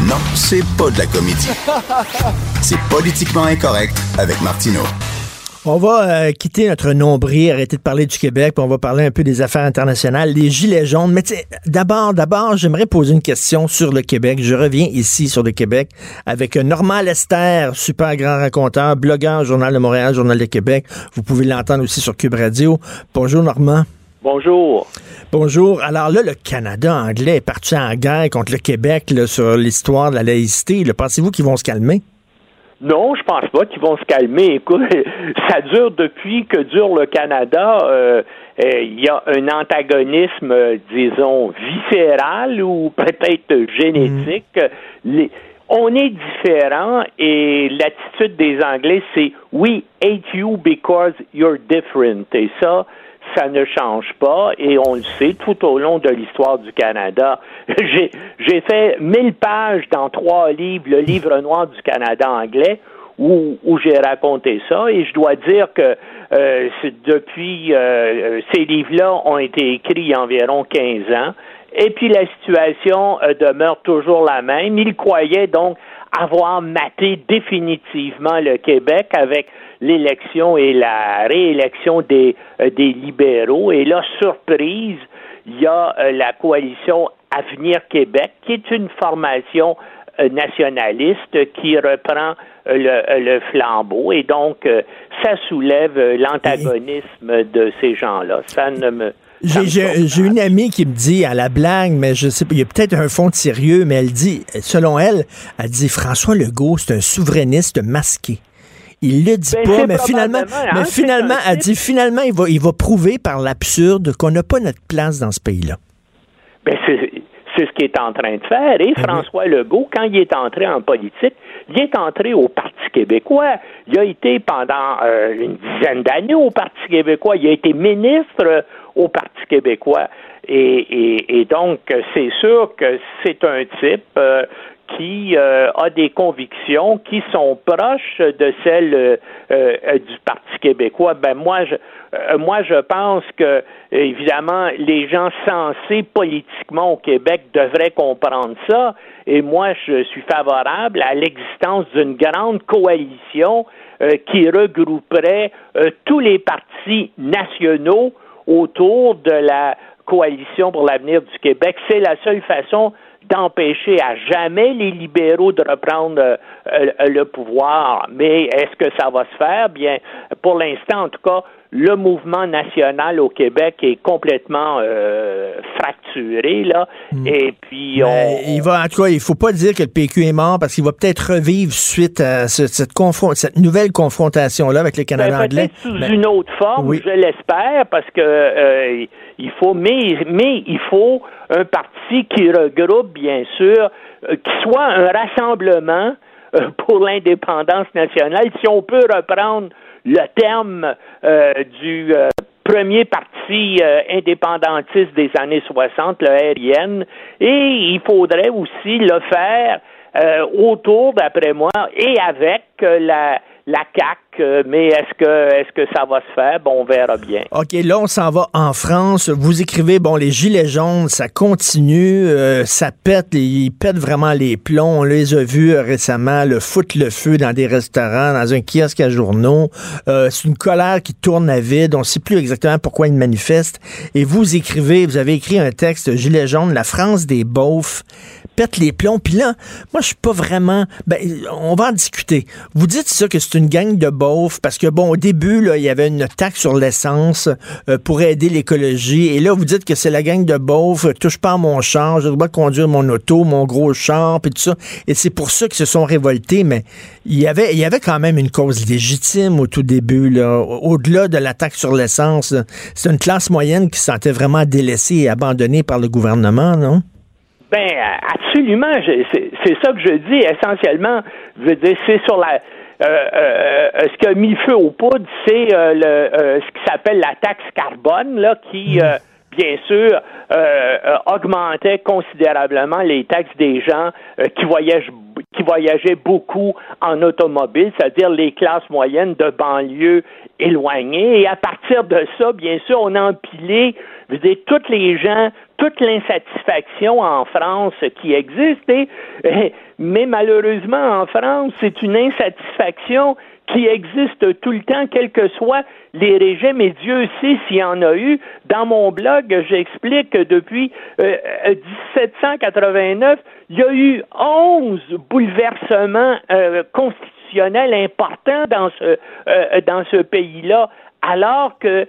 Non, 0.05 0.17
c'est 0.37 0.65
pas 0.79 0.89
de 0.91 0.99
la 0.99 1.07
comédie. 1.07 1.49
C'est 2.63 2.79
Politiquement 2.89 3.45
Incorrect 3.45 3.97
avec 4.19 4.41
Martineau. 4.41 4.85
On 5.69 5.79
va 5.79 6.29
euh, 6.29 6.31
quitter 6.31 6.69
notre 6.69 6.93
nombril, 6.93 7.51
arrêter 7.51 7.77
de 7.77 7.83
parler 7.83 8.07
du 8.07 8.17
Québec, 8.19 8.55
puis 8.55 8.65
on 8.65 8.69
va 8.69 8.79
parler 8.79 9.05
un 9.05 9.11
peu 9.11 9.25
des 9.25 9.43
affaires 9.43 9.65
internationales, 9.65 10.33
les 10.33 10.49
gilets 10.49 10.87
jaunes. 10.87 11.11
Mais 11.11 11.25
d'abord, 11.67 12.15
d'abord, 12.15 12.57
j'aimerais 12.57 12.87
poser 12.87 13.15
une 13.15 13.21
question 13.21 13.67
sur 13.67 13.93
le 13.93 14.03
Québec. 14.03 14.39
Je 14.41 14.55
reviens 14.55 14.87
ici 14.87 15.29
sur 15.29 15.43
le 15.43 15.51
Québec 15.51 15.91
avec 16.25 16.55
Normand 16.55 17.01
Lester, 17.01 17.71
super 17.75 18.15
grand 18.15 18.37
raconteur, 18.37 18.95
blogueur, 18.95 19.45
Journal 19.45 19.75
de 19.75 19.79
Montréal, 19.79 20.15
Journal 20.15 20.39
de 20.39 20.45
Québec. 20.45 20.85
Vous 21.15 21.25
pouvez 21.25 21.45
l'entendre 21.45 21.83
aussi 21.83 22.01
sur 22.01 22.17
Cube 22.17 22.35
Radio. 22.35 22.79
Bonjour 23.13 23.43
Normand. 23.43 23.83
Bonjour. 24.23 24.87
Bonjour. 25.33 25.83
Alors 25.83 26.11
là, 26.11 26.23
le 26.23 26.35
Canada 26.35 26.95
anglais 26.95 27.39
est 27.39 27.41
parti 27.41 27.77
en 27.77 27.93
guerre 27.97 28.31
contre 28.31 28.53
le 28.53 28.59
Québec 28.59 29.13
sur 29.27 29.57
l'histoire 29.57 30.11
de 30.13 30.15
la 30.15 30.23
laïcité. 30.23 30.85
Pensez-vous 30.97 31.33
qu'ils 31.33 31.45
vont 31.45 31.57
se 31.57 31.65
calmer? 31.65 32.03
Non, 32.81 33.15
je 33.15 33.23
pense 33.23 33.49
pas 33.51 33.65
qu'ils 33.65 33.81
vont 33.81 33.97
se 33.97 34.05
calmer. 34.05 34.57
Écoute, 34.57 34.83
ça 35.49 35.63
dure 35.63 35.91
depuis 35.93 36.45
que 36.47 36.61
dure 36.61 36.95
le 36.95 37.07
Canada. 37.07 37.79
Euh, 37.83 38.23
euh, 38.63 38.81
il 38.83 39.01
y 39.01 39.09
a 39.09 39.23
un 39.27 39.49
antagonisme, 39.49 40.79
disons, 40.93 41.53
viscéral 41.59 42.63
ou 42.63 42.91
peut-être 42.97 43.71
génétique. 43.79 44.59
Mm. 45.05 45.25
on 45.69 45.95
est 45.95 46.11
différent 46.11 47.03
et 47.19 47.71
l'attitude 47.71 48.37
des 48.37 48.63
Anglais, 48.63 49.03
c'est 49.15 49.33
we 49.53 49.83
hate 50.03 50.35
you 50.35 50.57
because 50.59 51.15
you're 51.33 51.59
different. 51.69 52.27
Et 52.35 52.51
ça, 52.63 52.87
ça 53.35 53.49
ne 53.49 53.65
change 53.65 54.13
pas 54.19 54.53
et 54.59 54.79
on 54.79 54.95
le 54.95 55.03
sait 55.19 55.35
tout 55.35 55.65
au 55.65 55.79
long 55.79 55.99
de 55.99 56.09
l'histoire 56.09 56.59
du 56.59 56.73
Canada. 56.73 57.41
J'ai, 57.69 58.61
fait 58.61 58.99
mille 59.01 59.35
pages 59.35 59.85
dans 59.91 60.09
trois 60.11 60.53
livres, 60.53 60.85
le 60.89 61.01
livre 61.01 61.39
noir 61.41 61.67
du 61.67 61.81
Canada 61.83 62.31
anglais, 62.31 62.81
où, 63.19 63.57
où 63.65 63.79
j'ai 63.79 63.99
raconté 63.99 64.61
ça 64.69 64.91
et 64.91 65.07
je 65.07 65.13
dois 65.15 65.37
dire 65.37 65.69
que 65.75 65.97
euh, 66.35 66.69
depuis 67.07 67.73
euh, 67.73 68.43
ces 68.53 68.67
livres-là 68.67 69.23
ont 69.25 69.39
été 69.39 69.73
écrits 69.73 69.95
il 69.97 70.09
y 70.09 70.15
a 70.15 70.21
environ 70.21 70.65
15 70.65 71.11
ans 71.15 71.33
et 71.77 71.91
puis 71.91 72.09
la 72.09 72.27
situation 72.39 73.21
euh, 73.23 73.35
demeure 73.35 73.81
toujours 73.83 74.25
la 74.25 74.43
même. 74.43 74.79
Ils 74.79 74.95
croyaient 74.95 75.47
donc 75.47 75.77
avoir 76.19 76.63
maté 76.63 77.21
définitivement 77.29 78.41
le 78.41 78.57
Québec 78.57 79.09
avec 79.17 79.47
l'élection 79.81 80.57
et 80.57 80.73
la 80.73 81.27
réélection 81.29 82.03
des, 82.03 82.37
euh, 82.61 82.71
des 82.71 82.93
libéraux. 82.93 83.73
Et 83.73 83.85
là, 83.85 84.03
surprise, 84.21 84.99
il 85.47 85.61
y 85.61 85.67
a 85.67 85.95
euh, 85.99 86.13
la 86.13 86.33
coalition 86.33 87.09
Avenir 87.31 87.81
Québec, 87.89 88.33
qui 88.45 88.55
est 88.55 88.71
une 88.71 88.89
formation 89.01 89.77
euh, 90.19 90.29
nationaliste 90.29 91.53
qui 91.61 91.77
reprend 91.77 92.35
le, 92.67 93.21
le, 93.21 93.41
flambeau. 93.53 94.13
Et 94.13 94.23
donc, 94.23 94.69
ça 95.23 95.37
soulève 95.49 95.97
l'antagonisme 96.19 97.45
de 97.45 97.73
ces 97.81 97.95
gens-là. 97.95 98.41
Ça 98.47 98.71
ne 98.71 98.91
me... 98.91 99.13
J'ai 99.43 100.23
une 100.23 100.41
amie 100.41 100.71
qui 100.71 100.85
me 100.85 100.93
dit 100.93 101.25
à 101.25 101.35
la 101.35 101.49
blague, 101.49 101.93
mais 101.93 102.15
je 102.15 102.29
sais 102.29 102.45
pas, 102.45 102.55
il 102.55 102.59
y 102.59 102.63
a 102.63 102.65
peut-être 102.65 102.95
un 102.95 103.09
fond 103.09 103.29
de 103.29 103.35
sérieux, 103.35 103.85
mais 103.85 103.97
elle 103.97 104.13
dit, 104.13 104.45
selon 104.61 104.99
elle, 104.99 105.27
elle 105.59 105.71
dit 105.71 105.89
François 105.89 106.35
Legault, 106.35 106.79
c'est 106.79 106.95
un 106.95 107.01
souverainiste 107.01 107.81
masqué. 107.85 108.41
Il 109.03 109.25
le 109.27 109.37
dit 109.37 109.55
ben, 109.55 109.65
pas, 109.65 109.87
mais 109.87 109.99
finalement, 109.99 110.39
hein, 110.39 110.71
mais 110.75 110.85
finalement, 110.85 111.35
elle 111.49 111.59
dit 111.59 111.77
finalement, 111.77 112.23
il 112.23 112.33
va, 112.33 112.49
il 112.49 112.61
va 112.61 112.73
prouver 112.73 113.19
par 113.19 113.41
l'absurde 113.41 114.13
qu'on 114.19 114.31
n'a 114.31 114.43
pas 114.43 114.59
notre 114.59 114.81
place 114.89 115.21
dans 115.21 115.31
ce 115.31 115.41
pays-là. 115.41 115.77
Ben 116.65 116.77
c'est 117.57 117.67
ce 117.67 117.73
qu'il 117.73 117.85
est 117.85 117.99
en 117.99 118.13
train 118.13 118.37
de 118.37 118.47
faire. 118.47 118.81
Et 118.81 118.95
François 119.01 119.47
Legault, 119.47 119.89
quand 119.95 120.03
il 120.03 120.17
est 120.17 120.35
entré 120.35 120.67
en 120.67 120.83
politique, 120.83 121.35
il 121.69 121.81
est 121.81 121.97
entré 121.97 122.35
au 122.35 122.49
Parti 122.49 122.91
québécois. 122.93 123.57
Il 123.87 123.99
a 123.99 124.05
été 124.05 124.41
pendant 124.41 124.99
euh, 125.03 125.33
une 125.33 125.57
dizaine 125.57 126.03
d'années 126.03 126.35
au 126.35 126.51
Parti 126.51 126.81
québécois. 126.89 127.37
Il 127.37 127.47
a 127.49 127.53
été 127.53 127.73
ministre 127.73 128.65
au 128.95 129.09
Parti 129.09 129.41
québécois. 129.49 130.09
Et, 130.49 131.47
donc, 131.51 131.81
c'est 132.15 132.31
sûr 132.41 132.73
que 132.77 132.99
c'est 133.25 133.43
un 133.43 133.65
type 133.81 134.05
euh, 134.17 134.45
qui 134.97 135.37
euh, 135.37 135.71
a 135.73 135.91
des 135.91 136.11
convictions 136.11 136.99
qui 136.99 137.23
sont 137.33 137.59
proches 137.65 138.19
de 138.19 138.55
celles 138.65 138.95
euh, 138.95 139.17
euh, 139.51 139.99
du 139.99 140.19
Parti 140.25 140.59
québécois. 140.61 141.15
Ben 141.15 141.35
moi, 141.35 141.65
je, 141.65 141.77
moi, 142.37 142.63
je 142.63 142.81
pense 142.83 143.25
que 143.37 143.63
évidemment 143.93 144.71
les 144.79 145.09
gens 145.09 145.31
sensés 145.47 146.03
politiquement 146.03 146.93
au 146.93 146.97
Québec 146.97 147.43
devraient 147.53 147.91
comprendre 147.91 148.55
ça. 148.69 148.95
Et 149.27 149.43
moi, 149.43 149.73
je 149.87 150.05
suis 150.05 150.23
favorable 150.23 151.03
à 151.03 151.15
l'existence 151.15 151.87
d'une 151.95 152.17
grande 152.17 152.63
coalition 152.65 153.67
qui 154.27 154.49
regrouperait 154.51 155.51
tous 156.05 156.21
les 156.21 156.39
partis 156.39 157.11
nationaux 157.17 158.13
autour 158.47 159.17
de 159.17 159.33
la 159.33 159.77
coalition 160.05 160.71
pour 160.71 160.87
l'avenir 160.87 161.21
du 161.23 161.39
Québec. 161.41 161.77
C'est 161.91 162.01
la 162.01 162.17
seule 162.23 162.43
façon 162.43 162.93
d'empêcher 163.29 164.01
à 164.01 164.17
jamais 164.31 164.73
les 164.75 164.91
libéraux 164.91 165.53
de 165.53 165.63
reprendre 165.69 166.21
euh, 166.21 166.37
euh, 166.73 167.07
le 167.09 167.25
pouvoir. 167.25 168.07
Mais 168.11 168.45
est-ce 168.45 168.77
que 168.77 168.91
ça 168.99 169.11
va 169.11 169.25
se 169.25 169.37
faire? 169.37 169.69
Bien, 169.69 169.99
pour 170.43 170.59
l'instant, 170.59 171.05
en 171.05 171.09
tout 171.09 171.21
cas, 171.23 171.43
le 171.71 171.97
mouvement 171.97 172.47
national 172.47 173.21
au 173.21 173.29
Québec 173.29 173.77
est 173.83 174.01
complètement 174.03 174.79
euh, 174.81 175.55
fracturé 175.79 176.65
là. 176.65 176.89
Hmm. 177.13 177.27
Et 177.27 177.55
puis 177.61 178.03
il 178.03 178.61
va 178.63 178.83
en 178.83 178.89
tout 178.89 179.03
cas, 179.03 179.09
il 179.09 179.21
faut 179.21 179.35
pas 179.35 179.53
dire 179.53 179.75
que 179.75 179.83
le 179.83 179.89
PQ 179.89 180.25
est 180.25 180.33
mort 180.33 180.59
parce 180.59 180.75
qu'il 180.75 180.85
va 180.85 180.93
peut-être 180.93 181.35
revivre 181.35 181.73
suite 181.73 182.21
à 182.21 182.49
cette, 182.49 182.69
cette 182.69 183.57
nouvelle 183.57 183.93
confrontation 183.93 184.71
là 184.71 184.81
avec 184.81 184.97
les 184.97 185.05
Canadiens 185.05 185.39
ben, 185.39 185.45
anglais. 185.45 185.71
Sous 185.77 185.97
une 185.97 186.27
autre 186.27 186.53
forme, 186.59 186.95
je 186.95 187.11
l'espère, 187.11 187.87
parce 187.91 188.07
que 188.15 189.07
il 189.39 189.51
faut, 189.59 189.75
mais 189.75 190.17
mais 190.27 190.63
il 190.67 190.81
faut 190.91 191.23
un 191.51 191.65
parti 191.65 192.25
qui 192.27 192.51
regroupe, 192.51 193.13
bien 193.13 193.45
sûr, 193.57 193.91
euh, 194.29 194.37
qui 194.37 194.51
soit 194.63 194.85
un 194.85 195.09
rassemblement 195.09 196.15
euh, 196.55 196.71
pour 196.79 197.01
l'indépendance 197.01 197.87
nationale, 197.95 198.51
si 198.61 198.69
on 198.69 198.83
peut 198.83 199.07
reprendre 199.13 199.69
le 200.07 200.27
terme 200.35 200.95
euh, 201.25 201.53
du 201.81 202.15
premier 202.65 203.05
parti 203.05 203.81
indépendantiste 204.11 205.15
des 205.15 205.31
années 205.39 205.63
60, 205.67 206.23
le 206.23 206.55
RIN, 206.55 207.05
et 207.41 207.69
il 207.93 208.01
faudrait 208.05 208.49
aussi 208.49 208.99
le 208.99 209.21
faire 209.31 209.81
autour, 210.55 211.13
d'après 211.13 211.53
moi, 211.53 211.71
et 211.95 212.15
avec 212.19 212.63
la 212.81 213.39
la 213.69 213.81
CAC, 213.93 214.19
euh, 214.39 214.63
mais 214.65 214.87
est-ce 214.87 215.13
que 215.19 215.55
est-ce 215.55 215.73
que 215.73 215.93
ça 215.93 216.05
va 216.09 216.21
se 216.21 216.33
faire? 216.37 216.61
Bon, 216.61 216.83
on 216.83 216.85
verra 216.85 217.17
bien. 217.17 217.43
OK, 217.51 217.73
là, 217.73 217.99
on 217.99 218.07
s'en 218.07 218.31
va 218.31 218.49
en 218.55 218.73
France. 218.73 219.29
Vous 219.29 219.61
écrivez, 219.61 219.99
bon, 219.99 220.15
les 220.15 220.31
gilets 220.31 220.69
jaunes, 220.69 221.09
ça 221.09 221.29
continue, 221.29 222.29
euh, 222.29 222.65
ça 222.65 222.93
pète, 222.93 223.29
ils 223.33 223.73
pètent 223.73 223.99
vraiment 223.99 224.35
les 224.35 224.57
plombs. 224.57 225.01
On 225.01 225.03
les 225.03 225.35
a 225.35 225.43
vus 225.43 225.75
euh, 225.75 225.83
récemment, 225.83 226.45
le 226.45 226.61
foutre 226.61 226.97
le 226.97 227.11
feu 227.11 227.39
dans 227.39 227.53
des 227.53 227.67
restaurants, 227.67 228.35
dans 228.35 228.55
un 228.55 228.61
kiosque 228.61 229.01
à 229.01 229.11
journaux. 229.11 229.69
c'est 230.07 230.45
une 230.45 230.57
colère 230.57 231.03
qui 231.03 231.15
tourne 231.15 231.51
à 231.51 231.59
vide. 231.59 231.97
On 231.97 232.01
ne 232.01 232.05
sait 232.05 232.21
plus 232.21 232.37
exactement 232.37 232.79
pourquoi 232.79 233.09
ils 233.09 233.15
manifestent. 233.15 233.81
Et 234.15 234.23
vous 234.23 234.55
écrivez, 234.55 235.07
vous 235.07 235.17
avez 235.17 235.35
écrit 235.35 235.59
un 235.59 235.73
texte, 235.73 236.15
Gilets 236.15 236.47
jaunes, 236.47 236.73
la 236.73 236.85
France 236.85 237.27
des 237.27 237.43
beaufs 237.43 238.05
pète 238.57 238.79
les 238.79 238.93
plombs. 238.93 239.19
Puis 239.19 239.35
là, 239.35 239.55
moi, 239.93 240.01
je 240.01 240.07
suis 240.07 240.17
pas 240.17 240.33
vraiment... 240.33 240.87
Ben, 241.07 241.19
on 241.53 241.75
va 241.75 241.91
en 241.91 241.93
discuter. 241.93 242.47
Vous 242.75 242.87
dites 242.87 243.09
ça 243.09 243.29
que 243.29 243.39
c'est 243.39 243.59
une 243.59 243.69
gang 243.69 243.97
de 243.97 244.09
beaufs 244.09 244.61
parce 244.61 244.79
que, 244.79 244.87
bon, 244.89 245.11
au 245.11 245.17
début, 245.17 245.61
là, 245.61 245.77
il 245.77 245.83
y 245.83 245.89
avait 245.89 246.09
une 246.09 246.27
taxe 246.27 246.61
sur 246.61 246.75
l'essence 246.75 247.49
euh, 247.89 247.99
pour 247.99 248.23
aider 248.23 248.49
l'écologie. 248.49 249.29
Et 249.29 249.41
là, 249.41 249.53
vous 249.53 249.65
dites 249.65 249.85
que 249.85 249.95
c'est 249.95 250.11
la 250.11 250.23
gang 250.23 250.45
de 250.45 250.57
beaufs, 250.57 251.07
touche 251.21 251.39
pas 251.39 251.53
à 251.53 251.57
mon 251.57 251.81
char, 251.81 252.21
je 252.21 252.29
dois 252.29 252.49
conduire 252.49 252.89
mon 252.89 253.09
auto, 253.09 253.45
mon 253.45 253.65
gros 253.65 253.93
char, 253.95 254.41
puis 254.41 254.51
tout 254.51 254.63
ça. 254.63 254.75
Et 255.07 255.15
c'est 255.15 255.31
pour 255.31 255.51
ça 255.51 255.69
qu'ils 255.69 255.77
se 255.77 255.85
sont 255.85 256.05
révoltés. 256.05 256.65
Mais 256.65 256.85
il 257.25 257.39
y 257.39 257.47
avait, 257.47 257.73
il 257.73 257.79
y 257.79 257.85
avait 257.85 258.01
quand 258.01 258.19
même 258.19 258.39
une 258.39 258.51
cause 258.51 258.89
légitime 258.89 259.61
au 259.61 259.67
tout 259.67 259.83
début, 259.83 260.31
là. 260.31 260.59
Au-delà 260.59 261.29
de 261.29 261.39
la 261.39 261.55
taxe 261.55 261.79
sur 261.79 261.95
l'essence, 261.95 262.55
c'est 262.95 263.11
une 263.11 263.19
classe 263.19 263.51
moyenne 263.51 263.91
qui 263.91 263.99
se 263.99 264.07
sentait 264.07 264.33
vraiment 264.33 264.65
délaissée 264.65 265.17
et 265.17 265.29
abandonnée 265.29 265.83
par 265.83 265.99
le 265.99 266.09
gouvernement, 266.09 266.77
non? 266.77 267.03
Ben, 267.71 267.89
absolument. 268.35 268.93
C'est 269.35 269.77
ça 269.83 269.93
que 269.93 270.01
je 270.01 270.15
dis 270.15 270.39
essentiellement. 270.39 271.21
Je 271.59 271.69
veux 271.69 271.77
dire, 271.77 271.97
c'est 272.07 272.23
sur 272.25 272.39
la. 272.39 272.61
Euh, 273.05 273.29
euh, 273.35 273.91
ce 274.05 274.17
qui 274.17 274.27
a 274.27 274.33
mis 274.33 274.51
le 274.51 274.57
feu 274.67 274.75
aux 274.75 274.91
poudres, 274.91 275.27
c'est 275.47 275.75
euh, 275.75 275.93
le 275.93 276.61
ce 276.61 276.67
qui 276.67 276.91
s'appelle 276.91 277.19
la 277.19 277.35
taxe 277.43 277.65
carbone, 277.75 278.39
là, 278.41 278.57
qui 278.71 278.99
mmh 278.99 279.19
bien 279.57 279.77
sûr, 279.87 280.21
euh, 280.53 280.99
euh, 281.05 281.17
augmentait 281.27 281.99
considérablement 281.99 283.01
les 283.03 283.25
taxes 283.25 283.57
des 283.57 283.81
gens 283.81 284.11
euh, 284.39 284.45
qui 284.57 284.65
voyagent 284.65 285.11
qui 285.55 285.63
voyageaient 285.63 286.17
beaucoup 286.17 286.75
en 287.01 287.21
automobile, 287.23 287.93
c'est-à-dire 287.99 288.31
les 288.31 288.53
classes 288.53 288.89
moyennes 288.89 289.35
de 289.35 289.51
banlieues 289.51 290.23
éloignées. 290.59 291.41
Et 291.41 291.47
à 291.47 291.57
partir 291.57 292.05
de 292.05 292.27
ça, 292.39 292.53
bien 292.53 292.79
sûr, 292.87 293.01
on 293.01 293.15
a 293.15 293.31
empilé, 293.31 293.95
vous 294.29 294.37
dire, 294.39 294.57
toutes 294.67 294.89
les 294.89 295.19
gens, 295.19 295.51
toute 295.77 295.99
l'insatisfaction 296.01 297.21
en 297.21 297.45
France 297.47 297.95
qui 298.21 298.33
existe. 298.33 298.91
mais 299.99 300.27
malheureusement, 300.27 301.21
en 301.21 301.27
France, 301.27 301.73
c'est 301.81 302.03
une 302.03 302.17
insatisfaction 302.17 303.37
qui 303.73 303.87
existe 303.87 304.61
tout 304.61 304.73
le 304.73 304.83
temps, 304.83 305.07
quels 305.09 305.31
que 305.31 305.49
soient 305.49 305.83
les 306.15 306.39
régimes, 306.39 306.81
et 306.81 306.95
Dieu 307.03 307.29
sait 307.41 307.59
s'il 307.67 307.79
y 307.79 307.83
en 307.83 308.01
a 308.03 308.15
eu. 308.15 308.39
Dans 308.67 308.87
mon 308.87 309.11
blog, 309.11 309.65
j'explique 309.69 310.31
que 310.31 310.45
depuis 310.45 310.93
1789, 311.19 313.39
euh, 313.39 313.43
il 313.69 313.79
y 313.79 313.83
a 313.83 313.93
eu 313.93 314.23
11 314.39 315.01
bouleversements 315.29 316.37
euh, 316.51 316.85
constitutionnels 316.93 317.95
importants 317.95 318.67
dans 318.69 318.91
ce, 318.99 319.19
euh, 319.49 319.81
dans 319.87 320.05
ce 320.11 320.19
pays-là, 320.19 320.91
alors 321.23 321.79
que 321.79 322.07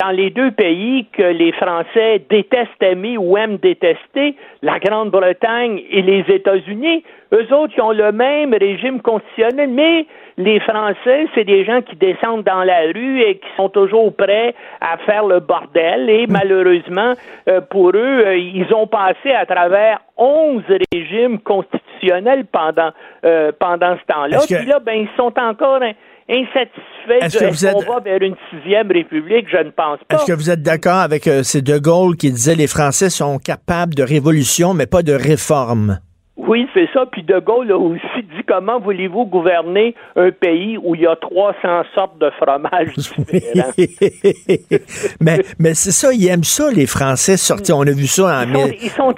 dans 0.00 0.10
les 0.10 0.30
deux 0.30 0.50
pays 0.50 1.06
que 1.12 1.22
les 1.22 1.52
Français 1.52 2.22
détestent 2.30 2.82
aimer 2.82 3.18
ou 3.18 3.36
aiment 3.36 3.58
détester, 3.58 4.34
la 4.62 4.78
Grande-Bretagne 4.78 5.82
et 5.90 6.02
les 6.02 6.24
États-Unis, 6.28 7.04
eux 7.32 7.54
autres, 7.54 7.74
ils 7.76 7.82
ont 7.82 7.92
le 7.92 8.10
même 8.10 8.54
régime 8.54 9.00
constitutionnel, 9.02 9.68
mais 9.70 10.06
les 10.38 10.60
Français, 10.60 11.26
c'est 11.34 11.44
des 11.44 11.64
gens 11.64 11.82
qui 11.82 11.96
descendent 11.96 12.44
dans 12.44 12.62
la 12.62 12.82
rue 12.94 13.20
et 13.20 13.38
qui 13.38 13.48
sont 13.56 13.68
toujours 13.68 14.14
prêts 14.14 14.54
à 14.80 14.96
faire 14.98 15.26
le 15.26 15.40
bordel. 15.40 16.08
Et 16.08 16.26
malheureusement, 16.28 17.14
euh, 17.48 17.60
pour 17.60 17.90
eux, 17.90 18.22
euh, 18.24 18.36
ils 18.36 18.72
ont 18.72 18.86
passé 18.86 19.32
à 19.32 19.44
travers 19.44 20.00
onze 20.16 20.62
régimes 20.92 21.40
constitutionnels 21.40 22.46
pendant 22.46 22.90
euh, 23.24 23.50
pendant 23.58 23.96
ce 23.96 24.12
temps-là. 24.12 24.38
Puis 24.46 24.66
là, 24.66 24.78
ben, 24.78 24.92
ils 24.92 25.16
sont 25.16 25.32
encore 25.38 25.80
insatisfaits 26.28 27.22
est-ce 27.22 27.38
de, 27.38 27.44
est-ce 27.44 27.72
qu'on 27.72 27.92
va 27.92 28.00
vers 28.00 28.22
une 28.22 28.36
sixième 28.50 28.90
république, 28.90 29.48
je 29.50 29.58
ne 29.58 29.70
pense 29.70 29.98
pas. 30.08 30.16
Est-ce 30.16 30.26
que 30.26 30.32
vous 30.32 30.50
êtes 30.50 30.62
d'accord 30.62 30.98
avec 31.00 31.24
ces 31.42 31.62
De 31.62 31.78
Gaulle 31.78 32.16
qui 32.16 32.30
disait 32.30 32.54
les 32.54 32.66
Français 32.66 33.10
sont 33.10 33.38
capables 33.38 33.94
de 33.94 34.02
révolution, 34.02 34.74
mais 34.74 34.86
pas 34.86 35.02
de 35.02 35.12
réforme? 35.12 35.98
Oui, 36.38 36.68
c'est 36.72 36.88
ça. 36.94 37.04
Puis 37.10 37.24
De 37.24 37.40
Gaulle 37.40 37.70
a 37.72 37.76
aussi 37.76 38.22
dit 38.22 38.42
comment 38.46 38.78
voulez-vous 38.78 39.26
gouverner 39.26 39.94
un 40.16 40.30
pays 40.30 40.78
où 40.78 40.94
il 40.94 41.02
y 41.02 41.06
a 41.06 41.16
300 41.16 41.82
sortes 41.94 42.18
de 42.18 42.30
fromages 42.40 42.94
différents? 42.96 43.72
mais 45.20 45.40
mais 45.58 45.74
c'est 45.74 45.90
ça, 45.90 46.12
ils 46.12 46.28
aiment 46.28 46.44
ça, 46.44 46.70
les 46.70 46.86
Français 46.86 47.36
sortir. 47.36 47.76
On 47.76 47.82
a 47.82 47.90
vu 47.90 48.06
ça 48.06 48.42
en 48.42 48.46
mai. 48.46 48.78
Ils 48.80 48.90
sont 48.90 49.12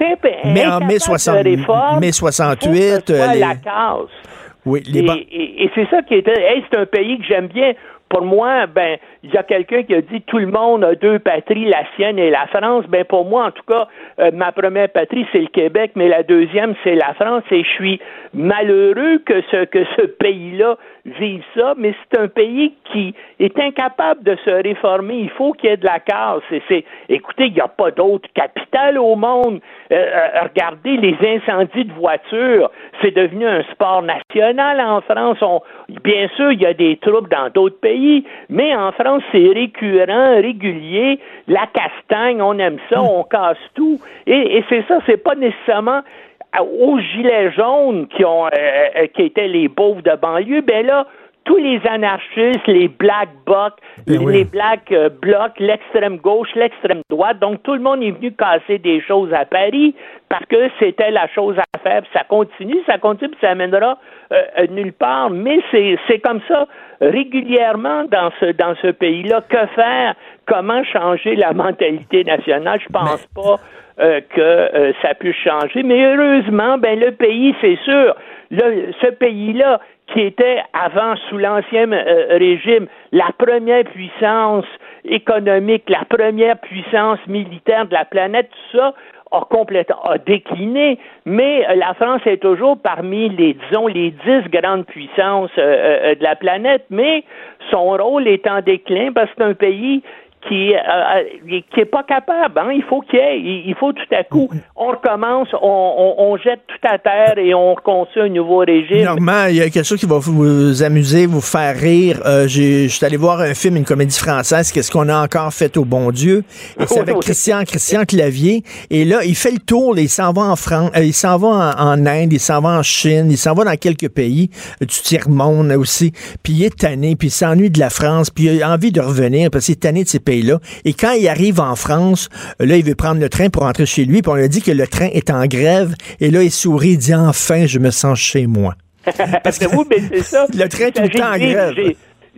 mais 0.47 0.67
en 0.67 0.81
mai, 0.81 0.99
60, 0.99 1.45
mai 2.01 2.13
68. 2.13 3.11
Euh, 3.11 3.35
la. 3.35 3.55
Oui, 4.67 4.83
les 4.87 5.01
et, 5.01 5.65
et, 5.65 5.71
c'est 5.75 5.89
ça 5.89 6.03
qui 6.03 6.15
était. 6.15 6.41
Hey, 6.41 6.63
c'est 6.71 6.79
un 6.79 6.87
pays 6.87 7.19
que 7.19 7.25
j'aime 7.25 7.47
bien 7.47 7.73
pour 8.11 8.23
moi, 8.23 8.67
ben, 8.67 8.99
il 9.23 9.31
y 9.31 9.37
a 9.37 9.45
quelqu'un 9.45 9.85
qui 9.85 9.95
a 9.95 10.03
dit 10.03 10.21
tout 10.23 10.39
le 10.39 10.49
monde 10.49 10.83
a 10.83 10.97
deux 10.97 11.21
patries, 11.21 11.67
la 11.67 11.85
sienne 11.95 12.19
et 12.19 12.29
la 12.29 12.47
France. 12.49 12.85
Ben, 12.89 13.05
pour 13.05 13.25
moi, 13.25 13.47
en 13.47 13.51
tout 13.53 13.63
cas, 13.67 13.87
euh, 14.19 14.33
ma 14.35 14.51
première 14.51 14.89
patrie, 14.91 15.25
c'est 15.31 15.39
le 15.39 15.47
Québec, 15.47 15.93
mais 15.95 16.09
la 16.09 16.25
deuxième, 16.25 16.75
c'est 16.83 16.97
la 16.97 17.15
France, 17.15 17.45
et 17.53 17.63
je 17.63 17.69
suis 17.69 18.01
malheureux 18.35 19.19
que 19.25 19.41
ce, 19.53 19.65
que 19.65 19.85
ce 19.97 20.07
pays-là 20.07 20.77
vive 21.05 21.43
ça, 21.57 21.75
mais 21.77 21.95
c'est 22.01 22.21
un 22.21 22.29
pays 22.29 22.75
qui 22.93 23.15
est 23.39 23.59
incapable 23.59 24.23
de 24.23 24.37
se 24.45 24.51
réformer. 24.51 25.19
Il 25.19 25.31
faut 25.31 25.53
qu'il 25.53 25.71
y 25.71 25.73
ait 25.73 25.77
de 25.77 25.87
la 25.87 26.01
casse. 26.01 26.43
C'est, 26.69 26.85
écoutez, 27.09 27.47
il 27.47 27.55
n'y 27.55 27.61
a 27.61 27.69
pas 27.69 27.91
d'autre 27.91 28.29
capitale 28.35 28.99
au 28.99 29.17
monde. 29.17 29.61
Euh, 29.93 29.95
euh, 29.95 30.29
regardez 30.43 30.97
les 30.97 31.17
incendies 31.23 31.85
de 31.85 31.93
voitures. 31.93 32.71
C'est 33.01 33.15
devenu 33.15 33.47
un 33.47 33.63
sport 33.73 34.03
national 34.03 34.81
en 34.81 35.01
France. 35.01 35.39
Bien 36.05 36.29
sûr, 36.37 36.53
il 36.53 36.61
y 36.61 36.67
a 36.67 36.75
des 36.75 36.97
troubles 36.97 37.29
dans 37.29 37.49
d'autres 37.51 37.81
pays. 37.81 38.25
Mais 38.49 38.75
en 38.75 38.93
France, 38.93 39.23
c'est 39.33 39.49
récurrent, 39.49 40.37
régulier. 40.37 41.19
La 41.49 41.67
castagne, 41.67 42.43
on 42.43 42.59
aime 42.59 42.79
ça, 42.91 43.03
on 43.03 43.25
casse 43.25 43.59
tout. 43.75 44.01
Et, 44.27 44.59
et 44.59 44.65
c'est 44.69 44.85
ça, 44.87 44.99
c'est 45.07 45.23
pas 45.23 45.35
nécessairement 45.35 46.03
aux 46.59 46.99
gilets 46.99 47.53
jaunes 47.53 48.07
qui 48.09 48.25
ont 48.25 48.47
euh, 48.47 48.51
euh, 48.51 49.07
qui 49.15 49.23
étaient 49.23 49.49
les 49.49 49.69
pauvres 49.69 50.03
de 50.03 50.15
banlieue, 50.17 50.63
ben 50.63 50.85
là, 50.85 51.07
tous 51.45 51.57
les 51.57 51.81
anarchistes, 51.89 52.67
les 52.67 52.89
black 52.89 53.29
blocs, 53.47 53.75
Ben 54.07 54.19
oui. 54.23 54.33
les 54.35 54.45
black 54.45 54.93
euh, 54.93 55.09
blocs, 55.09 55.59
l'extrême 55.59 56.19
gauche, 56.19 56.49
l'extrême 56.55 57.01
droite, 57.09 57.39
donc 57.39 57.63
tout 57.63 57.75
le 57.75 57.81
monde 57.81 58.03
est 58.03 58.11
venu 58.11 58.33
casser 58.33 58.79
des 58.79 59.01
choses 59.01 59.33
à 59.33 59.45
Paris 59.45 59.95
parce 60.29 60.45
que 60.47 60.69
c'était 60.79 61.11
la 61.11 61.27
chose 61.29 61.57
à 61.59 61.79
faire. 61.79 62.03
Puis 62.03 62.11
ça 62.13 62.25
continue, 62.25 62.79
ça 62.87 62.99
continue, 62.99 63.31
puis 63.31 63.39
ça 63.41 63.51
amènera 63.51 63.99
euh, 64.33 64.43
euh, 64.59 64.67
nulle 64.69 64.93
part. 64.93 65.31
Mais 65.31 65.61
c'est 65.71 65.99
c'est 66.07 66.19
comme 66.19 66.41
ça 66.47 66.67
régulièrement 67.01 68.05
dans 68.05 68.31
ce 68.41 68.53
dans 68.53 68.75
ce 68.83 68.89
pays-là. 68.89 69.41
Que 69.49 69.67
faire? 69.75 70.15
Comment 70.47 70.83
changer 70.85 71.37
la 71.37 71.53
mentalité 71.53 72.25
nationale? 72.25 72.81
Je 72.83 72.93
pense 72.93 73.27
pas 73.35 73.57
euh, 74.01 74.21
que 74.35 74.41
euh, 74.41 74.93
ça 75.03 75.15
puisse 75.15 75.37
changer. 75.37 75.83
Mais 75.83 76.05
heureusement, 76.05 76.79
ben 76.79 76.99
le 76.99 77.13
pays, 77.13 77.55
c'est 77.61 77.77
sûr, 77.85 78.15
le- 78.51 78.93
ce 79.03 79.11
pays-là 79.11 79.81
qui 80.13 80.21
était 80.23 80.61
avant 80.73 81.15
sous 81.29 81.39
l'ancien 81.39 81.93
euh, 81.93 82.27
régime 82.31 82.87
la 83.13 83.29
première 83.39 83.85
puissance 83.85 84.65
économique, 85.05 85.85
la 85.89 86.05
première 86.09 86.59
puissance 86.59 87.19
militaire 87.27 87.87
de 87.87 87.95
la 87.95 88.05
planète, 88.05 88.49
tout 88.51 88.79
ça 88.79 88.95
a 89.33 89.41
complètement 89.49 90.03
a 90.05 90.19
décliné, 90.19 90.99
mais 91.25 91.65
la 91.77 91.95
France 91.95 92.23
est 92.27 92.39
toujours 92.39 92.79
parmi 92.79 93.29
les 93.29 93.55
disons 93.55 93.87
les 93.87 94.11
dix 94.11 94.49
grandes 94.51 94.87
puissances 94.87 95.51
euh, 95.59 96.11
euh, 96.11 96.15
de 96.15 96.23
la 96.23 96.37
planète, 96.37 96.85
mais 96.91 97.25
son 97.71 97.91
rôle 97.91 98.27
est 98.27 98.47
en 98.47 98.61
déclin 98.61 99.13
parce 99.13 99.29
que 99.31 99.35
c'est 99.39 99.45
un 99.45 99.55
pays 99.55 100.03
qui 100.49 100.75
euh, 100.75 100.79
euh, 100.79 101.61
qui 101.73 101.81
est 101.81 101.85
pas 101.85 102.03
capable. 102.03 102.59
Hein? 102.59 102.73
Il 102.75 102.83
faut 102.83 103.01
qu'il 103.03 103.19
y 103.19 103.23
ait, 103.23 103.39
il, 103.39 103.75
faut 103.79 103.93
tout 103.93 104.03
à 104.15 104.25
coup, 104.25 104.49
on 104.77 104.89
recommence, 104.89 105.49
on, 105.53 105.59
on, 105.63 106.15
on 106.19 106.37
jette 106.39 106.61
tout 106.67 106.89
à 106.89 106.99
terre 106.99 107.39
et 107.39 107.55
on 107.55 107.75
reconstruit 107.75 108.23
un 108.23 108.29
nouveau 108.29 108.59
régime. 108.59 109.05
Normand, 109.05 109.47
il 109.49 109.57
y 109.57 109.61
a 109.61 109.69
quelque 109.69 109.85
chose 109.85 110.01
qui 110.01 110.07
va 110.07 110.19
vous 110.19 110.83
amuser, 110.83 111.27
vous 111.27 111.41
faire 111.41 111.77
rire. 111.77 112.21
Euh, 112.25 112.49
Je 112.49 112.89
suis 112.89 113.05
allé 113.05 113.17
voir 113.17 113.41
un 113.41 113.55
film, 113.55 113.77
une 113.77 113.85
comédie 113.85 114.19
française, 114.19 114.73
Qu'est-ce 114.73 114.91
qu'on 114.91 115.09
a 115.09 115.23
encore 115.23 115.53
fait 115.53 115.77
au 115.77 115.85
bon 115.85 116.11
Dieu? 116.11 116.45
Et 116.79 116.87
c'est 116.87 117.01
avec. 117.01 117.19
Christian, 117.21 117.65
Christian 117.65 118.05
Clavier. 118.05 118.63
Et 118.89 119.05
là, 119.05 119.23
il 119.25 119.35
fait 119.35 119.53
le 119.53 119.59
tour, 119.59 119.95
là, 119.95 120.01
il 120.01 120.09
s'en 120.09 120.33
va 120.33 120.43
en 120.43 120.57
France, 120.57 120.91
euh, 120.97 121.05
il 121.05 121.13
s'en 121.13 121.37
va 121.37 121.75
en, 121.79 122.01
en 122.01 122.07
Inde, 122.07 122.33
il 122.33 122.41
s'en 122.41 122.61
va 122.61 122.79
en 122.79 122.83
Chine, 122.83 123.29
il 123.31 123.37
s'en 123.37 123.55
va 123.55 123.65
dans 123.65 123.77
quelques 123.77 124.09
pays 124.09 124.51
euh, 124.81 124.87
du 124.87 124.95
tiers-monde 124.95 125.73
aussi. 125.73 126.13
Puis 126.43 126.55
il 126.55 126.65
est 126.65 126.77
tanné, 126.77 127.15
puis 127.17 127.29
il 127.29 127.33
s'ennuie 127.33 127.71
de 127.71 127.79
la 127.79 127.91
France, 127.91 128.31
puis 128.31 128.45
il 128.45 128.63
a 128.63 128.71
envie 128.71 128.91
de 128.91 129.01
revenir 129.01 129.51
parce 129.51 129.67
qu'il 129.67 129.75
est 129.75 129.81
tanné 129.81 130.05
de 130.05 130.09
ces 130.09 130.21
pays-là. 130.31 130.59
Et 130.85 130.93
quand 130.93 131.13
il 131.13 131.27
arrive 131.29 131.61
en 131.61 131.75
France, 131.77 132.29
là, 132.59 132.77
il 132.77 132.85
veut 132.85 132.95
prendre 132.95 133.21
le 133.21 133.29
train 133.29 133.49
pour 133.51 133.63
rentrer 133.63 133.87
chez 133.87 134.05
lui, 134.05 134.23
puis 134.23 134.31
on 134.33 134.37
lui 134.37 134.49
dit 134.49 134.63
que 134.63 134.71
le 134.73 134.87
train 134.87 135.09
est 135.13 135.31
en 135.31 135.45
grève. 135.47 135.95
Et 136.21 136.31
là, 136.31 136.43
il 136.43 136.51
sourit, 136.51 136.91
il 136.91 136.99
dit 136.99 137.15
enfin, 137.15 137.67
je 137.67 137.79
me 137.79 137.91
sens 137.91 138.19
chez 138.19 138.47
moi. 138.47 138.75
Parce 139.45 139.59
que 139.59 139.67
vous, 139.67 139.85
mais 139.91 140.01
c'est 140.13 140.23
ça. 140.23 140.47
Le 140.55 140.69
train 140.69 140.87
est 140.87 140.93
tout 140.93 141.03
le 141.03 141.09
temps 141.09 141.33
en 141.35 141.39
grève. 141.39 141.73
j'ai- 141.77 141.97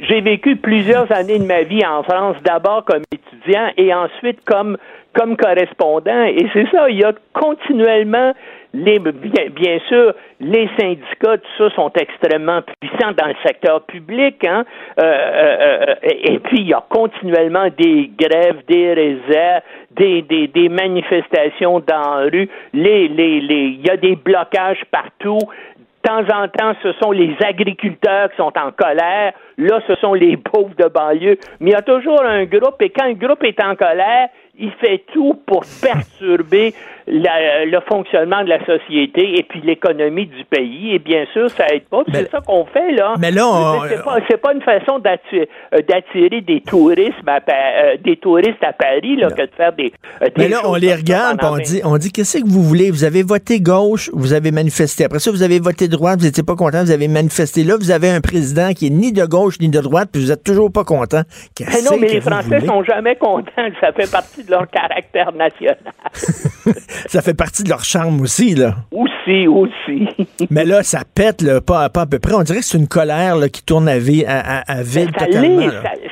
J'ai 0.08 0.20
vécu 0.20 0.56
plusieurs 0.56 1.10
années 1.12 1.38
de 1.38 1.44
ma 1.44 1.62
vie 1.64 1.84
en 1.84 2.02
France, 2.02 2.36
d'abord 2.44 2.84
comme 2.84 3.02
étudiant 3.12 3.68
et 3.76 3.92
ensuite 3.92 4.38
comme, 4.44 4.76
comme 5.14 5.36
correspondant. 5.36 6.24
Et 6.24 6.46
c'est 6.52 6.66
ça, 6.72 6.88
il 6.88 6.98
y 6.98 7.04
a 7.04 7.12
continuellement 7.34 8.32
les, 8.74 8.98
bien, 8.98 9.50
bien 9.50 9.78
sûr, 9.88 10.14
les 10.40 10.68
syndicats, 10.78 11.36
tout 11.36 11.48
ça, 11.58 11.70
sont 11.74 11.92
extrêmement 11.94 12.62
puissants 12.80 13.12
dans 13.16 13.26
le 13.26 13.34
secteur 13.44 13.82
public. 13.82 14.44
Hein? 14.44 14.64
Euh, 14.98 15.02
euh, 15.04 15.86
euh, 15.88 15.94
et, 16.02 16.38
puis, 16.38 16.60
il 16.60 16.68
y 16.68 16.74
a 16.74 16.82
continuellement 16.88 17.68
des 17.76 18.10
grèves, 18.18 18.62
des 18.66 18.94
réserves, 18.94 19.62
des, 19.90 20.22
des, 20.22 20.48
des 20.48 20.68
manifestations 20.68 21.80
dans 21.80 22.14
la 22.16 22.30
rue. 22.30 22.48
Les, 22.72 23.08
les, 23.08 23.40
les, 23.40 23.76
il 23.78 23.86
y 23.86 23.90
a 23.90 23.96
des 23.96 24.16
blocages 24.16 24.82
partout. 24.90 25.38
De 25.38 26.08
temps 26.08 26.36
en 26.36 26.48
temps, 26.48 26.72
ce 26.82 26.92
sont 26.94 27.12
les 27.12 27.36
agriculteurs 27.46 28.30
qui 28.30 28.36
sont 28.36 28.52
en 28.58 28.72
colère. 28.72 29.34
Là, 29.58 29.80
ce 29.86 29.94
sont 29.96 30.14
les 30.14 30.36
pauvres 30.52 30.74
de 30.76 30.88
banlieue. 30.88 31.38
Mais 31.60 31.70
il 31.70 31.72
y 31.74 31.76
a 31.76 31.82
toujours 31.82 32.22
un 32.22 32.44
groupe, 32.44 32.80
et 32.80 32.90
quand 32.90 33.04
un 33.04 33.12
groupe 33.12 33.44
est 33.44 33.62
en 33.62 33.76
colère, 33.76 34.28
il 34.58 34.70
fait 34.72 35.04
tout 35.12 35.40
pour 35.46 35.64
perturber 35.80 36.74
la- 37.12 37.64
le 37.66 37.78
fonctionnement 37.88 38.42
de 38.42 38.48
la 38.48 38.64
société 38.64 39.38
et 39.38 39.42
puis 39.42 39.60
l'économie 39.62 40.26
du 40.26 40.44
pays. 40.44 40.94
Et 40.94 40.98
bien 40.98 41.24
sûr, 41.32 41.48
ça 41.50 41.66
aide 41.72 41.84
pas. 41.84 42.02
C'est 42.12 42.30
ça 42.30 42.40
qu'on 42.40 42.64
fait 42.66 42.92
là. 42.92 43.14
mais 43.18 43.30
là, 43.30 43.46
on- 43.46 43.82
c'est 43.88 44.02
pas, 44.02 44.18
pas 44.48 44.54
une 44.54 44.62
façon 44.62 44.98
d'attirer, 44.98 45.48
euh, 45.74 45.78
d'attirer 45.88 46.40
des 46.40 46.60
touristes 46.62 47.12
à, 47.26 47.36
euh, 47.36 47.96
des 48.02 48.16
touristes 48.16 48.62
à 48.62 48.72
Paris 48.72 49.16
là, 49.16 49.30
que 49.30 49.42
de 49.42 49.50
faire 49.56 49.72
des. 49.72 49.92
euh, 50.22 50.26
des 50.26 50.32
Mais 50.38 50.48
là, 50.48 50.62
on 50.64 50.74
les 50.74 50.94
regarde, 50.94 51.38
on 51.42 51.58
dit, 51.58 51.80
on 51.84 51.96
dit, 51.98 52.10
qu'est-ce 52.10 52.38
que 52.38 52.48
vous 52.48 52.62
voulez? 52.62 52.90
Vous 52.90 53.04
avez 53.04 53.22
voté 53.22 53.60
gauche, 53.60 54.10
vous 54.12 54.32
avez 54.32 54.50
manifesté. 54.50 55.04
Après 55.04 55.18
ça, 55.18 55.30
vous 55.30 55.42
avez 55.42 55.60
voté 55.60 55.88
droite, 55.88 56.18
vous 56.20 56.26
n'étiez 56.26 56.42
pas 56.42 56.56
content, 56.56 56.82
vous 56.82 56.90
avez 56.90 57.08
manifesté. 57.08 57.62
Là, 57.64 57.76
vous 57.78 57.90
avez 57.90 58.08
un 58.10 58.20
président 58.20 58.72
qui 58.72 58.86
est 58.86 58.90
ni 58.90 59.12
de 59.12 59.24
gauche 59.24 59.58
ni 59.60 59.68
de 59.68 59.80
droite, 59.80 60.08
puis 60.12 60.22
vous 60.22 60.32
êtes 60.32 60.44
toujours 60.44 60.72
pas 60.72 60.84
content. 60.84 61.22
Mais 61.60 61.82
non, 61.84 61.96
mais 62.00 62.06
que 62.06 62.12
les 62.14 62.20
Français 62.20 62.60
sont 62.66 62.82
jamais 62.84 63.16
contents 63.16 63.42
ça 63.80 63.92
fait 63.92 64.10
partie 64.10 64.44
de 64.44 64.50
leur 64.50 64.68
caractère 64.68 65.32
national. 65.32 65.76
Ça 67.08 67.22
fait 67.22 67.36
partie 67.36 67.62
de 67.64 67.68
leur 67.68 67.84
charme 67.84 68.20
aussi, 68.20 68.54
là. 68.54 68.74
aussi, 68.90 69.46
aussi. 69.48 70.08
Mais 70.50 70.64
là, 70.64 70.82
ça 70.82 71.00
pète, 71.14 71.42
là, 71.42 71.60
pas, 71.60 71.88
pas 71.88 72.02
à 72.02 72.06
peu 72.06 72.18
près. 72.18 72.34
On 72.34 72.42
dirait 72.42 72.58
que 72.58 72.64
c'est 72.64 72.78
une 72.78 72.88
colère 72.88 73.36
là, 73.36 73.48
qui 73.48 73.64
tourne 73.64 73.88
à, 73.88 73.98
vi- 73.98 74.24
à, 74.26 74.40
à- 74.60 74.78
à 74.78 74.82
vide 74.82 75.10
ça 75.18 75.26
totalement. 75.26 75.70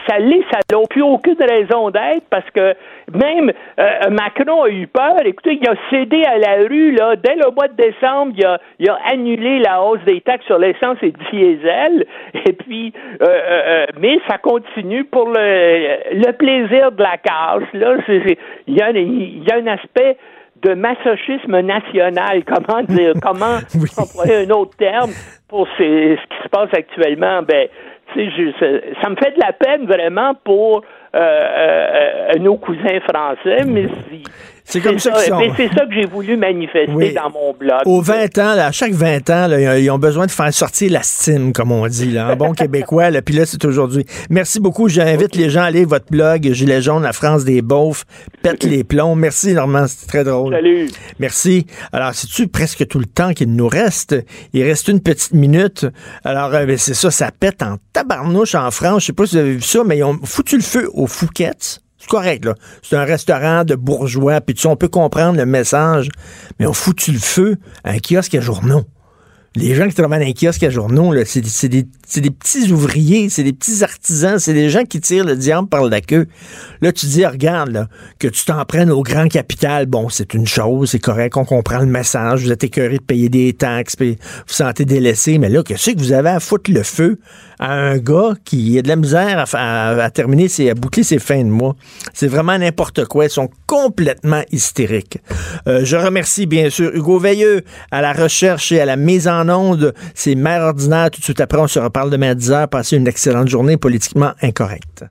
ça, 0.09 0.18
l'est, 0.18 0.45
ça 0.51 0.59
n'a 0.72 0.78
plus 0.88 1.03
aucune 1.03 1.36
raison 1.41 1.91
d'être 1.91 2.24
parce 2.30 2.49
que 2.55 2.74
même 3.12 3.51
euh, 3.80 4.11
Macron 4.11 4.62
a 4.62 4.68
eu 4.68 4.86
peur. 4.86 5.16
Écoutez, 5.24 5.59
il 5.61 5.68
a 5.68 5.74
cédé 5.91 6.22
à 6.24 6.38
la 6.38 6.68
rue 6.68 6.93
là 6.93 7.16
dès 7.16 7.34
le 7.34 7.51
mois 7.53 7.66
de 7.68 7.74
décembre. 7.76 8.32
Il 8.36 8.45
a, 8.45 8.61
il 8.78 8.88
a 8.88 8.99
annulé 9.12 9.59
la 9.59 9.82
hausse 9.82 10.01
des 10.07 10.20
taxes 10.20 10.47
sur 10.47 10.59
l'essence 10.59 10.97
et 11.03 11.07
le 11.12 11.30
diesel. 11.32 12.07
Et 12.47 12.53
puis, 12.53 12.93
euh, 13.22 13.26
euh, 13.26 13.86
mais 14.01 14.18
ça 14.28 14.38
continue 14.38 15.05
pour 15.05 15.28
le, 15.28 16.14
le 16.14 16.32
plaisir 16.32 16.93
de 16.93 17.03
la 17.03 17.16
casse. 17.16 17.68
Là, 17.74 17.97
C'est- 18.07 18.22
c'est- 18.26 18.38
il 18.68 18.76
y 18.76 18.82
a, 18.82 18.91
il 18.91 19.43
y 19.45 19.51
a 19.51 19.57
un 19.57 19.66
aspect 19.66 20.16
de 20.63 20.75
masochisme 20.75 21.61
national, 21.61 22.45
comment 22.47 22.83
dire, 22.83 23.13
comment 23.23 23.59
Oui. 23.75 23.89
employer 23.97 24.47
un 24.47 24.51
autre 24.51 24.77
terme 24.77 25.11
pour 25.49 25.67
ces- 25.79 26.17
ce 26.17 26.37
qui 26.37 26.43
se 26.45 26.49
passe 26.49 26.69
actuellement, 26.73 27.43
ben, 27.43 27.69
je- 28.17 28.53
ça, 28.59 29.01
ça 29.03 29.11
me 29.11 29.17
fait 29.17 29.31
de 29.37 29.41
la 29.41 29.53
peine 29.53 29.87
vraiment 29.87 30.35
pour 30.45 30.83
euh, 31.15 31.19
euh, 31.19 32.31
euh, 32.35 32.39
nos 32.39 32.57
cousins 32.57 33.01
français, 33.09 33.65
mais 33.67 33.87
si- 34.09 34.23
C'est 34.65 34.81
comme 34.81 34.99
ça 34.99 35.13
mais 35.39 35.51
c'est 35.57 35.69
ça 35.69 35.87
que 35.87 35.95
j'ai 35.95 36.07
voulu 36.07 36.37
manifester 36.37 36.93
Oui. 36.93 37.13
dans 37.15 37.31
mon 37.31 37.53
blog. 37.53 37.81
Aux 37.87 38.01
20 38.01 38.39
ans, 38.39 38.55
là, 38.55 38.67
à 38.67 38.73
chaque 38.73 38.93
20 38.93 39.31
ans, 39.31 39.47
là, 39.49 39.79
ils 39.79 39.91
ont 39.91 39.99
besoin 39.99 40.27
de 40.27 40.31
faire 40.31 40.53
sortir 40.53 40.93
la 40.93 41.03
stime, 41.03 41.53
comme 41.53 41.73
on 41.73 41.87
dit, 41.89 42.11
là, 42.13 42.33
en 42.33 42.37
bon 42.37 42.53
québécois. 42.53 43.11
Là, 43.11 43.23
Puis 43.23 43.35
là, 43.35 43.47
c'est 43.47 43.65
aujourd'hui. 43.65 44.05
Merci 44.29 44.61
beaucoup. 44.61 44.89
J'invite 44.89 45.35
les 45.37 45.51
gens 45.51 45.63
à 45.63 45.65
aller 45.65 45.85
votre 45.85 46.07
blog, 46.11 46.53
Gilet 46.53 46.81
jaune, 46.83 47.03
la 47.03 47.13
France 47.13 47.45
des 47.45 47.63
beaufs, 47.63 48.05
pète 48.43 48.65
les 48.65 48.85
plombs. 48.85 49.15
Merci, 49.15 49.55
Normand. 49.55 49.87
C'était 49.87 50.07
très 50.07 50.25
drôle. 50.25 50.53
Salut. 50.55 50.89
Merci. 51.19 51.67
Alors, 51.93 52.15
c'est-tu 52.15 52.49
presque 52.49 52.87
tout 52.87 52.99
le 52.99 53.07
temps 53.07 53.33
qu'il 53.33 53.53
nous 53.53 53.69
reste? 53.69 54.17
Il 54.53 54.63
reste 54.63 54.89
une 54.89 55.01
petite 55.01 55.33
minute. 55.35 55.87
Alors, 56.25 56.55
euh, 56.55 56.67
ben, 56.67 56.77
c'est 56.79 56.95
ça, 56.95 57.11
ça 57.11 57.31
pète 57.39 57.63
en 57.63 57.77
tabarnouche 57.93 58.55
en 58.55 58.71
France. 58.71 59.03
Je 59.03 59.07
sais 59.07 59.13
pas 59.13 59.27
si 59.27 59.37
vous 59.37 59.41
avez 59.43 59.53
vu 59.55 59.63
ça, 59.63 59.83
mais 59.85 59.99
ils 59.99 60.05
ont 60.05 60.19
foutu 60.25 60.57
le 60.57 60.63
feu 60.63 60.89
aux 60.95 61.07
Fouquettes. 61.07 61.81
C'est 62.01 62.09
correct, 62.09 62.44
là. 62.46 62.55
C'est 62.82 62.96
un 62.96 63.05
restaurant 63.05 63.62
de 63.64 63.74
bourgeois, 63.74 64.40
puis 64.40 64.55
tu 64.55 64.62
sais, 64.62 64.68
on 64.68 64.76
peut 64.76 64.88
comprendre 64.88 65.36
le 65.36 65.46
message, 65.46 66.09
mais 66.59 66.66
on 66.66 66.72
foutu 66.72 67.12
le 67.12 67.18
feu 67.18 67.57
à 67.84 67.90
un 67.90 67.98
kiosque 67.98 68.34
à 68.34 68.40
journaux. 68.40 68.84
Les 69.57 69.74
gens 69.74 69.88
qui 69.88 69.94
travaillent 69.94 70.20
dans 70.20 70.30
un 70.30 70.32
kiosque 70.32 70.62
à 70.62 70.70
journaux, 70.70 71.12
c'est, 71.24 71.40
des- 71.68 72.30
petits 72.30 72.70
ouvriers, 72.70 73.28
c'est 73.28 73.42
des 73.42 73.53
petits 73.53 73.82
artisans, 73.82 74.38
c'est 74.38 74.55
des 74.55 74.70
gens 74.70 74.84
qui 74.84 75.01
tirent 75.01 75.24
le 75.24 75.34
diable 75.34 75.68
par 75.68 75.84
la 75.86 76.01
queue. 76.01 76.28
Là, 76.80 76.92
tu 76.92 77.07
dis, 77.07 77.26
regarde, 77.26 77.88
que 78.20 78.28
tu 78.28 78.44
t'en 78.44 78.64
prennes 78.64 78.92
au 78.92 79.03
grand 79.03 79.26
capital, 79.26 79.86
bon, 79.86 80.09
c'est 80.09 80.34
une 80.34 80.46
chose, 80.46 80.90
c'est 80.92 81.01
correct, 81.01 81.36
on 81.36 81.44
comprend 81.44 81.80
le 81.80 81.86
message, 81.86 82.44
vous 82.44 82.53
êtes 82.53 82.62
écœuré 82.62 82.98
de 82.98 83.03
payer 83.03 83.28
des 83.28 83.53
taxes, 83.53 83.96
puis 83.96 84.12
vous 84.12 84.16
vous 84.46 84.55
sentez 84.55 84.84
délaissé, 84.84 85.38
mais 85.38 85.48
là, 85.48 85.64
qu'est-ce 85.64 85.90
que 85.90 85.98
vous 85.98 86.12
avez 86.12 86.30
à 86.30 86.38
foutre 86.38 86.70
le 86.70 86.84
feu 86.84 87.18
à 87.61 87.75
un 87.75 87.99
gars 87.99 88.35
qui 88.45 88.77
a 88.79 88.83
de 88.83 88.89
la 88.89 88.97
misère 88.97 89.45
à, 89.53 90.11
terminer, 90.11 90.49
ses, 90.49 90.71
à 90.71 90.75
boucler 90.75 91.05
ses 91.05 91.21
fins 91.21 91.45
de 91.45 91.51
mois? 91.51 91.77
C'est 92.13 92.27
vraiment 92.27 92.59
n'importe 92.59 93.05
quoi, 93.05 93.27
ils 93.27 93.31
sont 93.31 93.51
complètement 93.67 94.43
hystériques. 94.51 95.19
Euh, 95.69 95.83
je 95.85 95.97
remercie 95.97 96.47
bien 96.47 96.71
sûr 96.71 96.91
Hugo 96.93 97.19
Veilleux 97.19 97.63
à 97.93 98.01
la 98.01 98.13
recherche 98.13 98.73
et 98.73 98.81
à 98.81 98.87
la 98.87 98.97
mise 98.97 99.29
en 99.29 99.49
onde. 99.49 99.95
C'est 100.15 100.35
Mère 100.35 100.63
ordinaire. 100.63 101.11
Tout 101.11 101.21
de 101.21 101.25
suite 101.25 101.41
après, 101.41 101.59
on 101.59 101.69
se 101.69 101.79
reparle 101.79 102.11
demain 102.11 102.31
à 102.31 102.35
10h. 102.35 102.69
Passez 102.69 102.97
une 102.97 103.07
excellente 103.07 103.49
journée 103.49 103.77
politiquement 103.77 104.33
incorrecte. 104.43 105.05